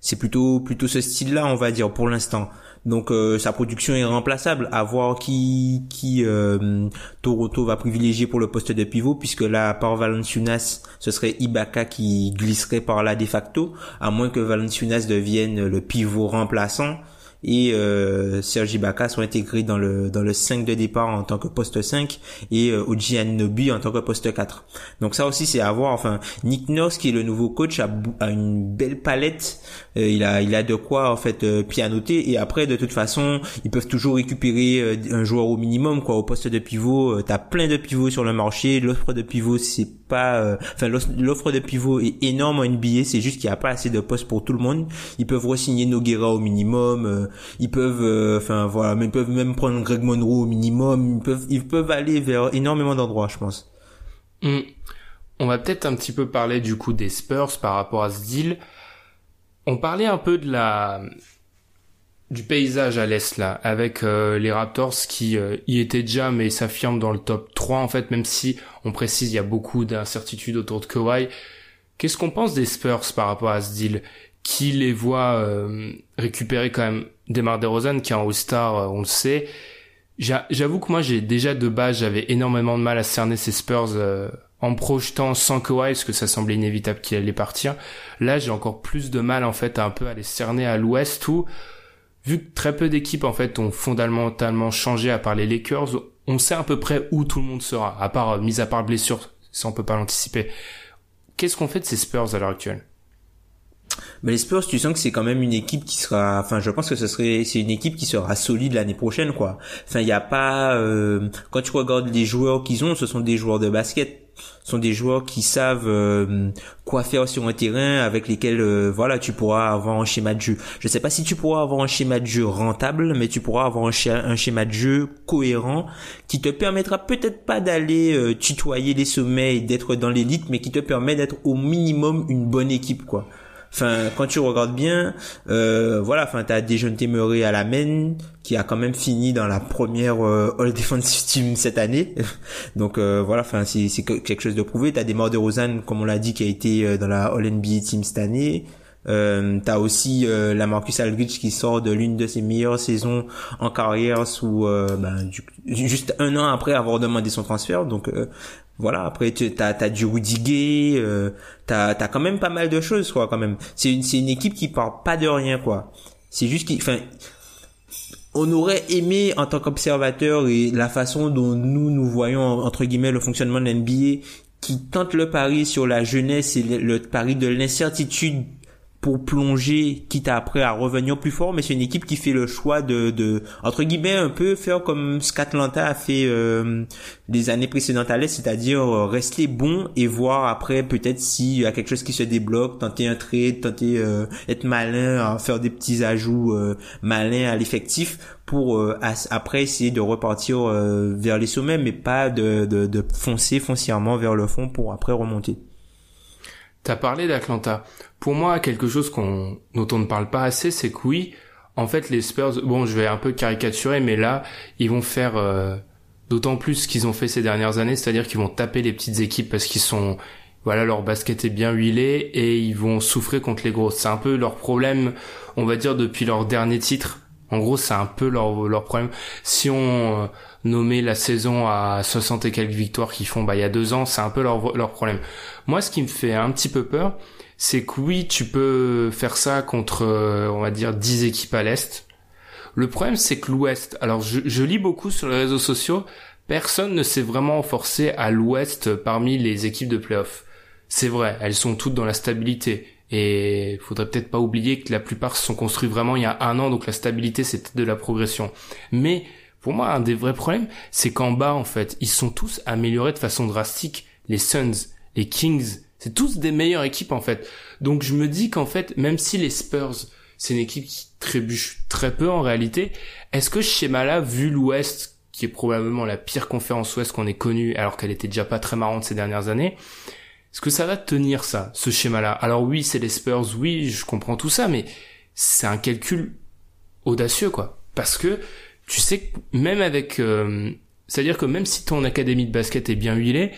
C'est 0.01 0.15
plutôt 0.17 0.59
plutôt 0.59 0.87
ce 0.87 1.01
style-là, 1.01 1.45
on 1.47 1.55
va 1.55 1.71
dire, 1.71 1.91
pour 1.91 2.07
l'instant. 2.07 2.49
Donc 2.85 3.11
euh, 3.11 3.37
sa 3.39 3.53
production 3.53 3.93
est 3.93 4.03
remplaçable. 4.03 4.69
À 4.71 4.83
voir 4.83 5.19
qui 5.19 5.83
qui 5.89 6.23
euh, 6.25 6.89
Toronto 7.21 7.65
va 7.65 7.75
privilégier 7.75 8.27
pour 8.27 8.39
le 8.39 8.47
poste 8.47 8.71
de 8.71 8.83
pivot, 8.83 9.15
puisque 9.15 9.41
là, 9.41 9.73
par 9.73 9.95
Valanciunas, 9.95 10.81
ce 10.99 11.11
serait 11.11 11.35
Ibaka 11.39 11.85
qui 11.85 12.31
glisserait 12.31 12.81
par 12.81 13.03
là 13.03 13.15
de 13.15 13.25
facto, 13.25 13.73
à 13.99 14.11
moins 14.11 14.29
que 14.29 14.39
Valanciunas 14.39 15.05
devienne 15.07 15.67
le 15.67 15.81
pivot 15.81 16.27
remplaçant 16.27 16.97
et 17.43 17.73
euh, 17.73 18.41
Sergi 18.41 18.75
Ibaka 18.75 19.09
sont 19.09 19.21
intégrés 19.21 19.63
dans 19.63 19.77
le 19.77 20.09
dans 20.09 20.21
le 20.21 20.33
5 20.33 20.65
de 20.65 20.73
départ 20.73 21.07
en 21.07 21.23
tant 21.23 21.37
que 21.37 21.47
poste 21.47 21.81
5 21.81 22.19
et 22.51 22.71
euh, 22.71 22.83
Oji 22.85 23.19
en 23.19 23.79
tant 23.79 23.91
que 23.91 23.99
poste 23.99 24.33
4. 24.33 24.65
Donc 25.01 25.15
ça 25.15 25.25
aussi 25.25 25.45
c'est 25.45 25.61
à 25.61 25.71
voir. 25.71 25.93
Enfin, 25.93 26.19
Nick 26.43 26.69
Nurse 26.69 26.97
qui 26.97 27.09
est 27.09 27.11
le 27.11 27.23
nouveau 27.23 27.49
coach 27.49 27.79
a, 27.79 27.89
une 28.29 28.75
belle 28.75 29.01
palette. 29.01 29.59
Euh, 29.97 30.07
il 30.07 30.23
a 30.23 30.41
il 30.41 30.53
a 30.55 30.63
de 30.63 30.75
quoi 30.75 31.11
en 31.11 31.15
fait 31.15 31.43
euh, 31.43 31.63
pianoter 31.63 32.29
et 32.29 32.37
après 32.37 32.67
de 32.67 32.75
toute 32.75 32.91
façon 32.91 33.41
ils 33.63 33.71
peuvent 33.71 33.87
toujours 33.87 34.15
récupérer 34.15 34.81
euh, 34.81 34.95
un 35.11 35.23
joueur 35.23 35.47
au 35.47 35.57
minimum 35.57 36.03
quoi 36.03 36.15
au 36.15 36.23
poste 36.23 36.47
de 36.47 36.59
pivot. 36.59 37.21
T'as 37.21 37.39
plein 37.39 37.67
de 37.67 37.77
pivots 37.77 38.09
sur 38.09 38.23
le 38.23 38.33
marché. 38.33 38.79
L'offre 38.79 39.13
de 39.13 39.21
pivot 39.21 39.57
c'est 39.57 39.87
pas 40.07 40.57
enfin 40.75 40.87
l'offre 40.87 41.51
de 41.51 41.59
pivot 41.59 41.99
est 41.99 42.15
énorme 42.23 42.59
en 42.59 42.65
NBA. 42.65 43.03
C'est 43.05 43.21
juste 43.21 43.39
qu'il 43.39 43.49
n'y 43.49 43.53
a 43.53 43.57
pas 43.57 43.69
assez 43.69 43.89
de 43.89 43.99
postes 43.99 44.27
pour 44.27 44.43
tout 44.43 44.53
le 44.53 44.59
monde. 44.59 44.87
Ils 45.19 45.27
peuvent 45.27 45.45
re-signer 45.45 45.85
Noguera 45.85 46.33
au 46.33 46.39
minimum 46.39 47.28
ils 47.59 47.71
peuvent 47.71 48.01
euh, 48.01 48.37
enfin 48.37 48.65
voilà 48.67 48.95
mais 48.95 49.09
peuvent 49.09 49.29
même 49.29 49.55
prendre 49.55 49.81
Greg 49.81 50.01
Monroe 50.01 50.43
au 50.43 50.45
minimum. 50.45 51.17
Ils 51.17 51.23
peuvent 51.23 51.45
ils 51.49 51.67
peuvent 51.67 51.91
aller 51.91 52.19
vers 52.19 52.53
énormément 52.53 52.95
d'endroits 52.95 53.27
je 53.27 53.37
pense. 53.37 53.71
Hmm. 54.41 54.59
on 55.39 55.47
va 55.47 55.57
peut-être 55.57 55.85
un 55.85 55.95
petit 55.95 56.13
peu 56.13 56.29
parler 56.29 56.61
du 56.61 56.77
coup 56.77 56.93
des 56.93 57.09
Spurs 57.09 57.59
par 57.59 57.75
rapport 57.75 58.03
à 58.03 58.09
ce 58.09 58.25
deal. 58.25 58.57
On 59.65 59.77
parlait 59.77 60.05
un 60.05 60.17
peu 60.17 60.37
de 60.37 60.49
la 60.49 61.01
du 62.31 62.43
paysage 62.43 62.97
à 62.97 63.05
l'est 63.05 63.37
là 63.37 63.59
avec 63.63 64.03
euh, 64.03 64.37
les 64.37 64.51
Raptors 64.51 64.93
qui 65.09 65.37
euh, 65.37 65.57
y 65.67 65.79
étaient 65.79 66.03
déjà 66.03 66.31
mais 66.31 66.49
s'affirment 66.49 66.99
dans 66.99 67.11
le 67.11 67.19
top 67.19 67.53
3 67.55 67.79
en 67.79 67.87
fait 67.87 68.11
même 68.11 68.25
si 68.25 68.57
on 68.85 68.91
précise 68.91 69.31
il 69.31 69.35
y 69.35 69.39
a 69.39 69.43
beaucoup 69.43 69.85
d'incertitudes 69.85 70.55
autour 70.55 70.79
de 70.79 70.85
Kawhi. 70.85 71.27
Qu'est-ce 71.97 72.17
qu'on 72.17 72.29
pense 72.29 72.53
des 72.53 72.65
Spurs 72.65 73.01
par 73.13 73.27
rapport 73.27 73.49
à 73.49 73.61
ce 73.61 73.73
deal? 73.73 74.03
Qui 74.49 74.71
les 74.71 74.93
voit 74.93 75.35
euh, 75.35 75.93
récupérer 76.17 76.71
quand 76.71 76.81
même 76.81 77.05
Demar 77.27 77.59
DeRozan 77.59 77.99
qui 77.99 78.13
est 78.13 78.15
un 78.15 78.23
All-Star, 78.23 78.75
euh, 78.75 78.87
on 78.87 78.99
le 79.01 79.05
sait. 79.05 79.47
J'avoue 80.17 80.79
que 80.79 80.91
moi 80.91 81.03
j'ai 81.03 81.21
déjà 81.21 81.53
de 81.53 81.69
base 81.69 81.99
j'avais 81.99 82.25
énormément 82.29 82.75
de 82.75 82.81
mal 82.81 82.97
à 82.97 83.03
cerner 83.03 83.37
ces 83.37 83.51
Spurs 83.51 83.91
euh, 83.93 84.27
en 84.59 84.73
projetant 84.73 85.35
sans 85.35 85.59
Kawhi 85.59 85.91
parce 85.91 86.03
que 86.03 86.13
ça 86.13 86.25
semblait 86.25 86.55
inévitable 86.55 86.99
qu'il 86.99 87.19
allait 87.19 87.31
partir. 87.31 87.75
Là 88.19 88.39
j'ai 88.39 88.49
encore 88.49 88.81
plus 88.81 89.11
de 89.11 89.19
mal 89.19 89.43
en 89.43 89.53
fait 89.53 89.77
à 89.77 89.85
un 89.85 89.91
peu 89.91 90.07
à 90.07 90.15
les 90.15 90.23
cerner 90.23 90.65
à 90.65 90.77
l'Ouest 90.77 91.27
où 91.27 91.45
vu 92.25 92.39
que 92.39 92.51
très 92.55 92.75
peu 92.75 92.89
d'équipes 92.89 93.25
en 93.25 93.33
fait 93.33 93.59
ont 93.59 93.69
fondamentalement 93.69 94.71
changé 94.71 95.11
à 95.11 95.19
part 95.19 95.35
les 95.35 95.45
Lakers, 95.45 96.01
on 96.25 96.39
sait 96.39 96.55
à 96.55 96.63
peu 96.63 96.79
près 96.79 97.07
où 97.11 97.23
tout 97.23 97.39
le 97.39 97.45
monde 97.45 97.61
sera 97.61 98.01
à 98.01 98.09
part 98.09 98.41
mis 98.41 98.59
à 98.59 98.65
part 98.65 98.83
blessure, 98.83 99.29
ça 99.51 99.67
on 99.67 99.73
peut 99.73 99.85
pas 99.85 99.95
l'anticiper. 99.95 100.49
Qu'est-ce 101.37 101.55
qu'on 101.55 101.67
fait 101.67 101.81
de 101.81 101.85
ces 101.85 101.97
Spurs 101.97 102.33
à 102.33 102.39
l'heure 102.39 102.49
actuelle? 102.49 102.88
Mais 104.23 104.33
les 104.33 104.37
Spurs, 104.37 104.65
tu 104.65 104.79
sens 104.79 104.93
que 104.93 104.99
c'est 104.99 105.11
quand 105.11 105.23
même 105.23 105.41
une 105.41 105.53
équipe 105.53 105.85
qui 105.85 105.97
sera, 105.97 106.39
enfin, 106.39 106.59
je 106.59 106.69
pense 106.71 106.89
que 106.89 106.95
ce 106.95 107.07
serait, 107.07 107.43
c'est 107.45 107.59
une 107.59 107.69
équipe 107.69 107.95
qui 107.95 108.05
sera 108.05 108.35
solide 108.35 108.73
l'année 108.73 108.93
prochaine, 108.93 109.33
quoi. 109.33 109.57
Enfin, 109.87 110.01
il 110.01 110.07
y 110.07 110.11
a 110.11 110.21
pas, 110.21 110.75
euh, 110.75 111.29
quand 111.51 111.61
tu 111.61 111.71
regardes 111.71 112.13
les 112.13 112.25
joueurs 112.25 112.63
qu'ils 112.63 112.83
ont, 112.83 112.95
ce 112.95 113.05
sont 113.05 113.21
des 113.21 113.37
joueurs 113.37 113.59
de 113.59 113.69
basket, 113.69 114.25
ce 114.63 114.71
sont 114.71 114.77
des 114.77 114.93
joueurs 114.93 115.25
qui 115.25 115.41
savent 115.41 115.87
euh, 115.87 116.49
quoi 116.85 117.03
faire 117.03 117.27
sur 117.27 117.47
un 117.47 117.53
terrain 117.53 117.99
avec 117.99 118.27
lesquels, 118.27 118.61
euh, 118.61 118.89
voilà, 118.89 119.19
tu 119.19 119.33
pourras 119.33 119.71
avoir 119.71 119.99
un 119.99 120.05
schéma 120.05 120.33
de 120.33 120.41
jeu. 120.41 120.57
Je 120.79 120.87
sais 120.87 120.99
pas 120.99 121.09
si 121.09 121.23
tu 121.23 121.35
pourras 121.35 121.61
avoir 121.61 121.81
un 121.81 121.87
schéma 121.87 122.19
de 122.19 122.25
jeu 122.25 122.45
rentable, 122.45 123.13
mais 123.17 123.27
tu 123.27 123.41
pourras 123.41 123.65
avoir 123.65 123.85
un, 123.85 123.91
un 124.09 124.35
schéma 124.35 124.65
de 124.65 124.71
jeu 124.71 125.09
cohérent 125.25 125.87
qui 126.27 126.39
te 126.39 126.49
permettra 126.49 126.99
peut-être 126.99 127.45
pas 127.45 127.59
d'aller 127.59 128.35
tutoyer 128.39 128.93
les 128.93 129.05
sommets 129.05 129.57
et 129.57 129.61
d'être 129.61 129.95
dans 129.95 130.09
l'élite, 130.09 130.49
mais 130.49 130.59
qui 130.59 130.71
te 130.71 130.79
permet 130.79 131.15
d'être 131.15 131.35
au 131.43 131.55
minimum 131.55 132.25
une 132.29 132.45
bonne 132.45 132.71
équipe, 132.71 133.05
quoi. 133.05 133.27
Enfin, 133.71 134.09
quand 134.17 134.27
tu 134.27 134.39
regardes 134.39 134.75
bien, 134.75 135.13
euh, 135.49 136.01
voilà, 136.01 136.23
enfin, 136.23 136.43
t'as 136.43 136.61
Dejounte 136.61 136.97
Temeray 136.97 137.43
à 137.43 137.51
la 137.51 137.63
main 137.63 138.13
qui 138.43 138.57
a 138.57 138.63
quand 138.63 138.77
même 138.77 138.95
fini 138.95 139.31
dans 139.31 139.47
la 139.47 139.59
première 139.59 140.25
euh, 140.25 140.55
All 140.57 140.73
Defensive 140.73 141.25
Team 141.27 141.55
cette 141.55 141.77
année. 141.77 142.15
Donc 142.75 142.97
euh, 142.97 143.21
voilà, 143.25 143.41
enfin, 143.41 143.63
c'est 143.65 144.03
quelque 144.03 144.41
chose 144.41 144.55
de 144.55 144.63
prouvé. 144.63 144.91
T'as 144.91 145.03
des 145.03 145.13
morts 145.13 145.29
de 145.29 145.37
Rosanne, 145.37 145.81
comme 145.85 146.01
on 146.01 146.05
l'a 146.05 146.19
dit, 146.19 146.33
qui 146.33 146.43
a 146.43 146.47
été 146.47 146.85
euh, 146.85 146.97
dans 146.97 147.07
la 147.07 147.25
All 147.25 147.45
NBA 147.45 147.81
Team 147.85 148.03
cette 148.03 148.17
année. 148.17 148.65
Euh, 149.07 149.59
t'as 149.63 149.77
aussi 149.77 150.25
euh, 150.25 150.53
la 150.53 150.67
Marcus 150.67 150.99
Aldridge 150.99 151.39
qui 151.39 151.51
sort 151.51 151.81
de 151.81 151.91
l'une 151.91 152.17
de 152.17 152.27
ses 152.27 152.41
meilleures 152.41 152.79
saisons 152.79 153.27
en 153.59 153.69
carrière 153.69 154.27
sous 154.27 154.67
ben, 154.67 155.29
juste 155.65 156.13
un 156.19 156.35
an 156.35 156.47
après 156.47 156.73
avoir 156.73 156.99
demandé 156.99 157.29
son 157.29 157.43
transfert 157.43 157.85
donc 157.85 158.11
voilà 158.79 159.03
après 159.03 159.31
tu 159.31 159.53
as 159.59 159.73
t'as 159.73 159.89
du 159.89 160.05
Rudy 160.05 160.39
Gay 160.39 160.93
euh, 160.99 161.31
t'as 161.67 161.93
t'as 161.93 162.07
quand 162.07 162.21
même 162.21 162.39
pas 162.39 162.49
mal 162.49 162.69
de 162.69 162.81
choses 162.81 163.11
quoi 163.11 163.27
quand 163.27 163.37
même. 163.37 163.57
C'est 163.75 163.93
une 163.93 164.01
c'est 164.03 164.17
une 164.19 164.29
équipe 164.29 164.53
qui 164.53 164.69
part 164.69 165.03
pas 165.03 165.17
de 165.17 165.27
rien 165.27 165.59
quoi. 165.59 165.91
C'est 166.29 166.47
juste 166.47 166.67
qui 166.67 166.77
enfin 166.77 166.97
on 168.33 168.51
aurait 168.53 168.83
aimé 168.89 169.33
en 169.37 169.45
tant 169.45 169.59
qu'observateur 169.59 170.47
et 170.47 170.71
la 170.71 170.87
façon 170.87 171.29
dont 171.29 171.55
nous 171.55 171.91
nous 171.91 172.09
voyons 172.09 172.41
entre 172.41 172.85
guillemets 172.85 173.11
le 173.11 173.19
fonctionnement 173.19 173.59
de 173.59 173.69
l'NBA 173.69 174.25
qui 174.61 174.79
tente 174.79 175.13
le 175.13 175.29
pari 175.29 175.65
sur 175.65 175.85
la 175.85 176.03
jeunesse 176.03 176.55
et 176.55 176.63
le 176.63 176.99
pari 177.01 177.35
de 177.35 177.47
l'incertitude 177.47 178.45
pour 179.01 179.23
plonger, 179.23 180.05
quitte 180.09 180.27
après 180.27 180.61
à 180.61 180.71
revenir 180.71 181.17
plus 181.17 181.31
fort, 181.31 181.53
mais 181.53 181.61
c'est 181.61 181.73
une 181.73 181.81
équipe 181.81 182.05
qui 182.05 182.17
fait 182.17 182.33
le 182.33 182.47
choix 182.47 182.81
de, 182.81 183.11
de 183.11 183.43
entre 183.63 183.83
guillemets, 183.83 184.15
un 184.15 184.29
peu 184.29 184.55
faire 184.55 184.83
comme 184.83 185.21
ce 185.21 185.31
qu'Atlanta 185.31 185.85
a 185.85 185.93
fait 185.93 186.25
euh, 186.25 186.83
années 187.47 187.67
précédentes 187.67 188.11
à 188.11 188.17
l'Est, 188.17 188.27
c'est-à-dire 188.27 188.81
euh, 188.81 189.05
rester 189.05 189.47
bon 189.47 189.87
et 189.95 190.05
voir 190.05 190.47
après 190.47 190.83
peut-être 190.83 191.19
s'il 191.19 191.59
y 191.61 191.65
a 191.65 191.71
quelque 191.71 191.87
chose 191.87 192.03
qui 192.03 192.11
se 192.11 192.23
débloque, 192.23 192.79
tenter 192.79 193.07
un 193.07 193.15
trade, 193.15 193.61
tenter 193.61 193.99
euh, 193.99 194.25
être 194.49 194.65
malin, 194.65 195.37
faire 195.37 195.61
des 195.61 195.69
petits 195.69 196.03
ajouts 196.03 196.53
euh, 196.53 196.75
malins 197.01 197.49
à 197.49 197.55
l'effectif 197.55 198.37
pour 198.45 198.83
après 199.29 199.61
essayer 199.61 199.91
de 199.91 200.01
repartir 200.01 200.63
vers 200.63 201.37
les 201.37 201.45
sommets, 201.45 201.77
mais 201.77 201.91
pas 201.91 202.31
de, 202.31 202.65
de 202.65 203.05
foncer 203.13 203.59
foncièrement 203.59 204.17
vers 204.17 204.33
le 204.33 204.47
fond 204.47 204.69
pour 204.69 204.91
après 204.91 205.13
remonter. 205.13 205.57
T'as 206.83 206.95
parlé 206.95 207.27
d'Atlanta. 207.27 207.83
Pour 208.19 208.35
moi, 208.35 208.59
quelque 208.59 208.87
chose 208.87 209.09
qu'on, 209.09 209.59
dont 209.75 209.87
on 209.91 209.99
ne 209.99 210.05
parle 210.05 210.29
pas 210.29 210.43
assez, 210.43 210.71
c'est 210.71 210.91
que 210.91 210.99
oui, 211.05 211.33
en 211.75 211.87
fait, 211.87 212.09
les 212.09 212.21
Spurs, 212.21 212.61
bon, 212.63 212.85
je 212.85 212.95
vais 212.95 213.07
un 213.07 213.17
peu 213.17 213.31
caricaturer, 213.31 213.99
mais 213.99 214.15
là, 214.15 214.43
ils 214.79 214.89
vont 214.89 215.01
faire 215.01 215.37
euh, 215.37 215.75
d'autant 216.29 216.57
plus 216.57 216.75
ce 216.75 216.87
qu'ils 216.87 217.07
ont 217.07 217.13
fait 217.13 217.27
ces 217.27 217.41
dernières 217.41 217.77
années, 217.77 217.95
c'est-à-dire 217.95 218.27
qu'ils 218.27 218.39
vont 218.39 218.49
taper 218.49 218.81
les 218.81 218.93
petites 218.93 219.19
équipes 219.19 219.49
parce 219.49 219.65
qu'ils 219.65 219.81
sont, 219.81 220.17
voilà, 220.63 220.85
leur 220.85 221.03
basket 221.03 221.45
est 221.45 221.49
bien 221.49 221.71
huilé 221.71 222.31
et 222.33 222.57
ils 222.59 222.75
vont 222.75 222.99
souffrir 222.99 223.41
contre 223.41 223.63
les 223.63 223.71
grosses. 223.71 223.97
C'est 223.97 224.07
un 224.09 224.17
peu 224.17 224.35
leur 224.35 224.55
problème, 224.55 225.13
on 225.57 225.65
va 225.65 225.75
dire, 225.75 225.95
depuis 225.95 226.25
leur 226.25 226.45
dernier 226.45 226.79
titre. 226.79 227.19
En 227.51 227.59
gros, 227.59 227.77
c'est 227.77 227.93
un 227.93 228.05
peu 228.05 228.27
leur, 228.29 228.63
leur 228.63 228.83
problème. 228.83 229.09
Si 229.43 229.69
on 229.69 230.29
nommait 230.63 231.01
la 231.01 231.15
saison 231.15 231.67
à 231.67 232.01
60 232.03 232.45
et 232.45 232.51
quelques 232.51 232.71
victoires 232.71 233.11
qu'ils 233.11 233.27
font 233.27 233.43
bah, 233.43 233.55
il 233.55 233.59
y 233.59 233.63
a 233.63 233.69
deux 233.69 233.93
ans, 233.93 234.05
c'est 234.05 234.21
un 234.21 234.29
peu 234.29 234.41
leur, 234.41 234.75
leur 234.75 234.91
problème. 234.91 235.19
Moi, 235.67 235.81
ce 235.81 235.91
qui 235.91 236.01
me 236.01 236.07
fait 236.07 236.33
un 236.33 236.51
petit 236.51 236.69
peu 236.69 236.85
peur, 236.85 237.17
c'est 237.57 237.85
que 237.85 237.99
oui, 237.99 238.27
tu 238.27 238.45
peux 238.45 239.11
faire 239.11 239.37
ça 239.37 239.61
contre, 239.61 240.05
euh, 240.05 240.49
on 240.49 240.59
va 240.59 240.71
dire, 240.71 240.93
10 240.93 241.25
équipes 241.25 241.53
à 241.53 241.63
l'Est. 241.63 242.05
Le 242.75 242.89
problème, 242.89 243.15
c'est 243.15 243.39
que 243.39 243.51
l'Ouest, 243.51 243.97
alors 244.01 244.21
je, 244.21 244.41
je, 244.45 244.63
lis 244.63 244.79
beaucoup 244.79 245.11
sur 245.11 245.27
les 245.27 245.35
réseaux 245.35 245.59
sociaux, 245.59 246.05
personne 246.47 246.93
ne 246.93 247.03
s'est 247.03 247.21
vraiment 247.21 247.61
forcé 247.63 248.11
à 248.11 248.31
l'Ouest 248.31 248.95
parmi 248.95 249.37
les 249.37 249.65
équipes 249.65 249.89
de 249.89 249.97
playoff. 249.97 250.45
C'est 250.87 251.07
vrai, 251.07 251.37
elles 251.41 251.55
sont 251.55 251.75
toutes 251.75 251.93
dans 251.93 252.05
la 252.05 252.13
stabilité. 252.13 252.87
Et 253.11 253.79
faudrait 253.81 254.07
peut-être 254.07 254.29
pas 254.29 254.39
oublier 254.39 254.81
que 254.81 254.91
la 254.91 254.99
plupart 254.99 255.35
se 255.35 255.45
sont 255.45 255.55
construits 255.55 255.89
vraiment 255.89 256.15
il 256.15 256.21
y 256.21 256.25
a 256.25 256.37
un 256.41 256.59
an, 256.59 256.69
donc 256.69 256.85
la 256.85 256.93
stabilité 256.93 257.43
c'est 257.43 257.75
de 257.75 257.83
la 257.83 257.95
progression. 257.95 258.51
Mais 258.91 259.23
pour 259.61 259.73
moi, 259.73 259.93
un 259.93 259.99
des 259.99 260.13
vrais 260.13 260.33
problèmes, 260.33 260.67
c'est 260.91 261.11
qu'en 261.11 261.31
bas, 261.31 261.53
en 261.53 261.63
fait, 261.63 261.97
ils 261.99 262.07
sont 262.07 262.29
tous 262.29 262.61
améliorés 262.65 263.13
de 263.13 263.19
façon 263.19 263.45
drastique. 263.45 264.07
Les 264.27 264.37
Suns, 264.37 264.87
les 265.15 265.27
Kings, 265.27 265.79
c'est 265.99 266.13
tous 266.13 266.37
des 266.37 266.51
meilleures 266.51 266.83
équipes 266.83 267.11
en 267.11 267.21
fait. 267.21 267.47
Donc 267.81 268.03
je 268.03 268.13
me 268.13 268.27
dis 268.27 268.49
qu'en 268.49 268.65
fait, 268.65 268.95
même 268.97 269.17
si 269.17 269.37
les 269.37 269.49
Spurs, 269.49 269.95
c'est 270.37 270.53
une 270.53 270.59
équipe 270.59 270.85
qui 270.85 271.07
trébuche 271.19 271.83
très 271.89 272.15
peu 272.15 272.29
en 272.29 272.41
réalité, 272.41 272.93
est-ce 273.33 273.49
que 273.49 273.61
ce 273.61 273.69
schéma-là, 273.69 274.21
vu 274.21 274.49
l'Ouest, 274.49 275.17
qui 275.33 275.45
est 275.45 275.49
probablement 275.49 276.05
la 276.05 276.17
pire 276.17 276.47
conférence 276.47 276.95
Ouest 276.95 277.11
qu'on 277.11 277.27
ait 277.27 277.33
connue, 277.33 277.75
alors 277.75 277.97
qu'elle 277.97 278.11
était 278.11 278.27
déjà 278.27 278.45
pas 278.45 278.59
très 278.59 278.77
marrante 278.77 279.03
ces 279.03 279.15
dernières 279.15 279.49
années, 279.49 279.75
est-ce 280.51 280.61
que 280.61 280.69
ça 280.69 280.85
va 280.85 280.97
tenir 280.97 281.43
ça, 281.43 281.71
ce 281.75 281.89
schéma-là? 281.89 282.31
Alors 282.31 282.63
oui, 282.63 282.83
c'est 282.83 282.99
les 282.99 283.09
Spurs, 283.09 283.45
oui, 283.57 283.89
je 283.89 284.05
comprends 284.05 284.37
tout 284.37 284.49
ça, 284.49 284.67
mais 284.67 284.85
c'est 285.35 285.67
un 285.67 285.77
calcul 285.77 286.33
audacieux 287.03 287.49
quoi. 287.49 287.83
Parce 287.93 288.17
que 288.17 288.39
tu 288.89 288.99
sais 288.99 289.19
que 289.19 289.37
même 289.53 289.81
avec... 289.81 290.19
Euh, 290.19 290.71
c'est-à-dire 291.07 291.37
que 291.37 291.45
même 291.45 291.65
si 291.65 291.85
ton 291.85 292.03
académie 292.03 292.45
de 292.45 292.51
basket 292.51 292.89
est 292.89 292.95
bien 292.95 293.15
huilée, 293.15 293.51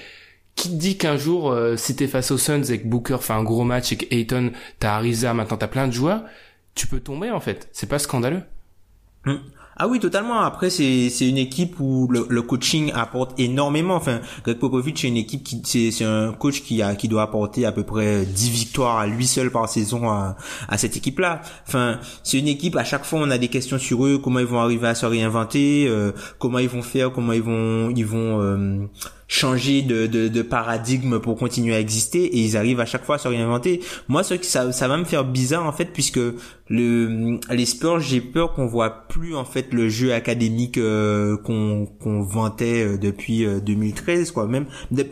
qui 0.56 0.70
te 0.70 0.76
dit 0.76 0.98
qu'un 0.98 1.18
jour, 1.18 1.52
euh, 1.52 1.78
si 1.78 1.96
t'es 1.96 2.08
face 2.08 2.32
aux 2.32 2.38
Suns 2.38 2.64
et 2.64 2.82
que 2.82 2.88
Booker 2.88 3.18
fait 3.22 3.34
un 3.34 3.44
gros 3.44 3.64
match 3.64 3.94
et 3.94 3.98
que 3.98 4.14
Ayton, 4.14 4.52
t'as 4.80 4.96
Ariza, 4.96 5.34
maintenant 5.34 5.58
t'as 5.58 5.68
plein 5.68 5.88
de 5.88 5.94
joueurs, 5.94 6.24
tu 6.76 6.86
peux 6.86 7.00
tomber 7.00 7.32
en 7.32 7.40
fait. 7.40 7.70
C'est 7.72 7.88
pas 7.88 7.98
scandaleux. 7.98 8.44
Hum. 9.26 9.42
Ah 9.78 9.88
oui, 9.88 10.00
totalement. 10.00 10.42
Après, 10.42 10.70
c'est 10.70 11.10
c'est 11.10 11.28
une 11.28 11.38
équipe 11.38 11.80
où 11.80 12.08
le, 12.10 12.42
coaching 12.42 12.92
apporte 12.94 13.40
énormément. 13.40 13.96
Enfin, 13.96 14.20
Greg 14.44 14.58
Popovich, 14.58 15.02
c'est 15.02 15.08
une 15.08 15.18
équipe 15.18 15.44
qui 15.44 15.62
c'est 15.64 15.92
c'est 15.92 16.04
un 16.04 16.34
coach 16.34 16.62
qui 16.62 16.82
a 16.82 16.96
qui 16.96 17.08
doit 17.08 17.24
apporter 17.24 17.66
à 17.66 17.72
peu 17.72 17.84
près 17.84 18.26
10 18.26 18.50
victoires 18.50 18.98
à 18.98 19.08
lui 19.08 19.26
seul 19.26 19.50
par 19.50 19.70
saison 19.70 20.10
à, 20.10 20.36
à 20.68 20.78
cette 20.78 20.98
équipe-là. 20.98 21.42
Enfin, 21.68 22.00
c'est 22.24 22.38
une 22.38 22.50
équipe 22.50 22.76
à 22.76 22.84
chaque 22.84 23.06
fois 23.06 23.20
on 23.22 23.32
a 23.32 23.38
des 23.38 23.48
questions 23.48 23.80
sur 23.80 24.06
eux, 24.06 24.18
comment 24.18 24.40
ils 24.40 24.46
vont 24.46 24.60
arriver 24.60 24.88
à 24.88 24.96
se 24.96 25.06
réinventer, 25.06 25.86
euh, 25.88 26.12
comment 26.38 26.60
ils 26.60 26.70
vont 26.70 26.82
faire, 26.82 27.12
comment 27.12 27.34
ils 27.34 27.42
vont 27.42 27.92
ils 27.92 28.06
vont 28.06 28.42
euh, 28.42 28.88
changer 29.32 29.82
de, 29.82 30.08
de, 30.08 30.28
de, 30.28 30.42
paradigme 30.42 31.20
pour 31.20 31.38
continuer 31.38 31.74
à 31.74 31.80
exister 31.80 32.22
et 32.22 32.40
ils 32.40 32.58
arrivent 32.58 32.82
à 32.82 32.86
chaque 32.86 33.06
fois 33.06 33.16
à 33.16 33.18
se 33.18 33.30
réinventer. 33.30 33.80
Moi, 34.10 34.24
ça, 34.24 34.74
ça 34.74 34.88
va 34.90 34.98
me 34.98 35.06
faire 35.06 35.24
bizarre 35.24 35.66
en 35.66 35.72
fait 35.72 35.86
puisque 35.86 36.20
le 36.68 37.40
les 37.50 37.66
Spurs, 37.66 38.02
j'ai 38.02 38.20
peur 38.20 38.54
qu'on 38.54 38.66
voit 38.66 39.08
plus 39.08 39.34
en 39.34 39.46
fait 39.46 39.74
le 39.74 39.88
jeu 39.88 40.14
académique 40.14 40.78
euh, 40.78 41.38
qu'on 41.38 41.86
qu'on 41.86 42.22
vantait 42.24 42.84
euh, 42.84 42.98
depuis 42.98 43.46
2013 43.46 44.30
euh, 44.30 44.34
quoi. 44.34 44.48
Même 44.48 44.66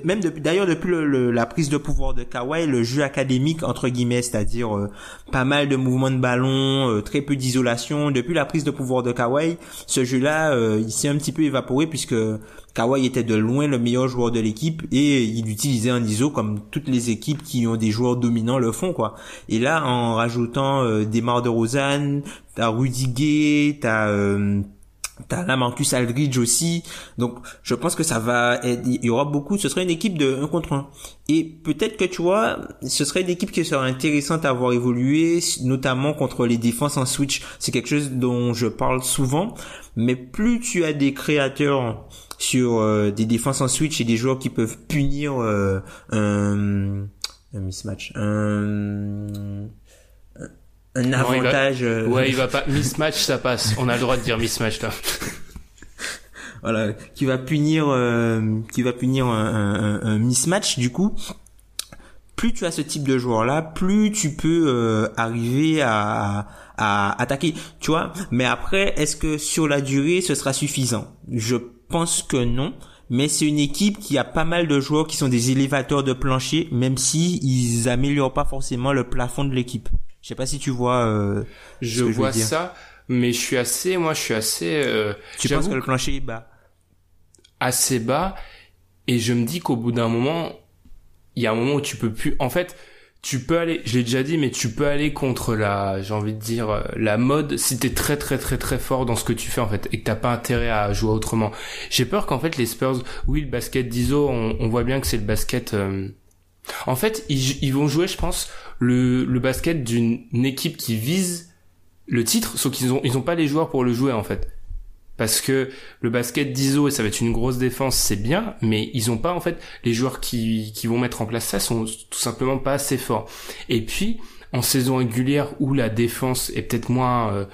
même 0.04 0.20
depuis 0.20 0.42
d'ailleurs 0.42 0.68
depuis 0.68 0.90
le, 0.90 1.32
la 1.32 1.46
prise 1.46 1.70
de 1.70 1.78
pouvoir 1.78 2.14
de 2.14 2.24
Kawhi, 2.24 2.68
le 2.68 2.84
jeu 2.84 3.04
académique 3.04 3.64
entre 3.64 3.88
guillemets, 3.88 4.22
c'est-à-dire 4.22 4.90
pas 5.32 5.46
mal 5.46 5.70
de 5.70 5.78
mouvements 5.78 6.12
de 6.12 6.18
ballon, 6.18 7.02
très 7.06 7.22
peu 7.22 7.38
d'isolation. 7.38 8.12
Depuis 8.12 8.34
la 8.34 8.44
prise 8.44 8.66
de 8.66 8.72
pouvoir 8.72 9.02
de 9.02 9.14
Kawhi, 9.14 9.58
ce 9.88 10.04
jeu-là, 10.04 10.54
il 10.78 10.92
s'est 10.92 11.08
un 11.08 11.16
petit 11.16 11.32
peu 11.32 11.44
évaporé 11.44 11.88
puisque 11.88 12.16
Kawhi 12.74 13.06
était 13.06 13.24
de 13.24 13.36
loin 13.36 13.68
le 13.68 13.80
meilleur 13.80 14.08
joueur 14.08 14.32
de 14.32 14.40
l'équipe 14.40 14.84
et 14.92 15.24
il 15.24 15.50
utilisait 15.50 15.90
un 15.90 16.04
ISO 16.04 16.30
comme 16.30 16.60
toutes 16.72 16.88
les 16.88 17.10
équipes 17.10 17.44
qui 17.44 17.68
ont 17.68 17.76
des 17.76 17.92
joueurs 17.92 18.18
dominants 18.18 18.60
le 18.60 18.72
font 18.72 18.94
quoi. 18.94 19.16
Et 19.48 19.60
là 19.60 19.86
en 19.86 20.16
rajoutant 20.16 20.84
euh, 20.84 21.06
des 21.06 21.22
Mar 21.22 21.42
de 21.42 21.50
Rosanne, 21.50 22.22
t'as 22.56 22.70
Rudy 22.70 23.08
Gay, 23.08 23.80
t'as 23.82 24.10
euh, 24.10 24.62
T'as 25.28 25.46
Aldridge 25.98 26.38
aussi. 26.38 26.84
Donc, 27.18 27.40
je 27.62 27.76
pense 27.76 27.96
que 27.96 28.04
ça 28.04 28.20
va 28.20 28.60
il 28.64 29.04
y 29.04 29.10
aura 29.10 29.26
beaucoup, 29.26 29.58
ce 29.58 29.68
serait 29.68 29.84
une 29.84 29.90
équipe 29.90 30.18
de 30.18 30.40
1 30.44 30.48
contre 30.48 30.74
1. 30.74 30.88
Et 31.28 31.44
peut-être 31.44 31.98
que 31.98 32.06
tu 32.06 32.22
vois, 32.22 32.60
ce 32.82 33.04
serait 33.04 33.22
une 33.22 33.30
équipe 33.30 33.52
qui 33.52 33.66
serait 33.66 33.90
intéressante 33.90 34.46
à 34.46 34.50
avoir 34.50 34.72
évolué, 34.72 35.40
notamment 35.64 36.14
contre 36.14 36.46
les 36.46 36.58
défenses 36.58 36.98
en 36.98 37.06
switch. 37.06 37.42
C'est 37.60 37.72
quelque 37.72 37.90
chose 37.90 38.12
dont 38.12 38.54
je 38.54 38.68
parle 38.68 39.04
souvent. 39.04 39.56
Mais 39.96 40.16
plus 40.16 40.62
tu 40.62 40.86
as 40.86 40.94
des 40.94 41.14
créateurs 41.14 42.06
sur 42.40 42.80
euh, 42.80 43.12
des 43.12 43.26
défenses 43.26 43.62
en 43.62 43.68
switch 43.68 44.02
et 44.02 44.06
des 44.06 44.18
joueurs 44.18 44.40
qui 44.40 44.50
peuvent 44.50 44.78
punir 44.88 45.40
euh, 45.40 45.82
un, 46.12 47.06
un 47.54 47.60
mismatch, 47.60 48.14
un, 48.16 49.28
un 50.96 51.14
avantage. 51.14 51.84
Euh, 51.84 52.08
ouais, 52.08 52.30
il 52.30 52.36
va 52.36 52.48
pas 52.48 52.64
mismatch, 52.68 53.20
ça 53.22 53.38
passe. 53.38 53.76
On 53.78 53.90
a 53.90 53.96
le 53.96 54.02
droit 54.02 54.18
de 54.18 54.24
dire 54.24 54.38
mismatch 54.38 54.82
là. 54.82 54.90
voilà, 56.64 56.94
qui 57.14 57.26
va 57.26 57.38
punir, 57.38 57.86
qui 58.72 58.82
va 58.82 58.94
punir 58.94 59.28
un, 59.28 60.00
un, 60.02 60.18
mismatch 60.18 60.80
du 60.80 60.92
coup 60.92 61.16
plus 62.36 62.54
tu 62.54 62.66
as 62.66 62.72
ce 62.72 62.80
type 62.80 63.06
de 63.06 63.18
joueur 63.18 63.44
là, 63.44 63.62
plus 63.62 64.14
tu 64.14 64.34
peux 64.34 65.12
arriver 65.18 65.82
à, 65.82 66.48
à, 66.78 67.22
attaquer, 67.22 67.54
tu 67.82 67.92
vois. 67.92 68.14
Mais 68.32 68.46
après, 68.46 68.94
est-ce 68.96 69.18
que 69.18 69.38
sur 69.38 69.68
la 69.68 69.82
durée, 69.82 70.22
ce 70.22 70.36
sera 70.36 70.54
suffisant? 70.54 71.14
Je 71.30 71.58
pense 71.90 72.24
que 72.24 72.38
non. 72.38 72.74
Mais 73.10 73.28
c'est 73.28 73.48
une 73.48 73.58
équipe 73.58 73.98
qui 73.98 74.20
a 74.20 74.24
pas 74.24 74.46
mal 74.46 74.68
de 74.68 74.80
joueurs 74.80 75.08
qui 75.08 75.18
sont 75.18 75.30
des 75.30 75.50
élévateurs 75.50 76.04
de 76.04 76.14
plancher, 76.14 76.68
même 76.72 76.96
si 76.96 77.40
ils 77.42 77.90
améliorent 77.90 78.34
pas 78.34 78.46
forcément 78.46 78.94
le 78.94 79.10
plafond 79.10 79.44
de 79.46 79.54
l'équipe. 79.54 79.90
Je 80.22 80.28
sais 80.28 80.36
pas 80.36 80.46
si 80.46 80.60
tu 80.60 80.70
vois. 80.70 81.06
Euh, 81.06 81.44
je 81.82 82.04
vois 82.04 82.32
ça, 82.32 82.76
mais 83.08 83.34
je 83.34 83.40
suis 83.40 83.58
assez, 83.58 83.98
moi, 83.98 84.14
je 84.14 84.20
suis 84.20 84.34
assez. 84.36 84.84
Euh, 84.86 85.14
tu 85.40 85.50
penses 85.50 85.68
que 85.68 85.74
le 85.74 85.82
plancher 85.82 86.18
est 86.18 86.20
bas? 86.20 86.52
Assez 87.60 88.00
bas, 88.00 88.36
et 89.08 89.18
je 89.18 89.34
me 89.34 89.44
dis 89.44 89.60
qu'au 89.60 89.76
bout 89.76 89.92
d'un 89.92 90.08
moment, 90.08 90.54
il 91.36 91.44
y 91.44 91.48
a 91.48 91.52
un 91.52 91.56
moment 91.56 91.76
où 91.76 91.82
tu 91.82 91.98
peux 91.98 92.14
plus. 92.14 92.36
En 92.38 92.50
fait, 92.50 92.78
tu 93.22 93.40
peux 93.40 93.60
aller, 93.60 93.82
je 93.86 93.98
l'ai 93.98 94.04
déjà 94.04 94.24
dit, 94.24 94.38
mais 94.38 94.50
tu 94.50 94.72
peux 94.72 94.88
aller 94.88 95.14
contre 95.14 95.56
la, 95.56 96.02
j'ai 96.02 96.14
envie 96.14 96.34
de 96.34 96.40
dire, 96.40 96.70
euh, 96.70 96.82
la 96.96 97.18
mode 97.18 97.58
si 97.58 97.78
t'es 97.78 97.90
très 97.90 98.18
très 98.18 98.38
très 98.38 98.58
très 98.58 98.80
fort 98.80 99.06
dans 99.06 99.16
ce 99.16 99.26
que 99.26 99.34
tu 99.34 99.52
fais 99.52 99.62
en 99.62 99.68
fait 99.68 99.90
et 99.92 100.00
que 100.00 100.06
t'as 100.06 100.16
pas 100.16 100.32
intérêt 100.32 100.70
à 100.70 100.94
jouer 100.94 101.12
autrement. 101.12 101.52
J'ai 101.90 102.06
peur 102.06 102.26
qu'en 102.26 102.40
fait 102.40 102.56
les 102.58 102.66
Spurs, 102.66 103.04
oui, 103.28 103.42
le 103.42 103.48
basket 103.48 103.90
d'ISO, 103.90 104.30
on, 104.30 104.68
voit 104.70 104.84
bien 104.84 105.02
que 105.02 105.08
c'est 105.08 105.18
le 105.18 105.24
basket. 105.24 105.74
Euh, 105.74 106.08
en 106.86 106.96
fait, 106.96 107.26
ils, 107.30 107.62
ils, 107.64 107.74
vont 107.74 107.88
jouer, 107.88 108.08
je 108.08 108.18
pense, 108.18 108.50
le, 108.80 109.26
le 109.26 109.40
basket 109.40 109.84
d'une 109.84 110.46
équipe 110.46 110.78
qui 110.78 110.96
vise 110.96 111.54
le 112.08 112.24
titre, 112.24 112.58
sauf 112.58 112.72
qu'ils 112.74 112.94
ont 112.94 113.02
ils 113.04 113.18
ont 113.18 113.22
pas 113.22 113.36
les 113.36 113.48
joueurs 113.48 113.70
pour 113.70 113.84
le 113.84 113.94
jouer 113.94 114.14
en 114.14 114.24
fait 114.24 114.50
parce 115.20 115.42
que 115.42 115.70
le 116.00 116.10
basket 116.10 116.54
d'ISO 116.54 116.88
et 116.88 116.92
ça 116.92 117.04
va 117.04 117.10
être 117.10 117.20
une 117.20 117.34
grosse 117.34 117.58
défense, 117.58 117.98
c'est 117.98 118.16
bien, 118.16 118.56
mais 118.62 118.90
ils 118.94 119.12
ont 119.12 119.18
pas 119.18 119.34
en 119.34 119.42
fait 119.42 119.58
les 119.84 119.94
joueurs 119.94 120.22
qui, 120.22 120.72
qui 120.74 120.88
vont 120.88 120.98
mettre 120.98 121.22
en 121.22 121.26
place 121.26 121.44
ça 121.44 121.60
sont 121.60 121.84
tout 121.84 122.18
simplement 122.18 122.58
pas 122.58 122.72
assez 122.72 122.98
forts. 122.98 123.30
Et 123.68 123.86
puis 123.86 124.22
en 124.54 124.62
saison 124.62 124.96
régulière 124.96 125.50
où 125.60 125.74
la 125.74 125.90
défense 125.90 126.52
est 126.56 126.62
peut-être 126.62 126.88
moins 126.88 127.34
euh, 127.34 127.46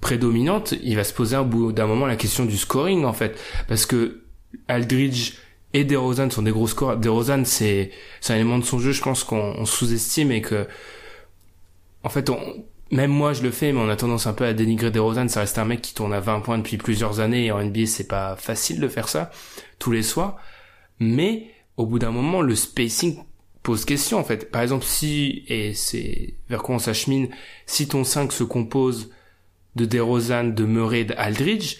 prédominante, 0.00 0.74
il 0.82 0.96
va 0.96 1.04
se 1.04 1.14
poser 1.14 1.36
au 1.36 1.44
bout 1.44 1.70
d'un 1.70 1.86
moment 1.86 2.06
la 2.06 2.16
question 2.16 2.44
du 2.46 2.56
scoring 2.56 3.04
en 3.04 3.12
fait, 3.12 3.40
parce 3.68 3.86
que 3.86 4.24
Aldridge 4.66 5.34
et 5.72 5.84
DeRozan 5.84 6.30
sont 6.30 6.42
des 6.42 6.50
gros 6.50 6.66
scores. 6.66 6.96
DeRozan 6.96 7.44
c'est 7.44 7.92
c'est 8.20 8.32
un 8.32 8.36
élément 8.36 8.58
de 8.58 8.64
son 8.64 8.80
jeu, 8.80 8.90
je 8.90 9.02
pense 9.02 9.22
qu'on 9.22 9.64
sous-estime 9.64 10.32
et 10.32 10.40
que 10.40 10.66
en 12.02 12.08
fait 12.08 12.28
on 12.28 12.40
même 12.94 13.10
moi 13.10 13.32
je 13.32 13.42
le 13.42 13.50
fais, 13.50 13.72
mais 13.72 13.80
on 13.80 13.88
a 13.88 13.96
tendance 13.96 14.28
un 14.28 14.32
peu 14.32 14.44
à 14.44 14.52
dénigrer 14.52 14.92
DeRozan. 14.92 15.28
Ça 15.28 15.40
reste 15.40 15.58
un 15.58 15.64
mec 15.64 15.82
qui 15.82 15.94
tourne 15.94 16.12
à 16.12 16.20
20 16.20 16.40
points 16.40 16.58
depuis 16.58 16.76
plusieurs 16.76 17.18
années 17.18 17.46
et 17.46 17.52
en 17.52 17.62
NBA 17.62 17.86
c'est 17.86 18.06
pas 18.06 18.36
facile 18.36 18.80
de 18.80 18.86
faire 18.86 19.08
ça 19.08 19.32
tous 19.80 19.90
les 19.90 20.04
soirs. 20.04 20.36
Mais 21.00 21.48
au 21.76 21.86
bout 21.86 21.98
d'un 21.98 22.12
moment, 22.12 22.40
le 22.40 22.54
spacing 22.54 23.18
pose 23.64 23.84
question 23.84 24.18
en 24.18 24.24
fait. 24.24 24.48
Par 24.50 24.62
exemple, 24.62 24.84
si 24.84 25.44
et 25.48 25.74
c'est 25.74 26.34
vers 26.48 26.62
quoi 26.62 26.76
on 26.76 26.78
s'achemine, 26.78 27.28
si 27.66 27.88
ton 27.88 28.04
5 28.04 28.32
se 28.32 28.44
compose 28.44 29.10
de 29.74 29.86
DeRozan, 29.86 30.44
de 30.44 30.64
Murray, 30.64 31.04
d'Aldridge, 31.04 31.78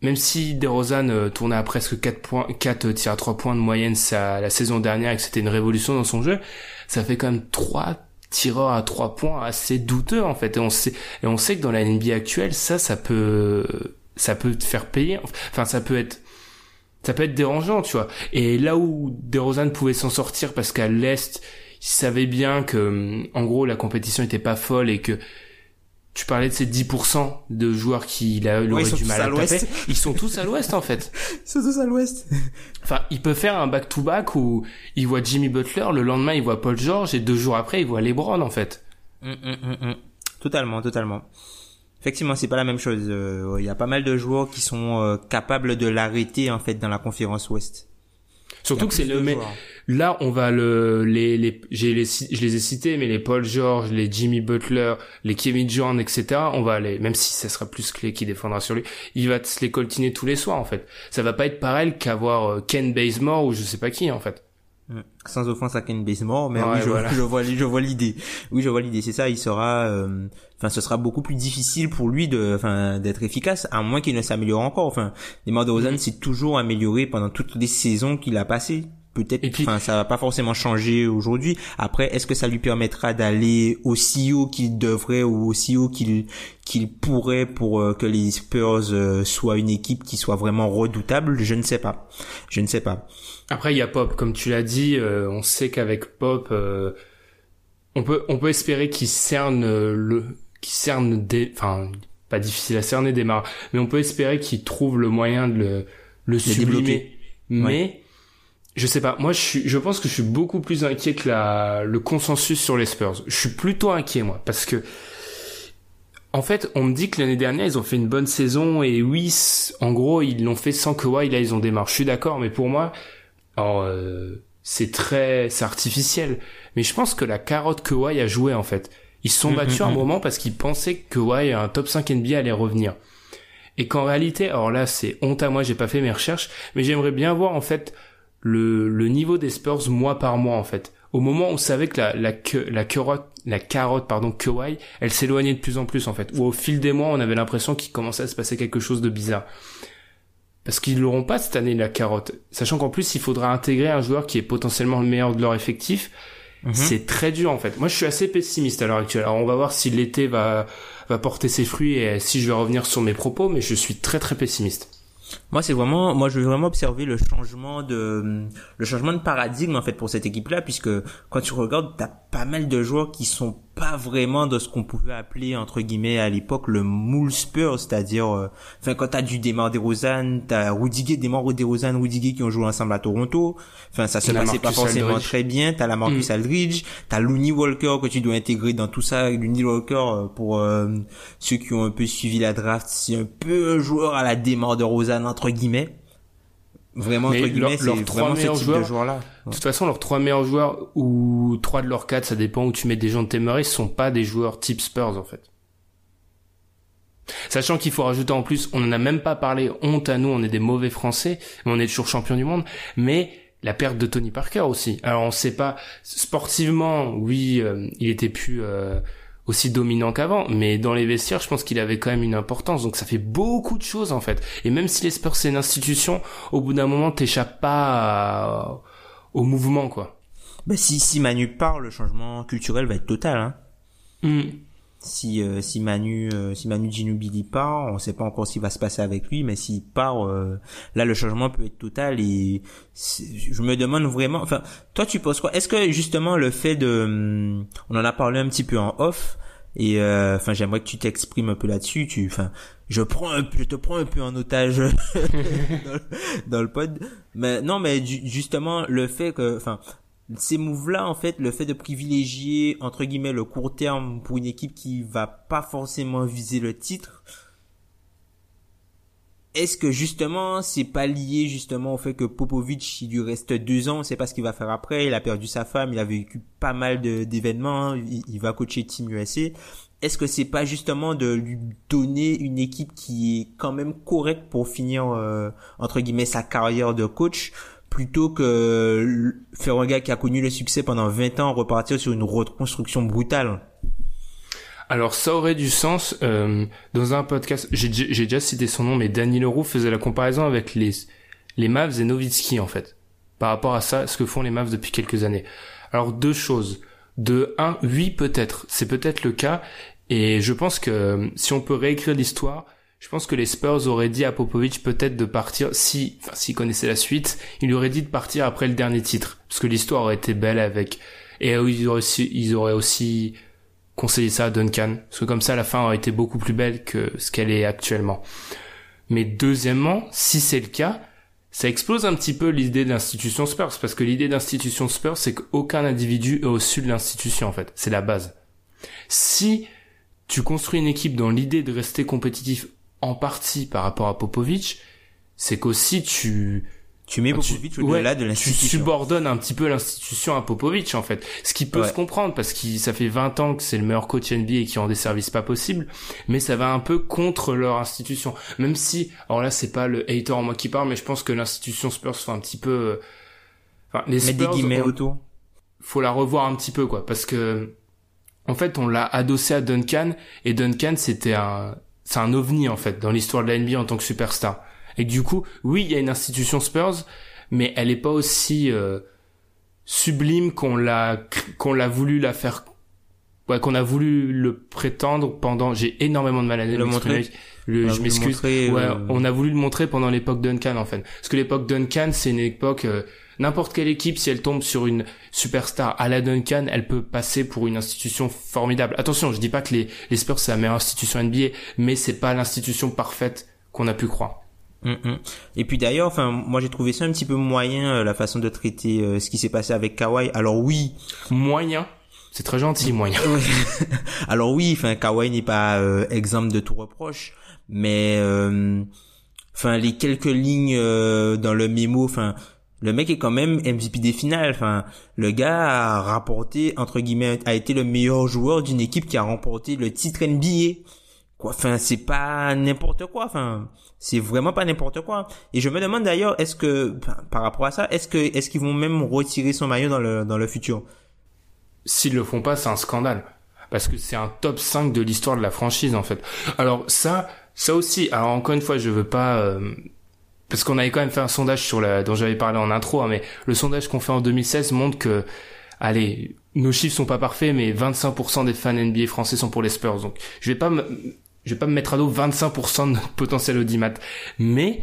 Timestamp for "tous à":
30.14-30.44, 31.60-31.84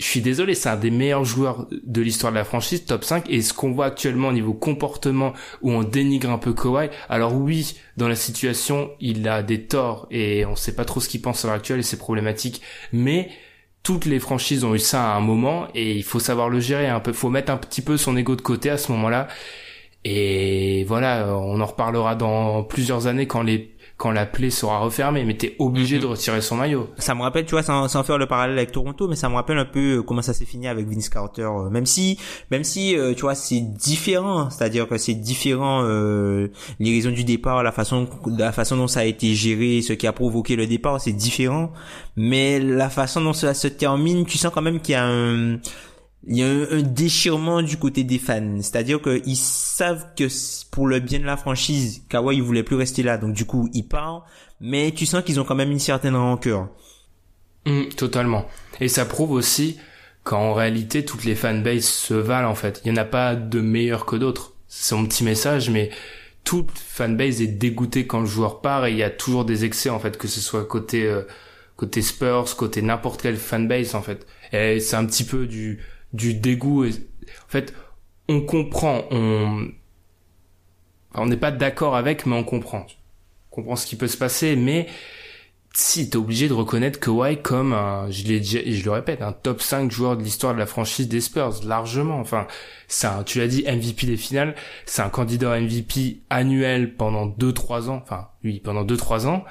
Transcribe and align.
je 0.00 0.04
suis 0.04 0.20
désolé, 0.22 0.54
c'est 0.54 0.68
un 0.70 0.76
des 0.76 0.90
meilleurs 0.90 1.24
joueurs 1.24 1.66
de 1.70 2.00
l'histoire 2.00 2.32
de 2.32 2.38
la 2.38 2.44
franchise, 2.44 2.86
top 2.86 3.04
5, 3.04 3.28
et 3.28 3.42
ce 3.42 3.52
qu'on 3.52 3.70
voit 3.70 3.86
actuellement 3.86 4.28
au 4.28 4.32
niveau 4.32 4.54
comportement, 4.54 5.34
où 5.60 5.70
on 5.70 5.82
dénigre 5.82 6.30
un 6.30 6.38
peu 6.38 6.54
Kawhi, 6.54 6.88
alors 7.08 7.34
oui, 7.34 7.76
dans 7.98 8.08
la 8.08 8.16
situation, 8.16 8.90
il 9.00 9.28
a 9.28 9.42
des 9.42 9.66
torts, 9.66 10.08
et 10.10 10.46
on 10.46 10.56
sait 10.56 10.74
pas 10.74 10.86
trop 10.86 11.00
ce 11.00 11.08
qu'il 11.08 11.20
pense 11.20 11.44
à 11.44 11.48
l'heure 11.48 11.56
actuelle, 11.56 11.80
et 11.80 11.82
c'est 11.82 11.98
problématique, 11.98 12.62
mais 12.92 13.28
toutes 13.82 14.04
les 14.04 14.20
franchises 14.20 14.64
ont 14.64 14.74
eu 14.74 14.78
ça 14.78 15.12
à 15.12 15.16
un 15.16 15.20
moment, 15.20 15.68
et 15.74 15.92
il 15.92 16.04
faut 16.04 16.20
savoir 16.20 16.48
le 16.48 16.60
gérer 16.60 16.88
un 16.88 17.00
peu, 17.00 17.12
faut 17.12 17.30
mettre 17.30 17.52
un 17.52 17.56
petit 17.56 17.82
peu 17.82 17.96
son 17.96 18.16
ego 18.16 18.36
de 18.36 18.42
côté 18.42 18.70
à 18.70 18.78
ce 18.78 18.92
moment-là, 18.92 19.28
et 20.04 20.84
voilà, 20.84 21.36
on 21.36 21.60
en 21.60 21.66
reparlera 21.66 22.14
dans 22.14 22.62
plusieurs 22.62 23.06
années 23.06 23.26
quand 23.26 23.42
les 23.42 23.74
quand 24.00 24.12
la 24.12 24.24
plaie 24.24 24.48
sera 24.48 24.78
refermée, 24.78 25.24
mais 25.26 25.36
t'es 25.36 25.56
obligé 25.58 25.96
Mhm. 25.96 26.02
de 26.02 26.06
retirer 26.06 26.40
son 26.40 26.56
maillot. 26.56 26.88
Ça 26.96 27.14
me 27.14 27.20
rappelle, 27.20 27.44
tu 27.44 27.50
vois, 27.50 27.62
sans, 27.62 27.86
sans 27.86 28.02
faire 28.02 28.16
le 28.16 28.24
parallèle 28.24 28.56
avec 28.56 28.72
Toronto, 28.72 29.06
mais 29.08 29.14
ça 29.14 29.28
me 29.28 29.34
rappelle 29.34 29.58
un 29.58 29.66
peu 29.66 29.98
euh, 29.98 30.02
comment 30.02 30.22
ça 30.22 30.32
s'est 30.32 30.46
fini 30.46 30.66
avec 30.68 30.86
Vince 30.88 31.10
Carter. 31.10 31.42
euh, 31.42 31.68
Même 31.68 31.84
si, 31.84 32.18
même 32.50 32.64
si, 32.64 32.96
euh, 32.96 33.12
tu 33.12 33.20
vois, 33.20 33.34
c'est 33.34 33.60
différent. 33.60 34.48
C'est-à-dire 34.48 34.88
que 34.88 34.96
c'est 34.96 35.12
différent 35.12 35.82
euh, 35.84 36.48
les 36.78 36.90
raisons 36.94 37.10
du 37.10 37.24
départ, 37.24 37.62
la 37.62 37.72
façon, 37.72 38.08
la 38.26 38.52
façon 38.52 38.76
dont 38.78 38.88
ça 38.88 39.00
a 39.00 39.04
été 39.04 39.34
géré, 39.34 39.82
ce 39.82 39.92
qui 39.92 40.06
a 40.06 40.12
provoqué 40.14 40.56
le 40.56 40.66
départ, 40.66 40.98
c'est 40.98 41.12
différent. 41.12 41.70
Mais 42.16 42.58
la 42.58 42.88
façon 42.88 43.20
dont 43.20 43.34
ça 43.34 43.52
se 43.52 43.68
termine, 43.68 44.24
tu 44.24 44.38
sens 44.38 44.50
quand 44.54 44.62
même 44.62 44.80
qu'il 44.80 44.92
y 44.92 44.96
a 44.96 45.04
un 45.06 45.58
il 46.26 46.36
y 46.36 46.42
a 46.42 46.46
un, 46.46 46.70
un 46.70 46.82
déchirement 46.82 47.62
du 47.62 47.76
côté 47.76 48.04
des 48.04 48.18
fans. 48.18 48.58
C'est-à-dire 48.60 49.00
qu'ils 49.00 49.36
savent 49.36 50.06
que 50.16 50.28
pour 50.70 50.86
le 50.86 51.00
bien 51.00 51.18
de 51.18 51.24
la 51.24 51.36
franchise, 51.36 52.02
Kawhi 52.08 52.40
voulait 52.40 52.62
plus 52.62 52.76
rester 52.76 53.02
là, 53.02 53.18
donc 53.18 53.34
du 53.34 53.44
coup 53.44 53.68
il 53.72 53.84
part. 53.84 54.26
Mais 54.60 54.92
tu 54.92 55.06
sens 55.06 55.24
qu'ils 55.24 55.40
ont 55.40 55.44
quand 55.44 55.54
même 55.54 55.70
une 55.70 55.78
certaine 55.78 56.16
rancœur. 56.16 56.68
Mm, 57.66 57.88
totalement. 57.96 58.46
Et 58.80 58.88
ça 58.88 59.04
prouve 59.04 59.32
aussi 59.32 59.78
qu'en 60.24 60.52
réalité, 60.52 61.04
toutes 61.04 61.24
les 61.24 61.34
fanbases 61.34 61.84
se 61.84 62.14
valent 62.14 62.50
en 62.50 62.54
fait. 62.54 62.80
Il 62.84 62.92
n'y 62.92 62.98
en 62.98 63.02
a 63.02 63.06
pas 63.06 63.34
de 63.34 63.60
meilleurs 63.60 64.06
que 64.06 64.16
d'autres. 64.16 64.54
C'est 64.68 64.94
mon 64.94 65.06
petit 65.06 65.24
message, 65.24 65.70
mais 65.70 65.90
toute 66.44 66.70
fanbase 66.78 67.42
est 67.42 67.46
dégoûtée 67.46 68.06
quand 68.06 68.20
le 68.20 68.26
joueur 68.26 68.60
part 68.60 68.86
et 68.86 68.92
il 68.92 68.98
y 68.98 69.02
a 69.02 69.10
toujours 69.10 69.44
des 69.44 69.64
excès 69.64 69.90
en 69.90 69.98
fait, 69.98 70.16
que 70.16 70.28
ce 70.28 70.40
soit 70.40 70.64
côté 70.64 71.04
euh, 71.04 71.22
côté 71.76 72.02
Spurs, 72.02 72.56
côté 72.56 72.82
n'importe 72.82 73.22
quelle 73.22 73.36
fanbase 73.36 73.94
en 73.94 74.02
fait. 74.02 74.26
Et 74.52 74.80
c'est 74.80 74.96
un 74.96 75.06
petit 75.06 75.24
peu 75.24 75.46
du 75.46 75.80
du 76.12 76.34
dégoût. 76.34 76.86
En 76.86 77.48
fait, 77.48 77.74
on 78.28 78.40
comprend, 78.40 79.04
on 79.10 79.68
on 81.14 81.26
n'est 81.26 81.36
pas 81.36 81.50
d'accord 81.50 81.96
avec, 81.96 82.26
mais 82.26 82.36
on 82.36 82.44
comprend. 82.44 82.86
On 83.50 83.56
comprend 83.56 83.76
ce 83.76 83.86
qui 83.86 83.96
peut 83.96 84.06
se 84.06 84.16
passer, 84.16 84.54
mais 84.56 84.86
si 85.72 86.10
t'es 86.10 86.16
obligé 86.16 86.48
de 86.48 86.52
reconnaître 86.52 86.98
Kawhi 86.98 87.40
comme 87.42 87.72
un, 87.72 88.10
je 88.10 88.24
l'ai 88.24 88.42
je 88.42 88.84
le 88.84 88.90
répète, 88.90 89.22
un 89.22 89.32
top 89.32 89.60
5 89.60 89.90
joueur 89.90 90.16
de 90.16 90.22
l'histoire 90.22 90.54
de 90.54 90.58
la 90.58 90.66
franchise 90.66 91.08
des 91.08 91.20
Spurs, 91.20 91.60
largement. 91.64 92.18
Enfin, 92.20 92.46
un, 93.04 93.22
tu 93.24 93.38
l'as 93.38 93.46
dit, 93.46 93.64
MVP 93.64 94.06
des 94.06 94.16
finales, 94.16 94.54
c'est 94.86 95.02
un 95.02 95.08
candidat 95.10 95.60
MVP 95.60 96.22
annuel 96.30 96.94
pendant 96.96 97.26
2-3 97.26 97.88
ans, 97.88 98.00
enfin, 98.02 98.28
lui, 98.42 98.60
pendant 98.60 98.84
2-3 98.84 99.26
ans. 99.26 99.44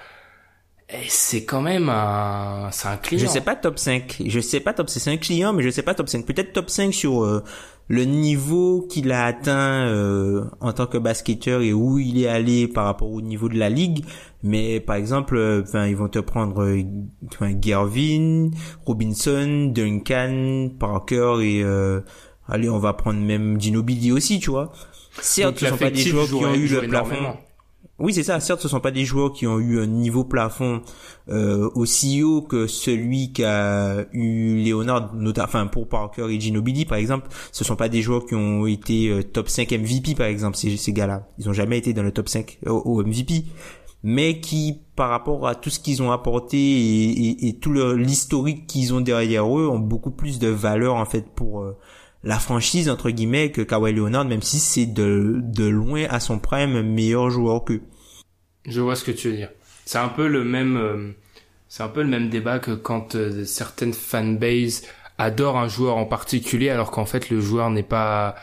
Et 0.92 1.08
c'est 1.08 1.46
quand 1.46 1.62
même 1.62 1.88
un, 1.90 2.70
c'est 2.72 2.88
un 2.88 2.98
client. 2.98 3.22
Je 3.22 3.28
sais 3.28 3.42
pas 3.42 3.56
top 3.56 3.78
5. 3.78 4.24
Je 4.26 4.40
sais 4.40 4.60
pas 4.60 4.74
top 4.74 4.90
5. 4.90 5.00
C'est 5.00 5.12
un 5.12 5.18
client, 5.18 5.54
mais 5.54 5.62
je 5.62 5.70
sais 5.70 5.84
pas 5.84 5.94
top 5.94 6.10
5. 6.10 6.26
Peut-être 6.26 6.52
top 6.52 6.70
5 6.70 6.92
sur 6.94 7.24
euh, 7.24 7.44
le 7.90 8.06
niveau 8.06 8.88
qu'il 8.90 9.12
a 9.12 9.26
atteint 9.26 9.86
euh, 9.88 10.46
en 10.62 10.74
tant 10.74 10.88
que 10.88 10.98
basketteur 10.98 11.62
et 11.62 11.74
où 11.74 12.00
il 12.00 12.24
est 12.24 12.28
allé 12.28 12.68
par 12.68 12.86
rapport 12.86 13.12
au 13.12 13.22
niveau 13.22 13.50
de 13.50 13.58
la 13.60 13.70
ligue. 13.70 14.04
Mais 14.42 14.80
par 14.80 14.96
exemple, 14.96 15.38
euh, 15.38 15.62
enfin, 15.62 15.86
ils 15.86 15.96
vont 15.96 16.08
te 16.08 16.20
prendre 16.20 16.64
euh, 16.64 16.82
enfin, 17.32 17.52
Gervin, 17.62 18.50
Robinson, 18.86 19.72
Duncan, 19.74 20.70
Parker 20.80 21.38
et 21.42 21.62
euh, 21.64 22.00
allez, 22.48 22.70
on 22.70 22.80
va 22.80 22.94
prendre 22.94 23.20
même 23.20 23.62
Ginobili 23.62 24.12
aussi, 24.12 24.40
tu 24.40 24.50
vois. 24.50 24.72
Certes, 25.22 25.52
Donc 25.52 25.60
ce 25.60 25.68
sont 25.68 25.78
pas 25.78 25.92
des 25.92 26.02
joueurs 26.02 26.28
qui 26.28 26.34
ont 26.34 26.54
eu 26.54 26.68
le 26.68 26.82
plafond. 26.88 27.12
énormément. 27.12 27.38
Oui, 28.00 28.14
c'est 28.14 28.24
ça. 28.24 28.40
Certes, 28.40 28.62
ce 28.62 28.70
sont 28.70 28.80
pas 28.80 28.92
des 28.92 29.04
joueurs 29.04 29.34
qui 29.34 29.46
ont 29.46 29.60
eu 29.60 29.80
un 29.82 29.86
niveau 29.88 30.24
plafond 30.24 30.82
euh, 31.30 31.70
aussi 31.76 32.24
haut 32.24 32.42
que 32.42 32.66
celui 32.66 33.34
qu'a 33.34 34.06
eu 34.14 34.64
Leonard, 34.64 35.12
enfin 35.40 35.68
pour 35.68 35.88
Parker 35.90 36.28
et 36.30 36.40
Ginobili 36.40 36.86
par 36.86 36.98
exemple. 36.98 37.28
Ce 37.52 37.64
sont 37.66 37.76
pas 37.76 37.90
des 37.90 38.02
joueurs 38.02 38.26
qui 38.26 38.36
ont 38.36 38.66
été 38.66 39.10
euh, 39.10 39.22
top 39.24 39.50
5 39.50 39.72
MVP 39.72 40.16
par 40.16 40.28
exemple. 40.28 40.56
Ces, 40.56 40.78
ces 40.78 40.94
gars-là, 40.94 41.28
ils 41.40 41.50
ont 41.50 41.54
jamais 41.54 41.78
été 41.78 41.94
dans 41.94 42.04
le 42.04 42.12
top 42.14 42.30
5 42.30 42.60
au, 42.68 42.72
au 42.72 43.04
MVP, 43.04 43.44
mais 44.04 44.40
qui 44.40 44.80
par 44.96 45.10
rapport 45.10 45.46
à 45.48 45.56
tout 45.56 45.70
ce 45.70 45.80
qu'ils 45.80 46.02
ont 46.02 46.12
apporté 46.12 46.58
et, 46.58 47.48
et- 47.50 47.60
tout 47.60 47.74
l'historique 47.74 48.66
qu'ils 48.68 48.94
ont 48.94 49.02
derrière 49.02 49.46
eux 49.58 49.68
ont 49.68 49.80
beaucoup 49.80 50.12
plus 50.12 50.40
de 50.40 50.48
valeur 50.48 50.96
en 50.96 51.06
fait 51.06 51.26
pour 51.36 51.62
euh, 51.64 51.78
la 52.24 52.40
franchise 52.40 52.90
entre 52.90 53.10
guillemets 53.10 53.52
que 53.52 53.62
Kawhi 53.62 53.94
Leonard, 53.94 54.26
même 54.26 54.42
si 54.42 54.60
c'est 54.60 54.86
de, 54.86 55.40
de 55.42 55.66
loin 55.66 56.06
à 56.10 56.20
son 56.20 56.40
prime 56.40 56.82
meilleur 56.82 57.30
joueur 57.30 57.64
qu'eux. 57.64 57.82
Je 58.66 58.82
vois 58.82 58.96
ce 58.96 59.04
que 59.04 59.12
tu 59.12 59.30
veux 59.30 59.36
dire. 59.38 59.50
C'est 59.86 59.98
un 59.98 60.10
peu 60.10 60.28
le 60.28 60.44
même, 60.44 60.78
euh, 60.78 61.12
c'est 61.68 61.84
un 61.84 61.88
peu 61.88 62.02
le 62.02 62.10
même 62.10 62.30
débat 62.30 62.60
que 62.60 62.72
quand 62.72 63.16
euh, 63.16 63.46
certaines 63.46 63.94
fanbases 63.94 64.84
adorent 65.18 65.58
un 65.58 65.68
joueur 65.68 65.98
en 65.98 66.06
particulier 66.06 66.70
alors 66.70 66.92
qu'en 66.92 67.06
fait 67.06 67.30
le 67.30 67.42
joueur 67.42 67.70
n'est 67.70 67.84
pas 67.84 68.36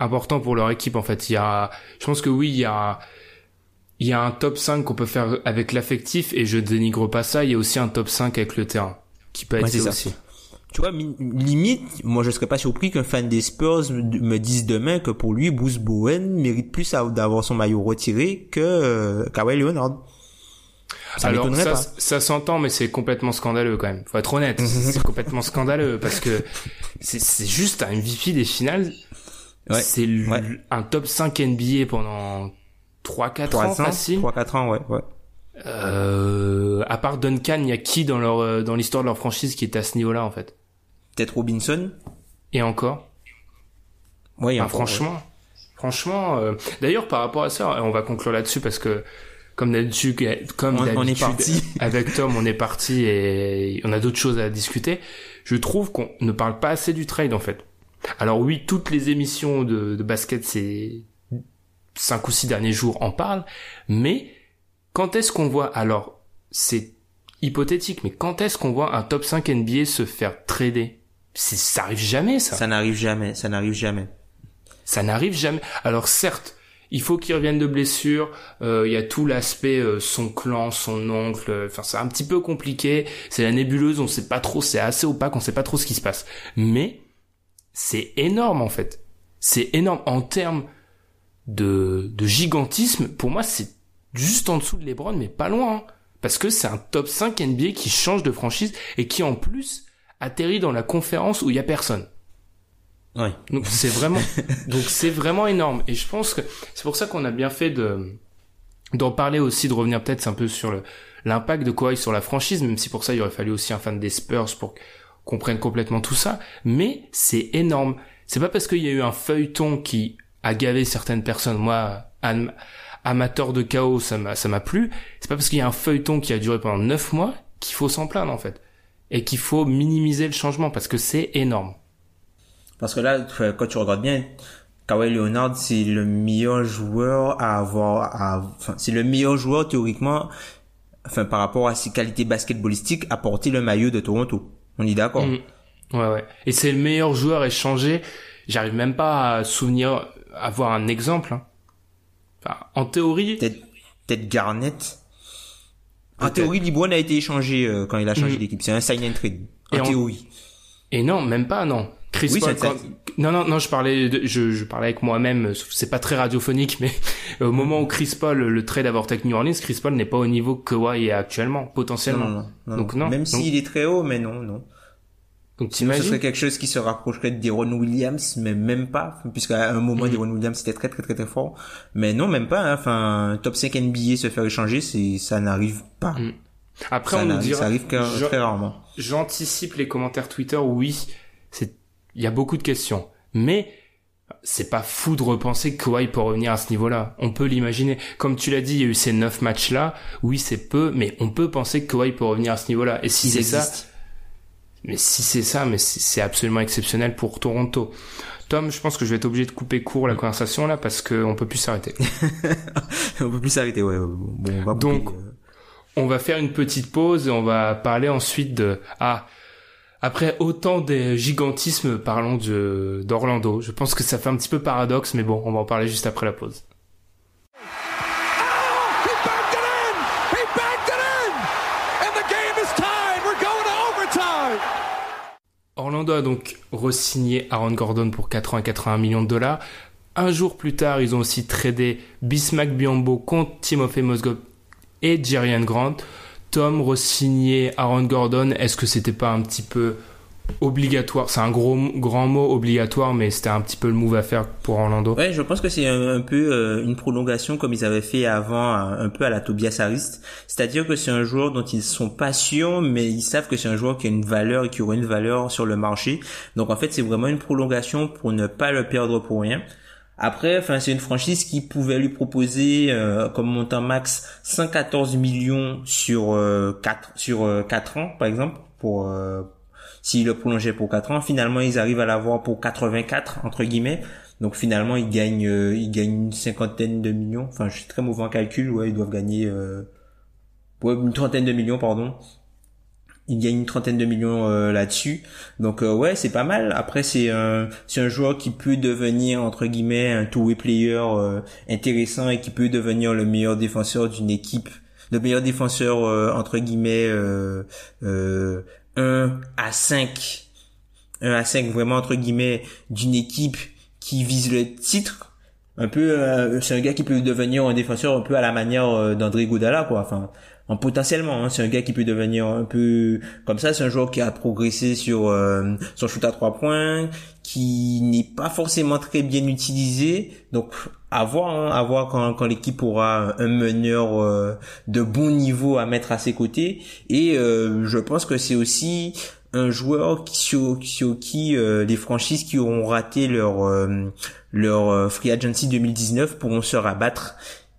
important 0.00 0.40
pour 0.40 0.56
leur 0.56 0.70
équipe. 0.70 0.96
En 0.96 1.02
fait, 1.02 1.30
il 1.30 1.34
y 1.34 1.36
a, 1.36 1.70
je 2.00 2.06
pense 2.06 2.20
que 2.20 2.30
oui, 2.30 2.50
il 2.50 2.56
y 2.56 2.64
a, 2.64 2.98
il 4.00 4.06
y 4.08 4.12
a 4.12 4.20
un 4.20 4.30
top 4.30 4.58
5 4.58 4.82
qu'on 4.84 4.94
peut 4.94 5.06
faire 5.06 5.38
avec 5.44 5.72
l'affectif 5.72 6.32
et 6.32 6.46
je 6.46 6.58
dénigre 6.58 7.08
pas 7.08 7.22
ça. 7.22 7.44
Il 7.44 7.50
y 7.50 7.54
a 7.54 7.58
aussi 7.58 7.78
un 7.78 7.88
top 7.88 8.08
5 8.08 8.36
avec 8.38 8.56
le 8.56 8.66
terrain 8.66 8.98
qui 9.32 9.46
peut 9.46 9.56
être 9.56 9.64
Ouais, 9.64 9.70
ça. 9.70 10.10
Tu 10.74 10.80
vois, 10.80 10.90
mi- 10.90 11.14
limite, 11.20 12.02
moi 12.02 12.24
je 12.24 12.32
serais 12.32 12.48
pas 12.48 12.58
surpris 12.58 12.90
qu'un 12.90 13.04
fan 13.04 13.28
des 13.28 13.40
Spurs 13.40 13.92
me 13.92 14.38
dise 14.38 14.66
demain 14.66 14.98
que 14.98 15.12
pour 15.12 15.32
lui, 15.32 15.52
Bruce 15.52 15.78
Bowen 15.78 16.34
mérite 16.34 16.72
plus 16.72 16.90
d'avoir 17.12 17.44
son 17.44 17.54
maillot 17.54 17.80
retiré 17.80 18.48
que 18.50 18.60
euh, 18.60 19.24
Kawhi 19.32 19.56
Leonard. 19.56 20.02
Ça 21.16 21.28
Alors 21.28 21.54
ça, 21.54 21.70
pas. 21.70 21.76
ça 21.76 22.18
s'entend, 22.18 22.58
mais 22.58 22.70
c'est 22.70 22.90
complètement 22.90 23.30
scandaleux 23.30 23.76
quand 23.76 23.86
même. 23.86 24.02
Faut 24.06 24.18
être 24.18 24.34
honnête, 24.34 24.60
c'est 24.66 25.00
complètement 25.00 25.42
scandaleux 25.42 26.00
parce 26.00 26.18
que 26.18 26.42
c'est 27.00 27.46
juste 27.46 27.84
un 27.84 27.92
MVP 27.92 28.32
des 28.32 28.44
finales. 28.44 28.92
Ouais, 29.70 29.80
C'est 29.80 30.06
ouais. 30.06 30.42
un 30.72 30.82
top 30.82 31.06
5 31.06 31.38
NBA 31.38 31.86
pendant 31.88 32.50
3-4 33.04 33.44
ans 33.44 33.48
300, 33.48 33.84
facile. 33.84 34.18
3-4 34.20 34.56
ans, 34.56 34.68
ouais, 34.70 34.80
ouais. 34.88 35.00
Euh, 35.66 36.82
à 36.88 36.98
part 36.98 37.18
Duncan, 37.18 37.58
il 37.62 37.68
y 37.68 37.72
a 37.72 37.76
qui 37.78 38.04
dans 38.04 38.18
leur 38.18 38.40
euh, 38.40 38.62
dans 38.62 38.74
l'histoire 38.74 39.04
de 39.04 39.06
leur 39.06 39.16
franchise 39.16 39.54
qui 39.54 39.64
est 39.64 39.76
à 39.76 39.84
ce 39.84 39.96
niveau-là 39.96 40.24
en 40.24 40.32
fait? 40.32 40.56
Peut-être 41.16 41.34
Robinson. 41.34 41.90
Et 42.52 42.62
encore 42.62 43.08
Ouais, 44.38 44.58
Enfin, 44.60 44.68
franchement, 44.68 45.22
franchement. 45.76 46.38
euh, 46.38 46.54
D'ailleurs, 46.80 47.06
par 47.08 47.20
rapport 47.20 47.44
à 47.44 47.50
ça, 47.50 47.82
on 47.82 47.90
va 47.90 48.02
conclure 48.02 48.32
là-dessus 48.32 48.60
parce 48.60 48.78
que, 48.80 49.04
comme 49.54 49.72
d'habitude, 49.72 50.16
comme 50.56 50.76
On- 50.76 50.80
on 50.80 50.86
est 50.86 50.94
d'habitude, 50.94 51.18
parti. 51.20 51.62
avec 51.80 52.12
Tom, 52.14 52.36
on 52.36 52.44
est 52.44 52.54
parti 52.54 53.04
et 53.04 53.80
on 53.84 53.92
a 53.92 54.00
d'autres 54.00 54.18
choses 54.18 54.38
à 54.40 54.50
discuter. 54.50 54.98
Je 55.44 55.54
trouve 55.56 55.92
qu'on 55.92 56.10
ne 56.20 56.32
parle 56.32 56.58
pas 56.58 56.70
assez 56.70 56.92
du 56.92 57.06
trade 57.06 57.32
en 57.32 57.38
fait. 57.38 57.58
Alors 58.18 58.40
oui, 58.40 58.64
toutes 58.66 58.90
les 58.90 59.10
émissions 59.10 59.62
de, 59.62 59.94
de 59.94 60.02
basket 60.02 60.44
ces 60.44 61.04
cinq 61.94 62.26
ou 62.26 62.32
six 62.32 62.48
derniers 62.48 62.72
jours 62.72 63.00
en 63.02 63.12
parlent, 63.12 63.44
mais 63.88 64.32
quand 64.92 65.14
est-ce 65.16 65.30
qu'on 65.32 65.48
voit 65.48 65.66
alors 65.76 66.20
c'est 66.50 66.94
hypothétique, 67.40 68.02
mais 68.04 68.10
quand 68.10 68.40
est-ce 68.40 68.58
qu'on 68.58 68.72
voit 68.72 68.96
un 68.96 69.02
top 69.02 69.24
5 69.24 69.48
NBA 69.48 69.84
se 69.84 70.04
faire 70.06 70.44
trader? 70.44 70.98
Ça 71.34 71.84
arrive 71.84 71.98
jamais, 71.98 72.38
ça. 72.38 72.56
Ça 72.56 72.66
n'arrive 72.66 72.94
jamais, 72.94 73.34
ça 73.34 73.48
n'arrive 73.48 73.72
jamais. 73.72 74.06
Ça 74.84 75.02
n'arrive 75.02 75.34
jamais. 75.34 75.60
Alors 75.82 76.06
certes, 76.08 76.56
il 76.90 77.02
faut 77.02 77.16
qu'il 77.18 77.34
revienne 77.34 77.58
de 77.58 77.66
blessure. 77.66 78.30
Euh, 78.62 78.84
il 78.86 78.92
y 78.92 78.96
a 78.96 79.02
tout 79.02 79.26
l'aspect 79.26 79.78
euh, 79.80 79.98
son 79.98 80.28
clan, 80.28 80.70
son 80.70 81.08
oncle. 81.10 81.50
euh, 81.50 81.66
Enfin, 81.66 81.82
c'est 81.82 81.96
un 81.96 82.06
petit 82.06 82.26
peu 82.26 82.40
compliqué. 82.40 83.06
C'est 83.30 83.42
la 83.42 83.50
nébuleuse. 83.52 83.98
On 83.98 84.06
sait 84.06 84.28
pas 84.28 84.38
trop. 84.40 84.62
C'est 84.62 84.78
assez 84.78 85.06
opaque. 85.06 85.34
On 85.34 85.40
sait 85.40 85.52
pas 85.54 85.62
trop 85.64 85.76
ce 85.76 85.86
qui 85.86 85.94
se 85.94 86.00
passe. 86.00 86.26
Mais 86.56 87.00
c'est 87.72 88.12
énorme 88.16 88.62
en 88.62 88.68
fait. 88.68 89.00
C'est 89.40 89.70
énorme 89.72 90.02
en 90.06 90.20
termes 90.22 90.64
de, 91.46 92.10
de 92.14 92.26
gigantisme. 92.26 93.08
Pour 93.08 93.30
moi, 93.30 93.42
c'est 93.42 93.68
juste 94.12 94.48
en 94.48 94.58
dessous 94.58 94.76
de 94.76 94.84
LeBron, 94.84 95.14
mais 95.14 95.28
pas 95.28 95.48
loin. 95.48 95.76
hein. 95.76 95.84
Parce 96.20 96.38
que 96.38 96.48
c'est 96.48 96.68
un 96.68 96.78
top 96.78 97.08
5 97.08 97.40
NBA 97.40 97.72
qui 97.72 97.90
change 97.90 98.22
de 98.22 98.30
franchise 98.30 98.72
et 98.96 99.08
qui 99.08 99.22
en 99.22 99.34
plus 99.34 99.83
atterrit 100.24 100.60
dans 100.60 100.72
la 100.72 100.82
conférence 100.82 101.42
où 101.42 101.50
il 101.50 101.56
y 101.56 101.58
a 101.58 101.62
personne. 101.62 102.08
Ouais. 103.14 103.32
Donc 103.50 103.66
c'est 103.66 103.88
vraiment, 103.88 104.20
donc 104.68 104.82
c'est 104.82 105.10
vraiment 105.10 105.46
énorme. 105.46 105.82
Et 105.86 105.94
je 105.94 106.06
pense 106.08 106.34
que 106.34 106.40
c'est 106.74 106.82
pour 106.82 106.96
ça 106.96 107.06
qu'on 107.06 107.24
a 107.24 107.30
bien 107.30 107.50
fait 107.50 107.70
de 107.70 108.12
d'en 108.92 109.10
parler 109.12 109.38
aussi, 109.40 109.68
de 109.68 109.72
revenir 109.74 110.02
peut-être 110.02 110.26
un 110.26 110.32
peu 110.32 110.48
sur 110.48 110.70
le 110.70 110.82
l'impact 111.24 111.64
de 111.64 111.70
Kawhi 111.70 111.96
sur 111.96 112.12
la 112.12 112.20
franchise, 112.20 112.62
même 112.62 112.76
si 112.76 112.88
pour 112.88 113.02
ça 113.04 113.14
il 113.14 113.20
aurait 113.22 113.30
fallu 113.30 113.50
aussi 113.50 113.72
un 113.72 113.78
fan 113.78 113.98
des 113.98 114.10
Spurs 114.10 114.46
pour 114.58 114.74
qu'on 115.24 115.38
prenne 115.38 115.58
complètement 115.58 116.00
tout 116.00 116.14
ça. 116.14 116.38
Mais 116.64 117.02
c'est 117.12 117.50
énorme. 117.54 117.96
C'est 118.26 118.40
pas 118.40 118.48
parce 118.48 118.66
qu'il 118.66 118.82
y 118.82 118.88
a 118.88 118.92
eu 118.92 119.02
un 119.02 119.12
feuilleton 119.12 119.78
qui 119.78 120.16
a 120.42 120.54
gavé 120.54 120.84
certaines 120.84 121.22
personnes. 121.24 121.56
Moi, 121.56 122.04
am- 122.22 122.52
amateur 123.04 123.52
de 123.52 123.62
chaos, 123.62 124.00
ça 124.00 124.18
m'a 124.18 124.34
ça 124.34 124.48
m'a 124.48 124.60
plu. 124.60 124.90
C'est 125.20 125.28
pas 125.28 125.36
parce 125.36 125.48
qu'il 125.48 125.58
y 125.58 125.62
a 125.62 125.66
un 125.66 125.72
feuilleton 125.72 126.20
qui 126.20 126.32
a 126.32 126.38
duré 126.38 126.60
pendant 126.60 126.78
neuf 126.78 127.12
mois 127.12 127.34
qu'il 127.60 127.74
faut 127.74 127.88
s'en 127.88 128.06
plaindre 128.06 128.32
en 128.32 128.38
fait, 128.38 128.60
et 129.14 129.22
qu'il 129.22 129.38
faut 129.38 129.64
minimiser 129.64 130.26
le 130.26 130.32
changement 130.32 130.70
parce 130.70 130.88
que 130.88 130.98
c'est 130.98 131.30
énorme. 131.34 131.74
Parce 132.80 132.94
que 132.94 133.00
là, 133.00 133.20
quand 133.56 133.68
tu 133.68 133.78
regardes 133.78 134.02
bien, 134.02 134.24
Kawhi 134.88 135.08
Leonard, 135.08 135.56
c'est 135.56 135.84
le 135.84 136.04
meilleur 136.04 136.64
joueur 136.64 137.40
à 137.40 137.58
avoir, 137.58 138.20
à, 138.20 138.54
enfin, 138.56 138.74
c'est 138.76 138.90
le 138.90 139.04
meilleur 139.04 139.36
joueur 139.36 139.68
théoriquement, 139.68 140.28
enfin, 141.06 141.24
par 141.24 141.38
rapport 141.38 141.68
à 141.68 141.76
ses 141.76 141.92
qualités 141.92 142.24
basketballistiques, 142.24 143.04
à 143.08 143.16
porter 143.16 143.50
le 143.50 143.62
maillot 143.62 143.90
de 143.90 144.00
Toronto. 144.00 144.50
On 144.78 144.86
est 144.86 144.96
d'accord? 144.96 145.24
Mm. 145.26 145.38
Ouais, 145.92 146.08
ouais. 146.08 146.24
Et 146.46 146.50
c'est 146.50 146.72
le 146.72 146.78
meilleur 146.78 147.14
joueur 147.14 147.44
échangé. 147.44 148.02
J'arrive 148.48 148.74
même 148.74 148.96
pas 148.96 149.36
à 149.36 149.44
souvenir, 149.44 150.08
avoir 150.34 150.72
un 150.72 150.88
exemple. 150.88 151.34
hein. 151.34 151.44
Enfin, 152.44 152.56
en 152.74 152.84
théorie, 152.84 153.36
Peut-être, 153.36 153.60
peut-être 154.08 154.28
Garnett? 154.28 154.98
En 156.20 156.30
théorie, 156.30 156.60
LeBron 156.60 156.90
a 156.90 156.96
été 156.96 157.16
échangé 157.16 157.66
euh, 157.66 157.86
quand 157.86 157.98
il 157.98 158.08
a 158.08 158.14
changé 158.14 158.36
Mm. 158.36 158.38
d'équipe. 158.38 158.62
C'est 158.62 158.72
un 158.72 158.80
sign 158.80 159.04
and 159.04 159.12
trade. 159.14 159.40
En 159.72 159.76
Et 159.76 159.80
en- 159.80 159.84
théorie. 159.84 160.26
et 160.92 161.02
non, 161.02 161.20
même 161.22 161.46
pas, 161.48 161.64
non. 161.64 161.88
Chris 162.12 162.30
Oui, 162.32 162.38
Paul, 162.40 162.54
quand- 162.54 162.74
non, 163.18 163.32
non, 163.32 163.44
non, 163.44 163.58
je 163.58 163.68
parlais, 163.68 164.08
de- 164.08 164.20
je, 164.24 164.52
je 164.52 164.64
parlais 164.64 164.86
avec 164.88 165.02
moi-même. 165.02 165.52
C'est 165.70 165.90
pas 165.90 165.98
très 165.98 166.14
radiophonique, 166.14 166.78
mais 166.80 166.92
au 167.40 167.50
moment 167.50 167.80
où 167.80 167.86
Chris 167.86 168.14
Paul, 168.18 168.38
le 168.38 168.64
trade 168.64 168.86
avoir 168.86 169.04
avec 169.04 169.24
New 169.24 169.34
Orleans, 169.34 169.52
Chris 169.60 169.80
Paul 169.82 169.94
n'est 169.94 170.04
pas 170.04 170.18
au 170.18 170.26
niveau 170.28 170.54
que 170.54 170.74
Kawhi 170.76 171.06
est 171.06 171.10
actuellement, 171.10 171.66
potentiellement. 171.66 172.28
non, 172.28 172.36
non, 172.36 172.46
non, 172.68 172.76
Donc 172.76 172.94
non. 172.94 173.08
Même 173.08 173.24
Donc- 173.24 173.26
s'il 173.26 173.56
est 173.56 173.66
très 173.66 173.84
haut, 173.84 174.04
mais 174.04 174.20
non, 174.20 174.34
non. 174.34 174.62
Donc 175.58 175.68
Sinon, 175.72 175.94
ce 175.94 176.02
serait 176.02 176.18
quelque 176.18 176.36
chose 176.36 176.58
qui 176.58 176.66
se 176.66 176.80
rapprocherait 176.80 177.30
de 177.30 177.40
Deron 177.40 177.70
Williams, 177.72 178.36
mais 178.38 178.54
même 178.54 178.88
pas, 178.88 179.22
puisqu'à 179.32 179.70
un 179.70 179.80
moment. 179.80 180.08
Deron 180.08 180.28
Williams 180.30 180.60
était 180.60 180.72
très, 180.72 180.88
très, 180.88 181.02
très, 181.02 181.14
très 181.14 181.26
fort. 181.26 181.54
Mais 181.94 182.12
non, 182.12 182.26
même 182.26 182.48
pas, 182.48 182.60
hein. 182.60 182.74
enfin, 182.74 183.38
top 183.42 183.54
5 183.54 183.74
NBA 183.76 184.16
se 184.16 184.30
faire 184.30 184.44
échanger, 184.44 184.80
c'est, 184.80 185.18
ça 185.18 185.38
n'arrive 185.38 185.82
pas. 186.00 186.12
Mhm. 186.14 186.32
Après, 186.90 187.16
Ça, 187.18 187.22
on 187.22 187.26
nous 187.26 187.38
dira. 187.38 187.60
ça 187.60 187.66
arrive 187.66 187.82
Je- 187.90 188.24
très 188.24 188.38
rarement. 188.38 188.74
J'anticipe 188.98 189.74
les 189.74 189.86
commentaires 189.86 190.28
Twitter, 190.28 190.56
oui, 190.56 191.06
c'est, 191.52 191.76
il 192.16 192.22
y 192.22 192.26
a 192.26 192.32
beaucoup 192.32 192.56
de 192.56 192.62
questions. 192.64 193.06
Mais, 193.32 193.68
c'est 194.42 194.70
pas 194.70 194.82
fou 194.82 195.14
de 195.14 195.22
repenser 195.22 195.76
que 195.76 195.84
Kawhi 195.84 196.08
peut 196.08 196.20
revenir 196.20 196.50
à 196.50 196.56
ce 196.56 196.70
niveau-là. 196.70 197.14
On 197.18 197.30
peut 197.30 197.44
l'imaginer. 197.44 197.98
Comme 198.18 198.34
tu 198.34 198.50
l'as 198.50 198.60
dit, 198.60 198.74
il 198.74 198.80
y 198.80 198.84
a 198.84 198.86
eu 198.86 198.94
ces 198.94 199.12
neuf 199.12 199.40
matchs-là. 199.40 199.94
Oui, 200.24 200.38
c'est 200.40 200.68
peu, 200.68 200.90
mais 200.94 201.16
on 201.20 201.30
peut 201.30 201.48
penser 201.50 201.84
que 201.86 201.92
Kawhi 201.92 202.10
peut 202.12 202.24
revenir 202.24 202.52
à 202.52 202.56
ce 202.56 202.68
niveau-là. 202.68 203.04
Et 203.04 203.08
si 203.08 203.30
c'est 203.30 203.42
ça. 203.44 203.64
Mais 204.84 204.96
si 204.96 205.22
c'est 205.22 205.42
ça, 205.42 205.64
mais 205.64 205.78
c'est 205.78 206.20
absolument 206.20 206.60
exceptionnel 206.60 207.16
pour 207.16 207.40
Toronto. 207.40 207.90
Tom, 208.48 208.70
je 208.70 208.80
pense 208.80 208.98
que 208.98 209.06
je 209.06 209.10
vais 209.10 209.16
être 209.16 209.24
obligé 209.24 209.46
de 209.46 209.52
couper 209.52 209.82
court 209.82 210.06
la 210.06 210.14
conversation 210.14 210.66
là 210.66 210.76
parce 210.76 211.00
qu'on 211.00 211.34
peut 211.34 211.46
plus 211.46 211.58
s'arrêter. 211.58 211.94
on 213.20 213.30
peut 213.30 213.40
plus 213.40 213.50
s'arrêter, 213.50 213.82
ouais. 213.82 213.96
Bon, 213.98 214.52
on 214.52 214.64
va 214.64 214.74
Donc, 214.74 215.04
couper, 215.04 215.18
euh. 215.18 215.30
On 215.96 216.06
va 216.06 216.18
faire 216.18 216.38
une 216.38 216.52
petite 216.52 216.92
pause 216.92 217.28
et 217.28 217.30
on 217.30 217.42
va 217.42 217.74
parler 217.74 218.08
ensuite 218.08 218.52
de 218.54 218.80
ah 219.00 219.26
après 220.02 220.36
autant 220.40 220.80
de 220.80 221.14
gigantisme 221.14 221.98
parlons 221.98 222.36
de 222.36 223.02
d'Orlando. 223.04 223.60
Je 223.62 223.72
pense 223.72 223.94
que 223.94 224.02
ça 224.02 224.18
fait 224.18 224.28
un 224.28 224.36
petit 224.36 224.48
peu 224.48 224.58
paradoxe 224.58 225.14
mais 225.14 225.22
bon, 225.22 225.40
on 225.46 225.52
va 225.52 225.60
en 225.60 225.64
parler 225.64 225.88
juste 225.88 226.06
après 226.06 226.26
la 226.26 226.32
pause. 226.32 226.64
Orlando 235.76 236.12
a 236.12 236.22
donc 236.22 236.56
re-signé 236.70 237.48
Aaron 237.50 237.72
Gordon 237.72 238.10
pour 238.10 238.28
4 238.28 238.54
ans 238.54 238.58
et 238.58 238.62
81 238.62 238.98
millions 238.98 239.22
de 239.22 239.26
dollars. 239.26 239.58
Un 240.14 240.30
jour 240.30 240.56
plus 240.56 240.76
tard, 240.76 241.00
ils 241.00 241.16
ont 241.16 241.18
aussi 241.18 241.46
tradé 241.46 241.98
Bismack 242.22 242.76
Biombo 242.76 243.16
contre 243.16 243.58
Timofey 243.60 244.02
Mozgov 244.02 244.36
et 245.02 245.22
Jerian 245.22 245.62
Grant. 245.62 245.96
Tom 246.52 246.80
re-signé 246.80 247.72
Aaron 247.76 248.04
Gordon. 248.04 248.52
Est-ce 248.52 248.76
que 248.76 248.86
c'était 248.86 249.12
pas 249.12 249.32
un 249.32 249.42
petit 249.42 249.62
peu 249.62 249.96
obligatoire 250.60 251.30
C'est 251.30 251.40
un 251.40 251.50
gros 251.50 251.76
grand 251.96 252.26
mot 252.26 252.52
obligatoire, 252.52 253.14
mais 253.14 253.30
c'était 253.30 253.50
un 253.50 253.60
petit 253.60 253.76
peu 253.76 253.88
le 253.88 253.94
move 253.94 254.14
à 254.14 254.22
faire 254.22 254.46
pour 254.46 254.78
Orlando. 254.78 255.14
Ouais, 255.14 255.32
je 255.32 255.42
pense 255.42 255.60
que 255.60 255.68
c'est 255.68 255.86
un, 255.86 256.20
peu 256.20 256.52
euh, 256.52 256.84
une 256.84 256.96
prolongation 256.96 257.56
comme 257.56 257.72
ils 257.72 257.84
avaient 257.84 258.00
fait 258.00 258.26
avant, 258.26 258.72
un, 258.72 258.98
un 258.98 259.08
peu 259.08 259.24
à 259.24 259.30
la 259.30 259.40
Tobias. 259.40 259.80
C'est-à-dire 260.46 260.86
que 260.86 260.96
c'est 260.96 261.10
un 261.10 261.24
joueur 261.24 261.52
dont 261.52 261.64
ils 261.64 261.82
sont 261.82 262.10
pas 262.10 262.32
sûrs, 262.32 262.80
mais 262.80 263.06
ils 263.06 263.22
savent 263.22 263.48
que 263.48 263.56
c'est 263.56 263.68
un 263.68 263.76
joueur 263.76 263.98
qui 263.98 264.06
a 264.06 264.10
une 264.10 264.24
valeur 264.24 264.64
et 264.64 264.70
qui 264.70 264.82
aura 264.82 264.94
une 264.94 265.06
valeur 265.06 265.50
sur 265.50 265.66
le 265.66 265.76
marché. 265.76 266.20
Donc 266.56 266.70
en 266.70 266.76
fait, 266.76 266.92
c'est 266.92 267.02
vraiment 267.02 267.28
une 267.28 267.38
prolongation 267.38 268.08
pour 268.08 268.32
ne 268.32 268.46
pas 268.46 268.72
le 268.72 268.88
perdre 268.88 269.18
pour 269.20 269.42
rien. 269.42 269.62
Après, 270.16 270.58
enfin, 270.58 270.78
c'est 270.78 270.92
une 270.92 271.00
franchise 271.00 271.44
qui 271.44 271.60
pouvait 271.60 271.98
lui 271.98 272.08
proposer 272.08 272.88
euh, 272.90 273.28
comme 273.28 273.46
montant 273.46 273.80
max 273.80 274.40
114 274.44 275.16
millions 275.16 275.80
sur 275.84 276.34
euh, 276.34 276.78
4 276.82 277.12
sur 277.16 277.44
euh, 277.44 277.62
4 277.62 277.96
ans 277.96 278.10
par 278.18 278.28
exemple 278.28 278.60
pour 278.78 279.10
euh, 280.04 280.08
s'il 280.08 280.26
le 280.26 280.34
prolongeait 280.34 280.72
pour 280.72 280.88
4 280.88 281.10
ans. 281.10 281.20
Finalement, 281.20 281.60
ils 281.60 281.78
arrivent 281.78 282.00
à 282.00 282.06
l'avoir 282.06 282.42
pour 282.42 282.60
84 282.60 283.40
entre 283.44 283.64
guillemets. 283.64 284.02
Donc 284.40 284.54
finalement, 284.54 284.96
ils 284.96 285.08
gagnent 285.08 285.48
euh, 285.48 285.74
ils 285.74 285.90
gagnent 285.90 286.26
une 286.26 286.32
cinquantaine 286.32 287.02
de 287.02 287.10
millions. 287.12 287.46
Enfin, 287.48 287.68
je 287.68 287.78
suis 287.78 287.86
très 287.86 288.02
mauvais 288.02 288.22
en 288.22 288.28
calcul, 288.28 288.70
ouais, 288.70 288.88
ils 288.90 288.94
doivent 288.94 289.10
gagner 289.10 289.46
euh, 289.46 289.82
ouais, 290.82 290.94
une 290.94 291.12
trentaine 291.12 291.44
de 291.44 291.52
millions 291.52 291.78
pardon. 291.78 292.14
Il 293.26 293.38
gagne 293.38 293.60
une 293.60 293.64
trentaine 293.64 293.96
de 293.96 294.04
millions 294.04 294.46
euh, 294.48 294.70
là-dessus. 294.70 295.22
Donc 295.58 295.80
ouais, 295.80 296.14
c'est 296.14 296.30
pas 296.30 296.44
mal. 296.44 296.72
Après 296.76 297.02
c'est 297.02 297.30
un 297.30 297.68
c'est 297.86 298.02
un 298.02 298.08
joueur 298.08 298.36
qui 298.36 298.50
peut 298.50 298.76
devenir 298.76 299.42
entre 299.42 299.64
guillemets 299.64 300.12
un 300.12 300.26
two-way 300.26 300.56
player 300.56 301.00
intéressant 301.70 302.28
et 302.28 302.40
qui 302.40 302.50
peut 302.50 302.68
devenir 302.68 303.14
le 303.14 303.24
meilleur 303.24 303.56
défenseur 303.56 304.10
d'une 304.10 304.28
équipe, 304.30 304.68
le 305.10 305.20
meilleur 305.20 305.40
défenseur 305.40 306.04
euh, 306.04 306.32
entre 306.34 306.58
guillemets 306.58 307.08
1 308.96 309.40
à 309.56 309.72
5 309.72 310.44
1 311.20 311.32
à 311.32 311.44
5 311.44 311.66
vraiment 311.72 311.96
entre 311.96 312.14
guillemets 312.14 312.62
d'une 312.90 313.14
équipe 313.14 313.56
qui 314.00 314.24
vise 314.24 314.52
le 314.52 314.74
titre. 314.74 315.32
Un 315.76 315.88
peu 315.88 316.20
euh, 316.20 316.60
c'est 316.60 316.74
un 316.74 316.80
gars 316.80 316.92
qui 316.92 317.02
peut 317.02 317.20
devenir 317.20 317.66
un 317.66 317.74
défenseur 317.74 318.16
un 318.16 318.20
peu 318.20 318.36
à 318.36 318.40
la 318.40 318.52
manière 318.52 318.88
euh, 318.88 319.14
d'André 319.14 319.46
Godala 319.46 319.84
quoi. 319.84 320.00
Enfin 320.00 320.30
en 320.68 320.76
potentiellement 320.76 321.44
hein. 321.44 321.48
c'est 321.48 321.62
un 321.62 321.68
gars 321.68 321.82
qui 321.82 321.92
peut 321.92 322.04
devenir 322.04 322.46
un 322.46 322.64
peu 322.64 323.20
comme 323.44 323.58
ça 323.58 323.74
c'est 323.74 323.84
un 323.84 323.88
joueur 323.88 324.10
qui 324.10 324.20
a 324.20 324.30
progressé 324.30 324.94
sur 324.94 325.28
euh, 325.28 325.74
son 325.94 326.08
shoot 326.08 326.24
à 326.24 326.32
trois 326.32 326.54
points 326.54 327.10
qui 327.54 328.00
n'est 328.02 328.24
pas 328.24 328.50
forcément 328.50 328.98
très 328.98 329.22
bien 329.22 329.46
utilisé 329.46 330.32
donc 330.50 330.74
à 331.12 331.22
voir 331.22 331.54
hein, 331.54 331.70
à 331.70 331.84
voir 331.84 332.08
quand, 332.08 332.34
quand 332.34 332.46
l'équipe 332.46 332.82
aura 332.82 333.40
un 333.40 333.46
meneur 333.46 334.20
euh, 334.20 334.54
de 334.88 335.02
bon 335.02 335.30
niveau 335.30 335.78
à 335.78 335.86
mettre 335.86 336.10
à 336.10 336.18
ses 336.18 336.32
côtés 336.32 336.82
et 337.08 337.38
euh, 337.38 337.86
je 337.86 337.98
pense 337.98 338.24
que 338.24 338.38
c'est 338.38 338.56
aussi 338.56 339.12
un 339.52 339.70
joueur 339.70 340.24
qui, 340.24 340.36
sur, 340.36 340.78
sur 340.82 341.16
qui 341.20 341.56
euh, 341.56 341.84
les 341.84 341.94
franchises 341.94 342.42
qui 342.42 342.58
auront 342.58 342.86
raté 342.86 343.28
leur 343.28 343.88
leur 344.50 345.12
free 345.12 345.30
agency 345.30 345.68
2019 345.68 346.40
pourront 346.40 346.60
se 346.60 346.76
rabattre 346.76 347.36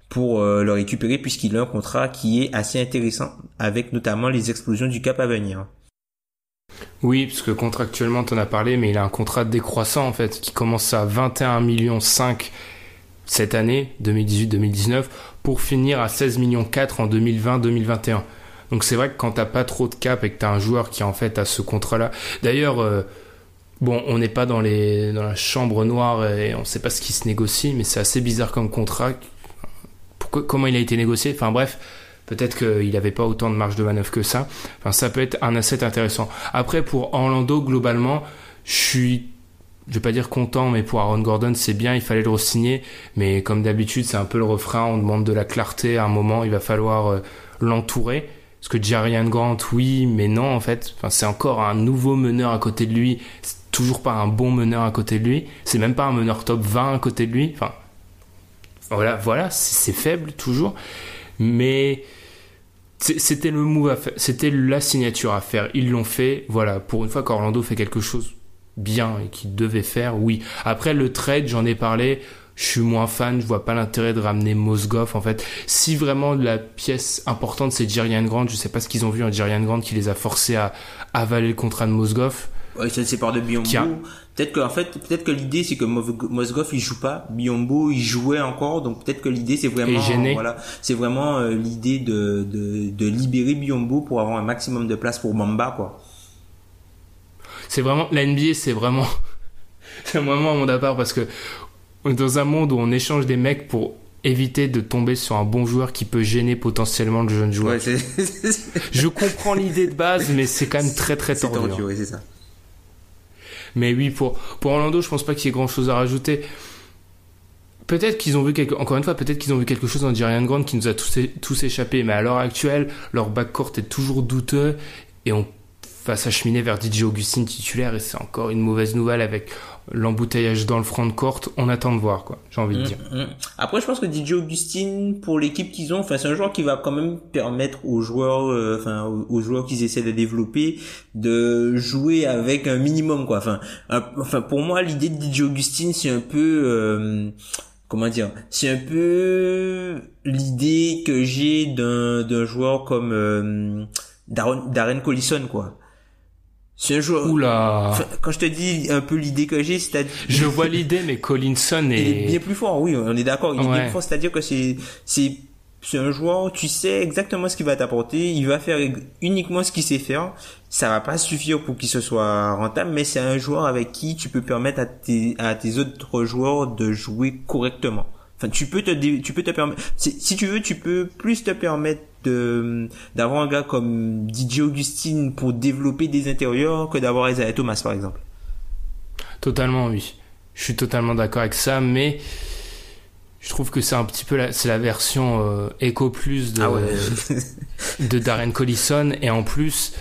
pour 0.07 0.41
le 0.41 0.71
récupérer 0.71 1.17
puisqu'il 1.17 1.57
a 1.57 1.63
un 1.63 1.65
contrat 1.65 2.07
qui 2.07 2.43
est 2.43 2.55
assez 2.55 2.80
intéressant 2.80 3.32
avec 3.59 3.91
notamment 3.91 4.30
les 4.30 4.49
explosions 4.49 4.88
du 4.88 5.01
cap 5.01 5.19
à 5.19 5.28
venir. 5.28 5.65
Oui, 7.03 7.28
parce 7.28 7.41
que 7.41 7.51
contractuellement, 7.51 8.23
tu 8.23 8.34
en 8.34 8.38
as 8.38 8.45
parlé, 8.45 8.78
mais 8.78 8.89
il 8.89 8.97
a 8.97 9.03
un 9.03 9.09
contrat 9.09 9.45
décroissant 9.45 10.07
en 10.07 10.13
fait, 10.13 10.41
qui 10.41 10.51
commence 10.51 10.93
à 10.93 11.05
21 11.05 11.59
millions 11.61 11.99
5 11.99 12.51
cette 13.26 13.55
année, 13.55 13.93
2018-2019, 14.03 15.05
pour 15.43 15.61
finir 15.61 15.99
à 15.99 16.09
16 16.09 16.38
millions 16.38 16.63
4 16.63 17.01
en 17.01 17.07
2020-2021. 17.07 18.21
Donc 18.71 18.84
c'est 18.84 18.95
vrai 18.95 19.09
que 19.09 19.17
quand 19.17 19.32
t'as 19.32 19.45
pas 19.45 19.63
trop 19.63 19.88
de 19.88 19.95
cap 19.95 20.23
et 20.23 20.32
que 20.32 20.39
t'as 20.39 20.49
un 20.49 20.59
joueur 20.59 20.89
qui 20.89 21.03
en 21.03 21.13
fait 21.13 21.38
a 21.38 21.45
ce 21.45 21.61
contrat-là. 21.61 22.11
D'ailleurs, 22.41 22.80
euh, 22.80 23.03
bon, 23.82 24.01
on 24.07 24.17
n'est 24.17 24.30
pas 24.30 24.45
dans 24.45 24.61
les 24.61 25.13
dans 25.13 25.23
la 25.23 25.36
chambre 25.36 25.86
noire 25.86 26.28
et 26.32 26.55
on 26.55 26.65
sait 26.65 26.80
pas 26.80 26.89
ce 26.89 27.01
qui 27.01 27.13
se 27.13 27.28
négocie, 27.28 27.73
mais 27.73 27.84
c'est 27.84 27.99
assez 27.99 28.21
bizarre 28.21 28.51
comme 28.51 28.69
contrat. 28.69 29.11
Comment 30.32 30.67
il 30.67 30.76
a 30.76 30.80
été 30.80 30.97
négocié? 30.97 31.34
Enfin 31.34 31.51
bref, 31.51 31.78
peut-être 32.26 32.57
qu'il 32.57 32.91
n'avait 32.91 33.11
pas 33.11 33.26
autant 33.26 33.49
de 33.49 33.55
marge 33.55 33.76
de 33.76 33.84
manœuvre 33.84 34.11
que 34.11 34.23
ça. 34.23 34.47
Enfin, 34.80 34.91
ça 34.91 35.09
peut 35.09 35.21
être 35.21 35.38
un 35.41 35.55
asset 35.55 35.84
intéressant. 35.84 36.30
Après, 36.53 36.84
pour 36.84 37.13
Orlando, 37.13 37.61
globalement, 37.61 38.23
je 38.63 38.73
suis 38.73 39.30
je 39.88 39.93
vais 39.93 39.99
pas 39.99 40.11
dire 40.11 40.30
content, 40.30 40.69
mais 40.69 40.84
pour 40.84 40.99
Aaron 40.99 41.19
Gordon, 41.19 41.53
c'est 41.53 41.73
bien, 41.73 41.93
il 41.93 42.01
fallait 42.01 42.23
le 42.23 42.30
re-signer. 42.30 42.82
Mais 43.15 43.43
comme 43.43 43.61
d'habitude, 43.61 44.05
c'est 44.05 44.17
un 44.17 44.26
peu 44.26 44.39
le 44.39 44.43
refrain, 44.43 44.86
on 44.86 44.97
demande 44.97 45.23
de 45.23 45.34
la 45.34 45.45
clarté 45.45 45.97
à 45.97 46.05
un 46.05 46.07
moment, 46.07 46.43
il 46.43 46.49
va 46.49 46.59
falloir 46.59 47.07
euh, 47.07 47.19
l'entourer. 47.59 48.28
Parce 48.59 48.69
que 48.69 48.82
Jarian 48.82 49.26
Grant, 49.26 49.57
oui, 49.73 50.07
mais 50.07 50.28
non, 50.28 50.55
en 50.55 50.59
fait. 50.59 50.95
Enfin, 50.97 51.11
c'est 51.11 51.28
encore 51.28 51.61
un 51.61 51.76
nouveau 51.76 52.15
meneur 52.15 52.51
à 52.51 52.57
côté 52.57 52.88
de 52.88 52.95
lui. 52.95 53.21
C'est 53.43 53.57
toujours 53.69 54.01
pas 54.01 54.13
un 54.13 54.28
bon 54.28 54.49
meneur 54.49 54.82
à 54.82 54.89
côté 54.89 55.19
de 55.19 55.28
lui. 55.28 55.45
C'est 55.65 55.78
même 55.78 55.93
pas 55.93 56.05
un 56.05 56.13
meneur 56.13 56.43
top 56.45 56.61
20 56.61 56.95
à 56.95 56.99
côté 56.99 57.28
de 57.28 57.34
lui. 57.34 57.51
Enfin, 57.53 57.73
voilà, 58.89 59.17
voilà, 59.17 59.51
c'est 59.51 59.93
faible 59.93 60.32
toujours. 60.32 60.73
Mais 61.38 62.03
c'était 62.97 63.51
le 63.51 63.59
move 63.59 63.89
à 63.89 63.95
faire. 63.95 64.13
C'était 64.15 64.51
la 64.51 64.81
signature 64.81 65.33
à 65.33 65.41
faire. 65.41 65.69
Ils 65.73 65.91
l'ont 65.91 66.03
fait. 66.03 66.45
Voilà, 66.49 66.79
pour 66.79 67.03
une 67.03 67.09
fois 67.09 67.23
qu'Orlando 67.23 67.61
fait 67.61 67.75
quelque 67.75 67.99
chose 67.99 68.33
bien 68.77 69.19
et 69.23 69.29
qu'il 69.29 69.55
devait 69.55 69.83
faire, 69.83 70.17
oui. 70.17 70.41
Après, 70.63 70.93
le 70.93 71.13
trade, 71.13 71.47
j'en 71.47 71.65
ai 71.65 71.75
parlé 71.75 72.21
je 72.55 72.63
suis 72.63 72.81
moins 72.81 73.07
fan, 73.07 73.41
je 73.41 73.45
vois 73.45 73.65
pas 73.65 73.73
l'intérêt 73.73 74.13
de 74.13 74.19
ramener 74.19 74.53
Mosgoff 74.55 75.15
en 75.15 75.21
fait. 75.21 75.45
Si 75.67 75.95
vraiment 75.95 76.33
la 76.33 76.57
pièce 76.57 77.21
importante 77.25 77.71
c'est 77.71 77.89
Jerian 77.89 78.23
Grant, 78.23 78.47
je 78.47 78.55
sais 78.55 78.69
pas 78.69 78.79
ce 78.79 78.87
qu'ils 78.87 79.05
ont 79.05 79.09
vu 79.09 79.23
en 79.23 79.31
Jerian 79.31 79.61
Grant 79.61 79.81
qui 79.81 79.93
les 79.95 80.07
a 80.07 80.13
forcés 80.13 80.55
à 80.55 80.73
avaler 81.13 81.49
le 81.49 81.53
contrat 81.53 81.85
de 81.85 81.91
Mosgoff. 81.91 82.49
Ouais, 82.79 82.89
ça 82.89 83.03
c'est 83.03 83.17
par 83.17 83.33
de 83.33 83.41
Biombo. 83.41 83.69
Peut-être 84.36 84.51
que 84.51 84.59
en 84.59 84.69
fait, 84.69 84.91
peut-être 84.91 85.23
que 85.23 85.31
l'idée 85.31 85.63
c'est 85.63 85.77
que 85.77 85.86
Mosgoff 85.86 86.73
il 86.73 86.79
joue 86.81 86.99
pas, 86.99 87.25
Biombo 87.29 87.89
il 87.89 88.01
jouait 88.01 88.41
encore, 88.41 88.81
donc 88.81 89.05
peut-être 89.05 89.21
que 89.21 89.29
l'idée 89.29 89.55
c'est 89.55 89.69
vraiment 89.69 90.01
voilà, 90.33 90.57
c'est 90.81 90.93
vraiment 90.93 91.38
euh, 91.38 91.51
l'idée 91.51 91.99
de, 91.99 92.45
de, 92.51 92.89
de 92.89 93.07
libérer 93.07 93.53
Biombo 93.53 94.01
pour 94.01 94.19
avoir 94.19 94.38
un 94.38 94.41
maximum 94.41 94.88
de 94.88 94.95
place 94.95 95.19
pour 95.19 95.33
Mamba 95.33 95.73
quoi. 95.77 96.01
C'est 97.69 97.81
vraiment 97.81 98.09
la 98.11 98.25
NBA, 98.25 98.55
c'est 98.55 98.73
vraiment 98.73 99.07
c'est 100.03 100.19
vraiment 100.19 100.51
un 100.51 100.55
monde 100.55 100.69
à 100.69 100.79
part 100.79 100.97
parce 100.97 101.13
que 101.13 101.27
on 102.03 102.09
est 102.09 102.15
dans 102.15 102.38
un 102.38 102.43
monde 102.43 102.73
où 102.73 102.77
on 102.77 102.91
échange 102.91 103.25
des 103.25 103.38
mecs 103.38 103.69
pour 103.69 103.93
éviter 104.25 104.67
de 104.67 104.81
tomber 104.81 105.15
sur 105.15 105.38
un 105.38 105.45
bon 105.45 105.65
joueur 105.65 105.93
qui 105.93 106.03
peut 106.03 106.23
gêner 106.23 106.57
potentiellement 106.57 107.23
le 107.23 107.29
jeune 107.29 107.53
joueur. 107.53 107.75
Ouais, 107.75 107.79
je 108.91 109.07
comprends 109.07 109.53
l'idée 109.53 109.88
de 109.88 109.93
base, 109.93 110.29
mais 110.29 110.45
c'est 110.45 110.65
quand 110.65 110.83
même 110.83 110.93
très 110.93 111.15
très 111.15 111.36
tordu. 111.36 111.81
C'est 111.95 112.05
ça. 112.05 112.21
Mais 113.76 113.93
oui, 113.93 114.09
pour, 114.09 114.39
Orlando, 114.63 115.01
je 115.01 115.09
pense 115.09 115.23
pas 115.23 115.36
qu'il 115.36 115.45
y 115.45 115.49
ait 115.49 115.51
grand 115.51 115.67
chose 115.67 115.89
à 115.89 115.95
rajouter. 115.95 116.41
Peut-être 117.88 118.17
qu'ils 118.17 118.38
ont 118.38 118.43
vu 118.43 118.53
quelque, 118.53 118.73
encore 118.73 118.97
une 118.97 119.03
fois, 119.03 119.13
peut-être 119.13 119.38
qu'ils 119.38 119.53
ont 119.53 119.57
vu 119.57 119.65
quelque 119.65 119.86
chose 119.86 120.01
dans 120.01 120.13
Jarian 120.13 120.41
Grant 120.43 120.63
qui 120.63 120.76
nous 120.76 120.88
a 120.88 120.93
tous, 120.93 121.19
tous 121.41 121.63
échappé. 121.63 122.03
Mais 122.03 122.13
à 122.13 122.21
l'heure 122.21 122.38
actuelle, 122.38 122.89
leur 123.13 123.30
backcourt 123.30 123.73
est 123.78 123.89
toujours 123.89 124.23
douteux 124.23 124.78
et 125.26 125.32
on 125.32 125.45
va 126.05 126.15
s'acheminer 126.15 126.61
vers 126.61 126.82
DJ 126.82 127.03
Augustine 127.03 127.45
titulaire 127.45 127.93
et 127.95 127.99
c'est 127.99 128.19
encore 128.19 128.49
une 128.49 128.59
mauvaise 128.59 128.95
nouvelle 128.95 129.21
avec 129.21 129.49
l'embouteillage 129.91 130.65
dans 130.65 130.77
le 130.77 130.83
front 130.83 131.05
de 131.05 131.11
courte, 131.11 131.49
on 131.57 131.69
attend 131.69 131.93
de 131.93 131.99
voir 131.99 132.23
quoi. 132.23 132.39
J'ai 132.49 132.61
envie 132.61 132.75
de 132.77 132.81
mm, 132.81 132.86
dire. 132.86 132.97
Mm. 133.11 133.25
Après, 133.57 133.81
je 133.81 133.86
pense 133.86 133.99
que 133.99 134.11
DJ 134.11 134.33
Augustine 134.33 135.19
pour 135.19 135.39
l'équipe 135.39 135.71
qu'ils 135.71 135.93
ont, 135.93 135.99
enfin 135.99 136.17
c'est 136.17 136.27
un 136.27 136.36
joueur 136.36 136.51
qui 136.51 136.63
va 136.63 136.77
quand 136.77 136.91
même 136.91 137.19
permettre 137.19 137.86
aux 137.86 138.01
joueurs, 138.01 138.51
euh, 138.51 138.77
enfin 138.79 139.05
aux, 139.05 139.41
joueurs 139.41 139.65
qu'ils 139.65 139.83
essaient 139.83 140.01
de 140.01 140.11
développer, 140.11 140.79
de 141.13 141.75
jouer 141.75 142.25
avec 142.25 142.67
un 142.67 142.77
minimum 142.77 143.25
quoi. 143.25 143.38
Enfin, 143.38 143.59
enfin 143.89 144.41
pour 144.41 144.61
moi 144.61 144.81
l'idée 144.81 145.09
de 145.09 145.21
DJ 145.21 145.41
Augustine 145.41 145.93
c'est 145.93 146.09
un 146.09 146.21
peu 146.21 146.63
euh, 146.65 147.29
comment 147.88 148.09
dire, 148.09 148.31
c'est 148.49 148.69
un 148.69 148.77
peu 148.77 150.01
l'idée 150.23 151.03
que 151.05 151.23
j'ai 151.23 151.67
d'un 151.67 152.23
d'un 152.23 152.45
joueur 152.45 152.86
comme 152.86 153.11
euh, 153.11 153.86
Darren, 154.27 154.71
Darren 154.71 154.99
Collison 155.01 155.47
quoi 155.49 155.77
c'est 156.78 156.97
un 156.97 157.01
joueur. 157.01 157.28
Oula. 157.28 157.93
quand 158.21 158.32
je 158.32 158.39
te 158.39 158.45
dis 158.45 158.88
un 158.89 159.01
peu 159.01 159.15
l'idée 159.15 159.47
que 159.47 159.63
j'ai, 159.63 159.80
c'est-à-dire. 159.80 160.11
Je 160.28 160.45
vois 160.45 160.67
l'idée, 160.67 161.01
mais 161.05 161.17
Collinson 161.19 161.89
est. 161.89 162.01
Il 162.01 162.07
est 162.07 162.28
bien 162.28 162.39
plus 162.39 162.55
fort, 162.55 162.82
oui, 162.82 162.95
on 162.95 163.15
est 163.15 163.23
d'accord. 163.23 163.55
Il 163.55 163.61
est 163.61 163.67
bien 163.67 163.84
plus 163.84 163.91
fort, 163.91 164.03
c'est-à-dire 164.03 164.32
que 164.32 164.41
c'est, 164.41 164.76
c'est, 165.05 165.38
c'est 165.82 165.97
un 165.97 166.11
joueur, 166.11 166.51
tu 166.51 166.67
sais 166.67 167.01
exactement 167.01 167.47
ce 167.47 167.55
qu'il 167.55 167.65
va 167.65 167.76
t'apporter, 167.76 168.32
il 168.32 168.45
va 168.47 168.59
faire 168.59 168.78
uniquement 169.21 169.63
ce 169.63 169.71
qu'il 169.71 169.84
sait 169.84 169.99
faire. 169.99 170.34
Ça 170.69 170.89
va 170.89 170.99
pas 170.99 171.17
suffire 171.17 171.61
pour 171.63 171.78
qu'il 171.78 171.88
se 171.88 172.01
soit 172.01 172.53
rentable, 172.53 172.91
mais 172.91 173.05
c'est 173.05 173.19
un 173.19 173.38
joueur 173.38 173.65
avec 173.65 173.93
qui 173.93 174.15
tu 174.17 174.28
peux 174.28 174.41
permettre 174.41 174.82
à 174.82 174.86
tes, 174.86 175.36
à 175.38 175.55
tes 175.55 175.78
autres 175.78 176.26
joueurs 176.26 176.67
de 176.67 176.91
jouer 176.91 177.39
correctement. 177.47 178.05
Enfin, 178.45 178.51
tu 178.51 178.67
peux 178.67 178.81
te, 178.81 178.91
tu 178.91 179.33
peux 179.33 179.43
te 179.43 179.51
permettre, 179.51 179.81
si 179.97 180.35
tu 180.35 180.45
veux, 180.45 180.61
tu 180.61 180.75
peux 180.75 181.07
plus 181.07 181.43
te 181.43 181.51
permettre 181.51 182.01
d'avoir 183.15 183.41
un 183.41 183.47
gars 183.47 183.63
comme 183.63 184.27
DJ 184.33 184.59
Augustine 184.59 185.33
pour 185.33 185.53
développer 185.53 186.07
des 186.07 186.29
intérieurs 186.29 186.89
que 186.89 186.97
d'avoir 186.97 187.29
Isaiah 187.29 187.53
Thomas 187.53 187.79
par 187.83 187.93
exemple. 187.93 188.19
Totalement 189.41 189.87
oui. 189.87 190.15
Je 190.53 190.63
suis 190.63 190.75
totalement 190.75 191.15
d'accord 191.15 191.41
avec 191.41 191.53
ça, 191.53 191.81
mais 191.81 192.19
je 193.41 193.49
trouve 193.49 193.69
que 193.69 193.81
c'est 193.81 193.95
un 193.95 194.05
petit 194.05 194.25
peu 194.25 194.37
la, 194.37 194.51
c'est 194.51 194.69
la 194.69 194.77
version 194.77 195.41
euh, 195.41 195.69
Echo 195.81 196.09
Plus 196.09 196.53
de, 196.53 196.63
ah 196.63 196.71
de 197.99 198.19
Darren 198.19 198.51
Collison 198.51 199.11
et 199.21 199.29
en 199.29 199.43
plus 199.43 199.93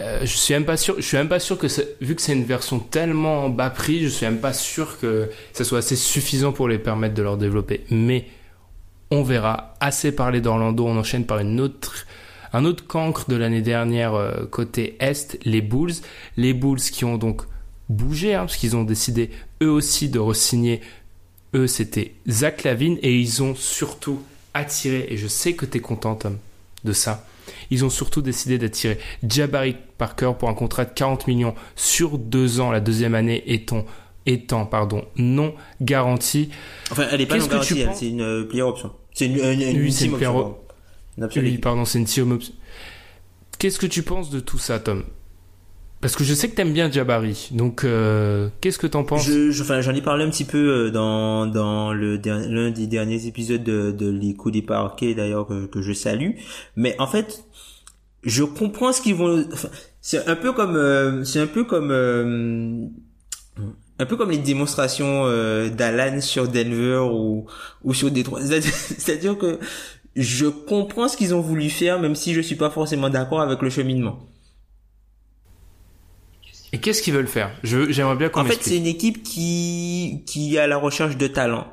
euh, 0.00 0.20
je 0.22 0.36
suis 0.36 0.52
même 0.54 0.64
pas 0.64 0.76
sûr 0.76 0.96
je 0.96 1.02
suis 1.02 1.16
même 1.16 1.28
pas 1.28 1.38
sûr 1.38 1.58
que 1.58 1.68
vu 2.00 2.16
que 2.16 2.22
c'est 2.22 2.32
une 2.32 2.44
version 2.44 2.80
tellement 2.80 3.48
bas 3.48 3.70
prix 3.70 4.02
je 4.02 4.08
suis 4.08 4.26
même 4.26 4.40
pas 4.40 4.52
sûr 4.52 4.98
que 4.98 5.30
ça 5.52 5.62
soit 5.62 5.78
assez 5.78 5.94
suffisant 5.94 6.52
pour 6.52 6.66
les 6.66 6.78
permettre 6.78 7.14
de 7.14 7.22
leur 7.22 7.36
développer 7.36 7.84
mais 7.90 8.26
on 9.10 9.22
verra. 9.22 9.74
Assez 9.80 10.12
parlé 10.12 10.40
d'Orlando, 10.40 10.86
on 10.86 10.96
enchaîne 10.96 11.26
par 11.26 11.38
une 11.38 11.60
autre, 11.60 12.06
un 12.52 12.64
autre 12.64 12.86
cancre 12.86 13.28
de 13.28 13.36
l'année 13.36 13.62
dernière 13.62 14.14
euh, 14.14 14.46
côté 14.46 14.96
Est, 15.00 15.38
les 15.44 15.60
Bulls. 15.60 15.94
Les 16.36 16.52
Bulls 16.52 16.80
qui 16.80 17.04
ont 17.04 17.16
donc 17.16 17.42
bougé, 17.88 18.34
hein, 18.34 18.40
parce 18.40 18.56
qu'ils 18.56 18.76
ont 18.76 18.84
décidé 18.84 19.30
eux 19.62 19.70
aussi 19.70 20.08
de 20.08 20.18
re-signer. 20.18 20.80
Eux, 21.54 21.66
c'était 21.66 22.14
Zach 22.28 22.64
Lavine 22.64 22.98
et 23.02 23.16
ils 23.16 23.42
ont 23.42 23.54
surtout 23.54 24.22
attiré, 24.54 25.06
et 25.10 25.16
je 25.16 25.28
sais 25.28 25.52
que 25.52 25.66
tu 25.66 25.78
es 25.78 25.80
content, 25.80 26.14
Tom, 26.14 26.38
de 26.84 26.92
ça. 26.92 27.26
Ils 27.70 27.84
ont 27.84 27.90
surtout 27.90 28.22
décidé 28.22 28.58
d'attirer 28.58 28.98
Jabari 29.26 29.76
Parker 29.98 30.32
pour 30.38 30.48
un 30.48 30.54
contrat 30.54 30.84
de 30.84 30.90
40 30.94 31.26
millions 31.26 31.54
sur 31.74 32.18
deux 32.18 32.60
ans, 32.60 32.70
la 32.70 32.80
deuxième 32.80 33.14
année 33.14 33.42
étant 33.46 33.84
étant 34.26 34.66
pardon 34.66 35.04
non 35.16 35.54
garantie. 35.80 36.50
Enfin, 36.90 37.06
elle 37.10 37.20
est 37.20 37.26
pas 37.26 37.38
non 37.38 37.46
garantie, 37.46 37.84
c'est 37.94 38.08
une 38.08 38.20
euh, 38.20 38.44
player 38.44 38.62
option. 38.62 38.92
C'est 39.14 39.26
une, 39.26 39.36
une, 39.38 39.62
une, 39.62 39.80
oui, 39.80 39.96
une 40.04 40.14
option. 40.14 40.56
Oui, 41.36 41.58
pardon, 41.58 41.84
c'est 41.84 41.98
une 41.98 42.04
team 42.04 42.32
option. 42.32 42.52
Qu'est-ce 43.58 43.78
que 43.78 43.86
tu 43.86 44.02
penses 44.02 44.28
de 44.30 44.40
tout 44.40 44.58
ça, 44.58 44.78
Tom? 44.78 45.04
Parce 46.02 46.14
que 46.14 46.24
je 46.24 46.34
sais 46.34 46.50
que 46.50 46.54
t'aimes 46.54 46.74
bien 46.74 46.90
Jabari, 46.90 47.48
donc 47.52 47.82
euh, 47.82 48.50
qu'est-ce 48.60 48.78
que 48.78 48.86
t'en 48.86 49.02
penses? 49.02 49.24
Je, 49.24 49.62
enfin, 49.62 49.80
J'en 49.80 49.94
ai 49.94 50.02
parlé 50.02 50.24
un 50.24 50.30
petit 50.30 50.44
peu 50.44 50.58
euh, 50.58 50.90
dans, 50.90 51.46
dans 51.46 51.94
le 51.94 52.20
l'un 52.26 52.70
des 52.70 52.86
derniers 52.86 53.26
épisodes 53.26 53.64
de, 53.64 53.92
de 53.92 54.10
Les 54.10 54.34
coups 54.34 54.52
des 54.52 54.62
parquets, 54.62 55.14
d'ailleurs, 55.14 55.46
que, 55.46 55.64
que, 55.64 55.80
je 55.80 55.94
salue. 55.94 56.32
Mais 56.76 56.94
en 56.98 57.06
fait, 57.06 57.44
je 58.26 58.44
comprends 58.44 58.92
ce 58.92 59.00
qu'ils 59.00 59.14
vont... 59.14 59.48
C'est 60.02 60.28
un 60.28 60.36
peu 60.36 60.52
comme... 60.52 61.24
c'est 61.24 61.40
un 61.40 61.46
peu 61.46 61.64
comme 61.64 61.90
un 63.98 64.06
peu 64.06 64.16
comme 64.16 64.30
les 64.30 64.38
démonstrations 64.38 65.24
euh, 65.24 65.70
d'Alan 65.70 66.20
sur 66.20 66.48
Denver 66.48 66.98
ou, 67.10 67.46
ou 67.82 67.94
sur 67.94 68.10
Detroit. 68.10 68.40
C'est-à-dire 68.60 69.38
que 69.38 69.58
je 70.14 70.46
comprends 70.46 71.08
ce 71.08 71.16
qu'ils 71.16 71.34
ont 71.34 71.40
voulu 71.40 71.70
faire, 71.70 72.00
même 72.00 72.14
si 72.14 72.34
je 72.34 72.40
suis 72.40 72.56
pas 72.56 72.70
forcément 72.70 73.10
d'accord 73.10 73.40
avec 73.40 73.62
le 73.62 73.70
cheminement. 73.70 74.18
Et 76.72 76.78
qu'est-ce 76.78 77.00
qu'ils 77.00 77.14
veulent 77.14 77.28
faire? 77.28 77.56
J'aimerais 77.62 78.16
bien 78.16 78.28
qu'on 78.28 78.40
En 78.40 78.44
fait, 78.44 78.58
c'est 78.60 78.76
une 78.76 78.86
équipe 78.86 79.22
qui, 79.22 80.24
qui 80.26 80.56
est 80.56 80.58
à 80.58 80.66
la 80.66 80.76
recherche 80.76 81.16
de 81.16 81.26
talent. 81.26 81.66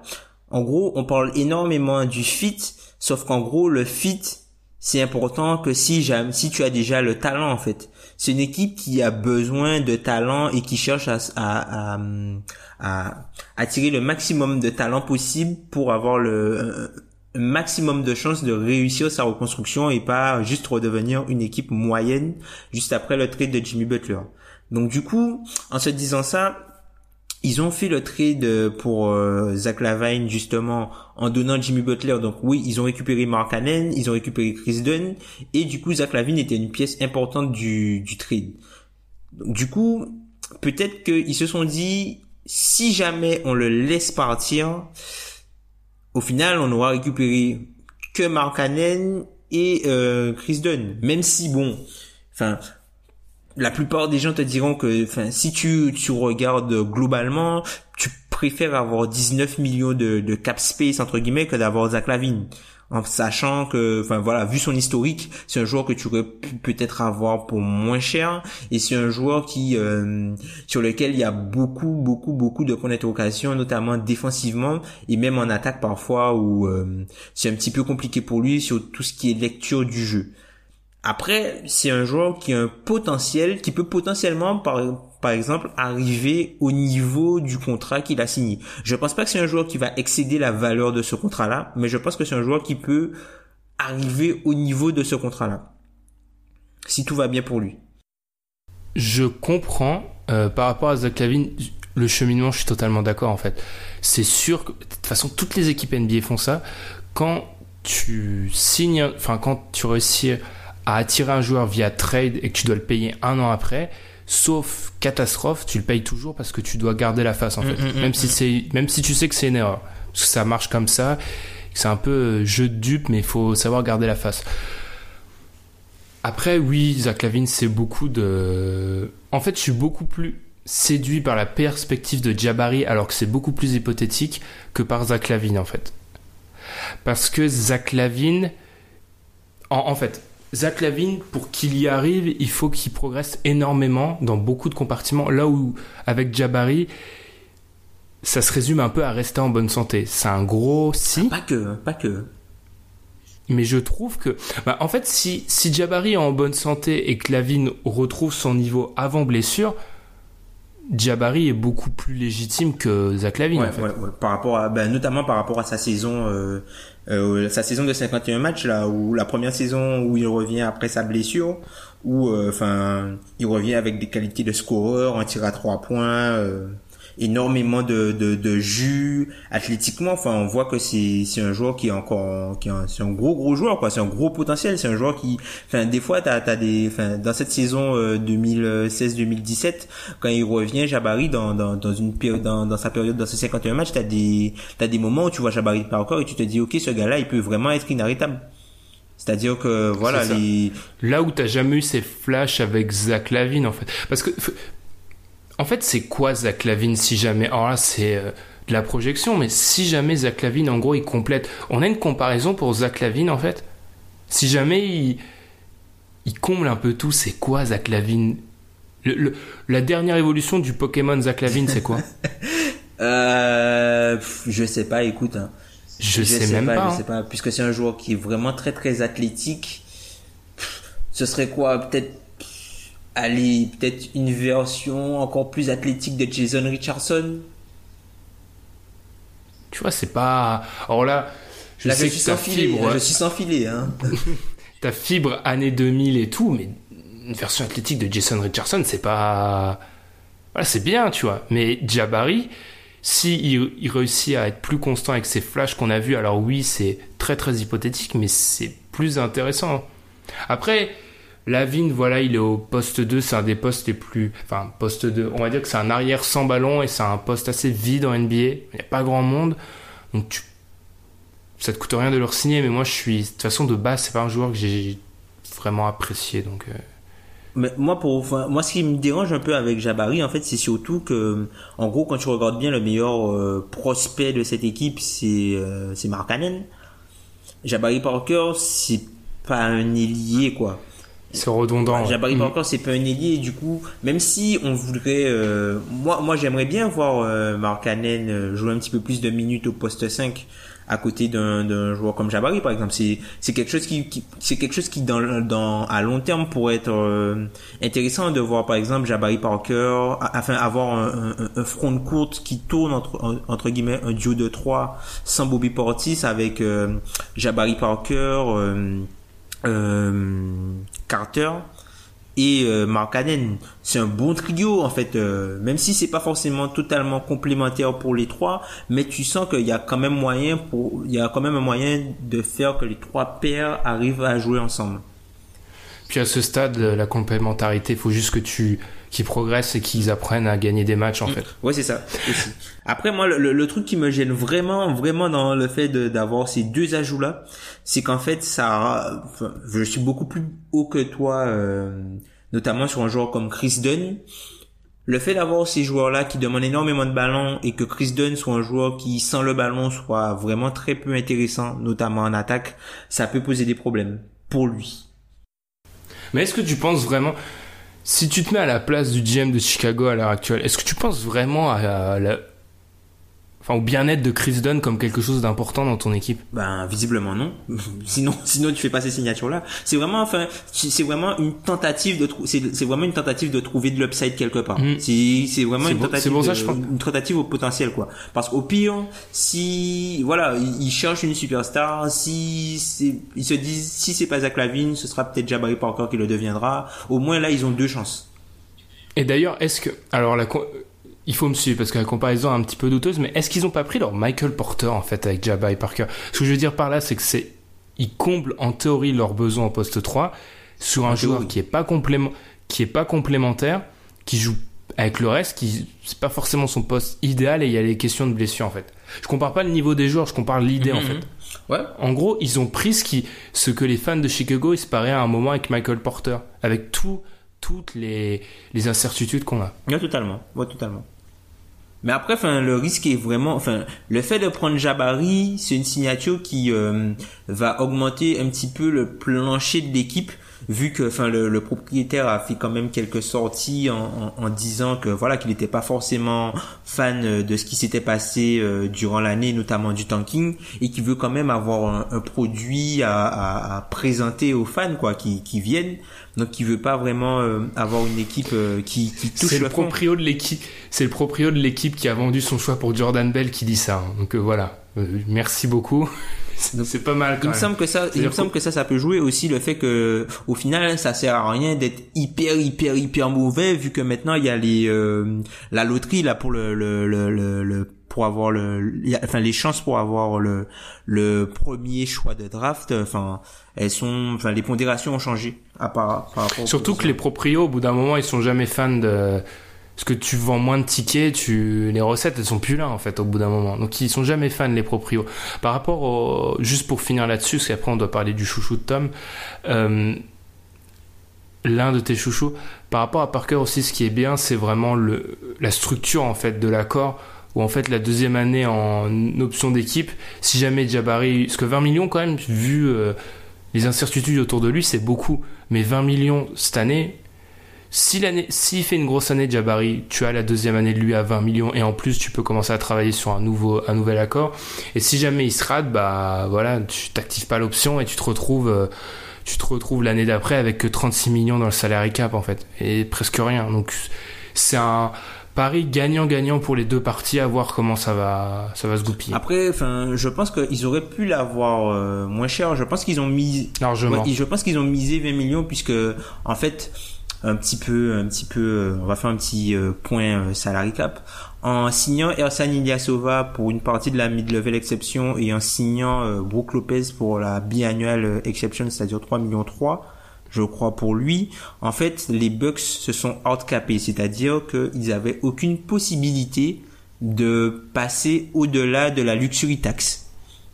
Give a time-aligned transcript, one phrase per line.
[0.49, 2.57] En gros, on parle énormément du fit,
[2.99, 4.21] sauf qu'en gros, le fit,
[4.85, 8.75] c'est important que si, si tu as déjà le talent, en fait c'est une équipe
[8.75, 11.97] qui a besoin de talent et qui cherche à, à,
[12.81, 16.91] à, attirer le maximum de talent possible pour avoir le
[17.33, 22.33] maximum de chances de réussir sa reconstruction et pas juste redevenir une équipe moyenne
[22.73, 24.19] juste après le trade de Jimmy Butler.
[24.69, 26.72] Donc du coup, en se disant ça,
[27.43, 32.17] ils ont fait le trade pour euh, Zach Lavine justement en donnant Jimmy Butler.
[32.21, 35.15] Donc oui, ils ont récupéré Mark Cannon, ils ont récupéré Chris Dunn
[35.53, 38.53] et du coup Zach Lavine était une pièce importante du, du trade.
[39.33, 40.23] Donc, du coup,
[40.61, 44.87] peut-être qu'ils se sont dit si jamais on le laisse partir,
[46.13, 47.67] au final on aura récupéré
[48.13, 50.97] que Mark Cannon et euh, Chris Dunn.
[51.01, 51.77] Même si bon,
[52.33, 52.57] enfin
[53.57, 57.63] la plupart des gens te diront que, enfin, si tu, tu regardes globalement,
[57.97, 62.47] tu préfères avoir 19 millions de, de cap space entre guillemets que d'avoir Zach Lavine.
[62.89, 66.55] En sachant que, enfin voilà, vu son historique, c'est un joueur que tu aurais pu
[66.55, 70.35] peut-être avoir pour moins cher, et c'est un joueur qui, euh,
[70.67, 75.39] sur lequel il y a beaucoup, beaucoup, beaucoup de points d'interrogation, notamment défensivement et même
[75.39, 79.13] en attaque parfois où euh, c'est un petit peu compliqué pour lui sur tout ce
[79.13, 80.33] qui est lecture du jeu.
[81.03, 84.79] Après, c'est un joueur qui a un potentiel, qui peut potentiellement, par,
[85.21, 88.59] par exemple, arriver au niveau du contrat qu'il a signé.
[88.85, 91.73] Je pense pas que c'est un joueur qui va excéder la valeur de ce contrat-là,
[91.75, 93.11] mais je pense que c'est un joueur qui peut
[93.77, 95.73] arriver au niveau de ce contrat-là.
[96.87, 97.77] Si tout va bien pour lui.
[98.95, 101.51] Je comprends euh, par rapport à Zach Lavine,
[101.95, 103.61] le cheminement, je suis totalement d'accord en fait.
[104.01, 106.63] C'est sûr que de toute façon toutes les équipes NBA font ça.
[107.13, 107.43] Quand
[107.83, 110.35] tu signes, enfin quand tu réussis
[110.85, 113.89] à attirer un joueur via trade et que tu dois le payer un an après,
[114.25, 117.75] sauf catastrophe, tu le payes toujours parce que tu dois garder la face en fait.
[117.75, 119.81] mm, même mm, si c'est, même si tu sais que c'est une erreur,
[120.11, 121.17] parce que ça marche comme ça,
[121.73, 124.43] c'est un peu euh, jeu de dupe, mais il faut savoir garder la face.
[126.23, 129.11] Après, oui, Zach Lavine, c'est beaucoup de.
[129.31, 133.25] En fait, je suis beaucoup plus séduit par la perspective de Jabari, alors que c'est
[133.25, 134.41] beaucoup plus hypothétique
[134.73, 135.93] que par Zach Lavine en fait.
[137.03, 138.51] Parce que Zach Lavine,
[139.69, 140.21] en, en fait,
[140.53, 145.29] Zach Lavine, pour qu'il y arrive, il faut qu'il progresse énormément dans beaucoup de compartiments.
[145.29, 145.73] Là où,
[146.05, 146.87] avec Jabari,
[148.21, 150.05] ça se résume un peu à rester en bonne santé.
[150.05, 152.25] C'est un gros si, Pas que, pas que.
[153.49, 157.17] mais je trouve que, bah, en fait, si, si Jabari est en bonne santé et
[157.17, 159.75] que Lavine retrouve son niveau avant blessure,
[160.95, 163.81] Jabari est beaucoup plus légitime que Zach Lavine, Ouais, en fait.
[163.81, 164.09] ouais, ouais.
[164.19, 166.63] Par rapport à, ben, notamment par rapport à sa saison, euh,
[167.09, 170.87] euh, sa saison de 51 matchs là, où la première saison où il revient après
[170.87, 171.59] sa blessure,
[172.03, 176.31] où, euh, enfin, il revient avec des qualités de scoreur, un tir à trois points,
[176.31, 176.67] euh,
[177.17, 181.87] énormément de, de, de jus, athlétiquement, enfin, on voit que c'est, c'est un joueur qui
[181.87, 184.77] est encore, qui est un, c'est un gros gros joueur quoi, c'est un gros potentiel,
[184.77, 185.37] c'est un joueur qui,
[185.67, 189.87] enfin, des fois t'as, t'as des, enfin, dans cette saison euh, 2016-2017,
[190.19, 193.37] quand il revient Jabari dans, dans, dans une période, dans, dans sa période, dans ses
[193.37, 196.43] 51 matchs, t'as des, t'as des moments où tu vois Jabari Parker et tu te
[196.43, 198.39] dis, ok, ce gars-là, il peut vraiment être inarrêtable.
[199.17, 203.71] C'est-à-dire que, voilà, les, Là où t'as jamais eu ces flashs avec Zach Lavine, en
[203.71, 203.85] fait.
[204.09, 204.31] Parce que,
[205.63, 208.31] en fait, c'est quoi Zach Lavine si jamais Alors là, c'est euh,
[208.67, 211.49] de la projection, mais si jamais Zach Lavine, en gros, il complète.
[211.69, 213.63] On a une comparaison pour Zach Lavine, en fait.
[214.27, 215.19] Si jamais il,
[216.25, 218.35] il comble un peu tout, c'est quoi Zach Lavine?
[219.05, 219.35] Le- le-
[219.69, 221.99] La dernière évolution du Pokémon Zach Lavine, c'est quoi?
[222.99, 225.49] Euh, je sais pas, écoute, hein.
[225.99, 226.75] Je, sais, même pas.
[226.75, 226.91] Je hein.
[226.97, 229.83] sais pas, puisque c'est un joueur qui est vraiment très très athlétique.
[231.11, 231.79] Ce serait quoi?
[231.79, 232.13] Peut-être
[233.15, 237.39] aller peut-être une version encore plus athlétique de Jason Richardson.
[239.71, 240.63] Tu vois, c'est pas.
[240.87, 241.31] Alors là,
[241.77, 242.67] je Là, sais je suis que ta sans filet.
[242.67, 243.67] fibre, là, je suis sans filet.
[243.67, 243.93] Hein.
[244.81, 246.69] ta fibre année 2000 et tout, mais
[247.25, 249.79] une version athlétique de Jason Richardson, c'est pas.
[250.53, 251.45] Voilà, c'est bien, tu vois.
[251.49, 252.49] Mais Jabari,
[253.01, 256.39] si il, il réussit à être plus constant avec ses flashs qu'on a vus, alors
[256.39, 259.83] oui, c'est très très hypothétique, mais c'est plus intéressant.
[260.49, 260.91] Après,
[261.45, 264.31] Lavigne, voilà, il est au poste 2, c'est un des postes les plus.
[264.45, 267.17] Enfin, poste 2, on va dire que c'est un arrière sans ballon et c'est un
[267.17, 268.35] poste assez vide en NBA.
[268.35, 269.57] Il n'y a pas grand monde.
[270.13, 270.43] Donc
[271.57, 273.75] ça te coûte rien de le signer, mais moi je suis de toute façon de
[273.75, 274.99] base, c'est pas un joueur que j'ai
[275.57, 276.73] vraiment apprécié, donc euh,
[277.55, 280.57] Mais moi, pour, moi, ce qui me dérange un peu avec Jabari, en fait, c'est
[280.57, 284.99] surtout que, en gros, quand tu regardes bien, le meilleur euh, prospect de cette équipe,
[284.99, 286.63] c'est euh, Mark Cannon.
[287.63, 289.01] Jabari Parker, c'est
[289.47, 290.79] pas un ailier, quoi.
[291.33, 292.05] C'est redondant.
[292.05, 292.39] Jabari Mm.
[292.39, 296.65] Parker, c'est pas un ailier, du coup, même si on voudrait, euh, moi, moi, j'aimerais
[296.65, 300.07] bien voir euh, Mark Cannon euh, jouer un petit peu plus de minutes au poste
[300.07, 300.47] 5
[300.85, 304.21] à côté d'un d'un joueur comme Jabari par exemple c'est c'est quelque chose qui, qui
[304.39, 307.45] c'est quelque chose qui dans dans à long terme pourrait être euh,
[307.81, 311.99] intéressant de voir par exemple Jabari Parker a- afin avoir un, un, un front de
[311.99, 316.59] courte qui tourne entre en- entre guillemets un duo de 3 sans Bobby Portis avec
[316.59, 316.95] euh,
[317.37, 318.99] Jabari Parker euh,
[321.07, 321.51] Carter
[322.37, 323.57] et euh, Markkanen.
[323.81, 328.15] C'est un bon trio en fait, euh, même si c'est pas forcément totalement complémentaire pour
[328.15, 331.29] les trois, mais tu sens qu'il y a quand même moyen pour, il y a
[331.29, 335.01] quand même un moyen de faire que les trois paires arrivent à jouer ensemble.
[336.07, 338.79] Puis à ce stade, la complémentarité, il faut juste que tu
[339.13, 341.45] qu'ils progressent et qu'ils apprennent à gagner des matchs en fait.
[341.61, 342.03] Ouais, c'est ça.
[342.29, 342.49] Aussi.
[342.85, 346.63] Après, moi, le, le, truc qui me gêne vraiment, vraiment dans le fait d'avoir ces
[346.63, 347.43] deux ajouts là,
[347.83, 352.01] c'est qu'en fait, ça, enfin, je suis beaucoup plus haut que toi, euh,
[352.51, 354.17] notamment sur un joueur comme Chris Dunn.
[355.05, 358.55] Le fait d'avoir ces joueurs-là qui demandent énormément de ballons et que Chris Dunn soit
[358.55, 362.77] un joueur qui, sans le ballon, soit vraiment très peu intéressant, notamment en attaque,
[363.09, 365.12] ça peut poser des problèmes pour lui.
[366.33, 367.33] Mais est-ce que tu penses vraiment,
[368.03, 370.77] si tu te mets à la place du GM de Chicago à l'heure actuelle, est-ce
[370.77, 372.39] que tu penses vraiment à, la,
[373.63, 376.41] enfin au bien-être de Chris Dunn comme quelque chose d'important dans ton équipe?
[376.51, 377.53] Ben visiblement non.
[378.05, 379.63] sinon sinon tu fais pas ces signatures là.
[379.85, 383.99] C'est vraiment enfin c'est vraiment une tentative de c'est vraiment une tentative de trouver de
[383.99, 384.79] l'upside quelque part.
[384.79, 384.99] Mm.
[384.99, 386.75] C'est c'est vraiment une tentative bon, ça, je pense.
[386.75, 388.09] une tentative au potentiel quoi.
[388.33, 388.95] Parce qu'au pire
[389.31, 392.75] si voilà, ils cherchent une superstar, si
[393.35, 396.27] ils se disent si c'est pas Zach Lavine, ce sera peut-être Jabari Parker qui le
[396.27, 396.89] deviendra.
[397.09, 398.29] Au moins là ils ont deux chances.
[399.15, 400.47] Et d'ailleurs, est-ce que alors la
[401.25, 403.49] il faut me suivre parce que la comparaison est un petit peu douteuse, mais est-ce
[403.49, 406.05] qu'ils ont pas pris leur Michael Porter en fait avec Jabba et Parker?
[406.31, 407.51] Ce que je veux dire par là, c'est que c'est
[407.97, 410.33] ils comblent en théorie leurs besoins au poste 3
[410.79, 412.31] sur un joueur qui est pas complément
[412.67, 413.83] qui est pas complémentaire,
[414.25, 414.55] qui joue
[414.97, 417.97] avec le reste, qui c'est pas forcément son poste idéal et il y a les
[417.97, 418.93] questions de blessure en fait.
[419.21, 421.07] Je compare pas le niveau des joueurs, je compare l'idée en mhm.
[421.07, 421.19] fait.
[421.69, 421.79] Ouais.
[421.99, 425.21] En gros, ils ont pris ce qui ce que les fans de Chicago espéraient à
[425.21, 427.21] un moment avec Michael Porter, avec tout
[427.61, 428.41] toutes les,
[428.73, 429.73] les incertitudes qu'on a.
[429.87, 430.41] Ouais, totalement.
[430.53, 431.05] Ouais, totalement.
[432.03, 435.85] Mais après, enfin, le risque est vraiment, enfin, le fait de prendre Jabari, c'est une
[435.85, 437.13] signature qui euh,
[437.47, 440.31] va augmenter un petit peu le plancher de l'équipe,
[440.69, 445.37] vu que, enfin, le, propriétaire a fait quand même quelques sorties en, disant que, voilà,
[445.37, 450.05] qu'il n'était pas forcément fan de ce qui s'était passé euh, durant l'année, notamment du
[450.05, 455.59] tanking, et qui veut quand même avoir un, produit à, présenter aux fans, quoi, qui
[455.59, 455.97] viennent
[456.37, 459.69] donc il veut pas vraiment euh, avoir une équipe euh, qui, qui touche c'est le,
[459.69, 463.31] proprio de l'équipe c'est le proprio de l'équipe qui a vendu son choix pour Jordan
[463.31, 464.13] Bell qui dit ça hein.
[464.17, 464.79] donc euh, voilà.
[465.27, 466.07] Merci beaucoup.
[466.55, 468.85] C'est pas mal quand il me semble que ça il me semble que ça ça
[468.85, 472.95] peut jouer aussi le fait que au final ça sert à rien d'être hyper hyper
[472.95, 474.87] hyper mauvais vu que maintenant il y a les
[475.71, 478.93] la loterie là pour le le le, le, pour avoir le
[479.23, 480.67] enfin les chances pour avoir le
[481.07, 483.41] le premier choix de draft enfin
[483.75, 486.31] elles sont enfin les pondérations ont changé à part,
[486.65, 489.41] surtout que les proprios au bout d'un moment ils sont jamais fans de
[489.95, 492.99] parce que tu vends moins de tickets, tu les recettes elles sont plus là en
[492.99, 493.77] fait au bout d'un moment.
[493.77, 495.23] Donc ils sont jamais fans les proprios.
[495.61, 498.81] Par rapport au juste pour finir là-dessus, parce qu'après on doit parler du chouchou de
[498.81, 499.09] Tom.
[499.67, 500.15] Euh,
[501.63, 502.53] l'un de tes chouchous.
[502.89, 506.33] Par rapport à Parker aussi, ce qui est bien, c'est vraiment le, la structure en
[506.33, 507.19] fait de l'accord
[507.55, 511.81] où en fait la deuxième année en option d'équipe, si jamais Jabari, parce que 20
[511.81, 513.13] millions quand même, vu euh,
[513.73, 515.41] les incertitudes autour de lui, c'est beaucoup.
[515.69, 517.17] Mais 20 millions cette année,
[517.93, 521.21] si s'il fait une grosse année Jabari, tu as la deuxième année de lui à
[521.21, 524.17] 20 millions et en plus tu peux commencer à travailler sur un nouveau, un nouvel
[524.17, 524.55] accord.
[524.95, 528.23] Et si jamais il se rate, bah voilà, tu t'actives pas l'option et tu te
[528.23, 528.87] retrouves, euh,
[529.45, 532.65] tu te retrouves l'année d'après avec que 36 millions dans le salary cap en fait
[532.81, 533.69] et presque rien.
[533.69, 533.93] Donc
[534.55, 535.11] c'est un
[535.55, 539.35] Paris gagnant-gagnant pour les deux parties, à voir comment ça va, ça va se goupiller.
[539.35, 542.75] Après, enfin, je pense qu'ils auraient pu l'avoir euh, moins cher.
[542.75, 544.23] Je pense qu'ils ont mis largement.
[544.25, 545.93] je pense qu'ils ont misé 20 millions puisque,
[546.45, 546.91] en fait,
[547.43, 550.91] un petit peu, un petit peu, euh, on va faire un petit euh, point salary
[550.91, 551.27] cap.
[551.61, 556.73] En signant Ersan Ilyasova pour une partie de la mid-level exception et en signant Brook
[556.73, 560.12] Lopez pour la biannual exception, c'est-à-dire 3 millions 3
[560.53, 561.49] je crois pour lui,
[561.81, 566.83] en fait, les Bucks se sont outcapés, c'est-à-dire qu'ils avaient aucune possibilité
[567.21, 570.29] de passer au-delà de la luxury tax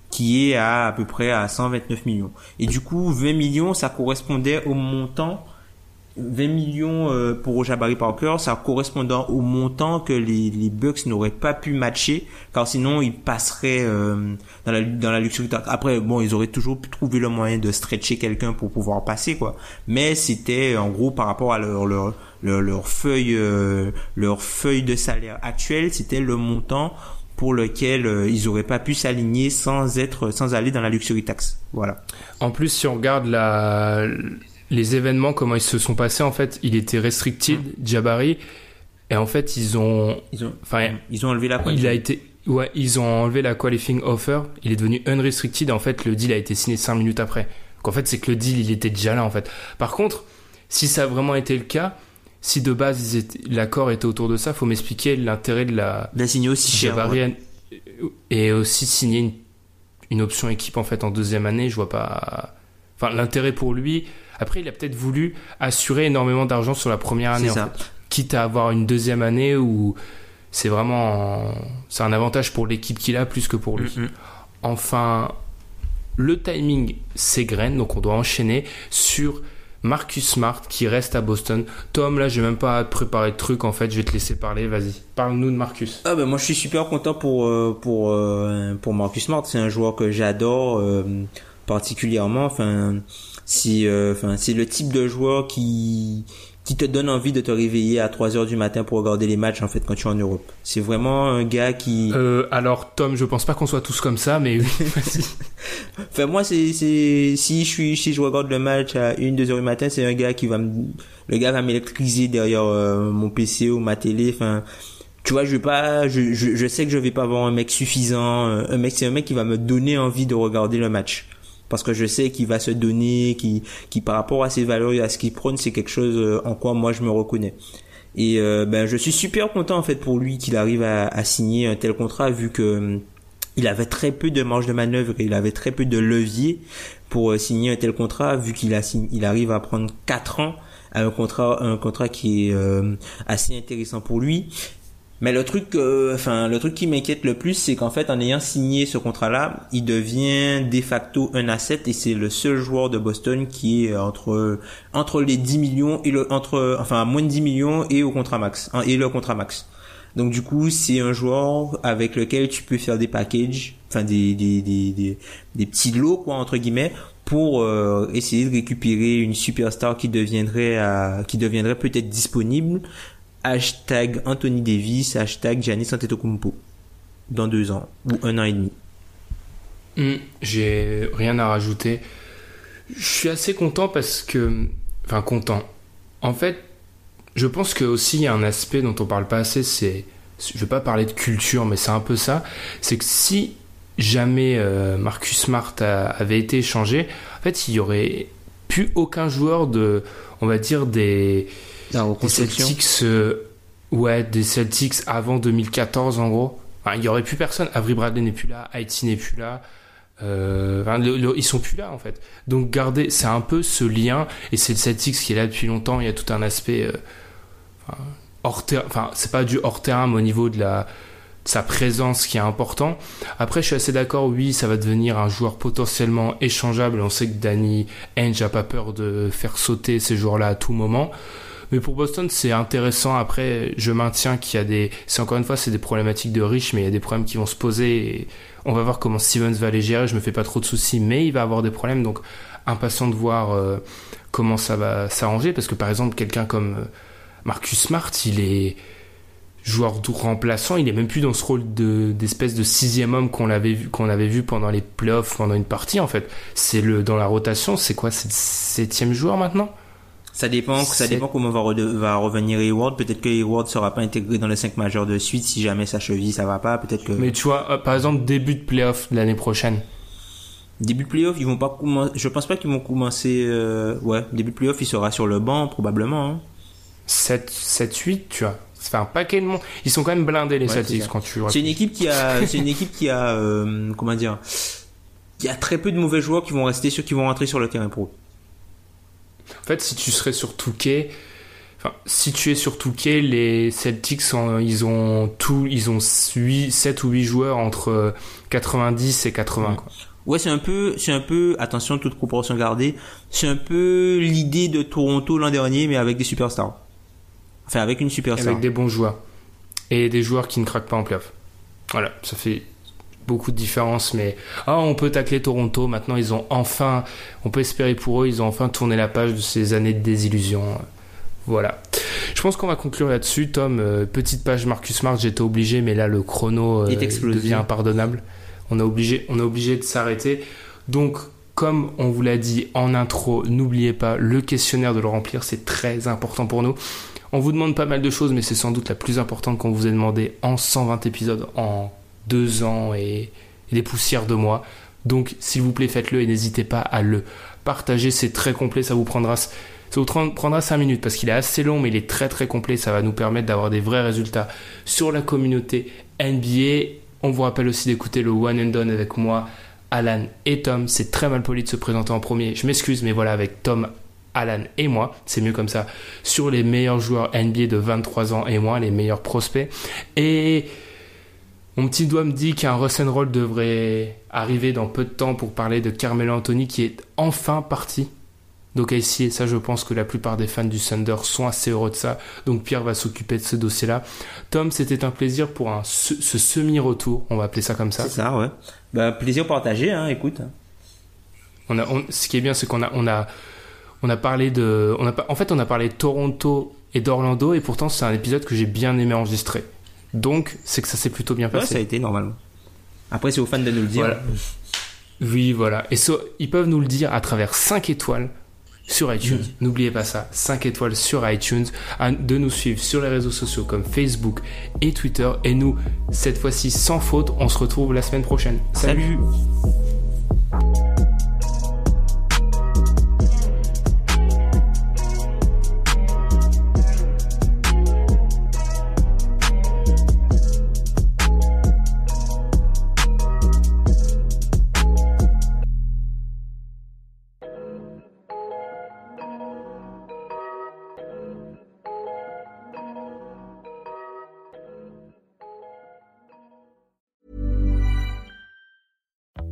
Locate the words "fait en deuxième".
60.84-61.46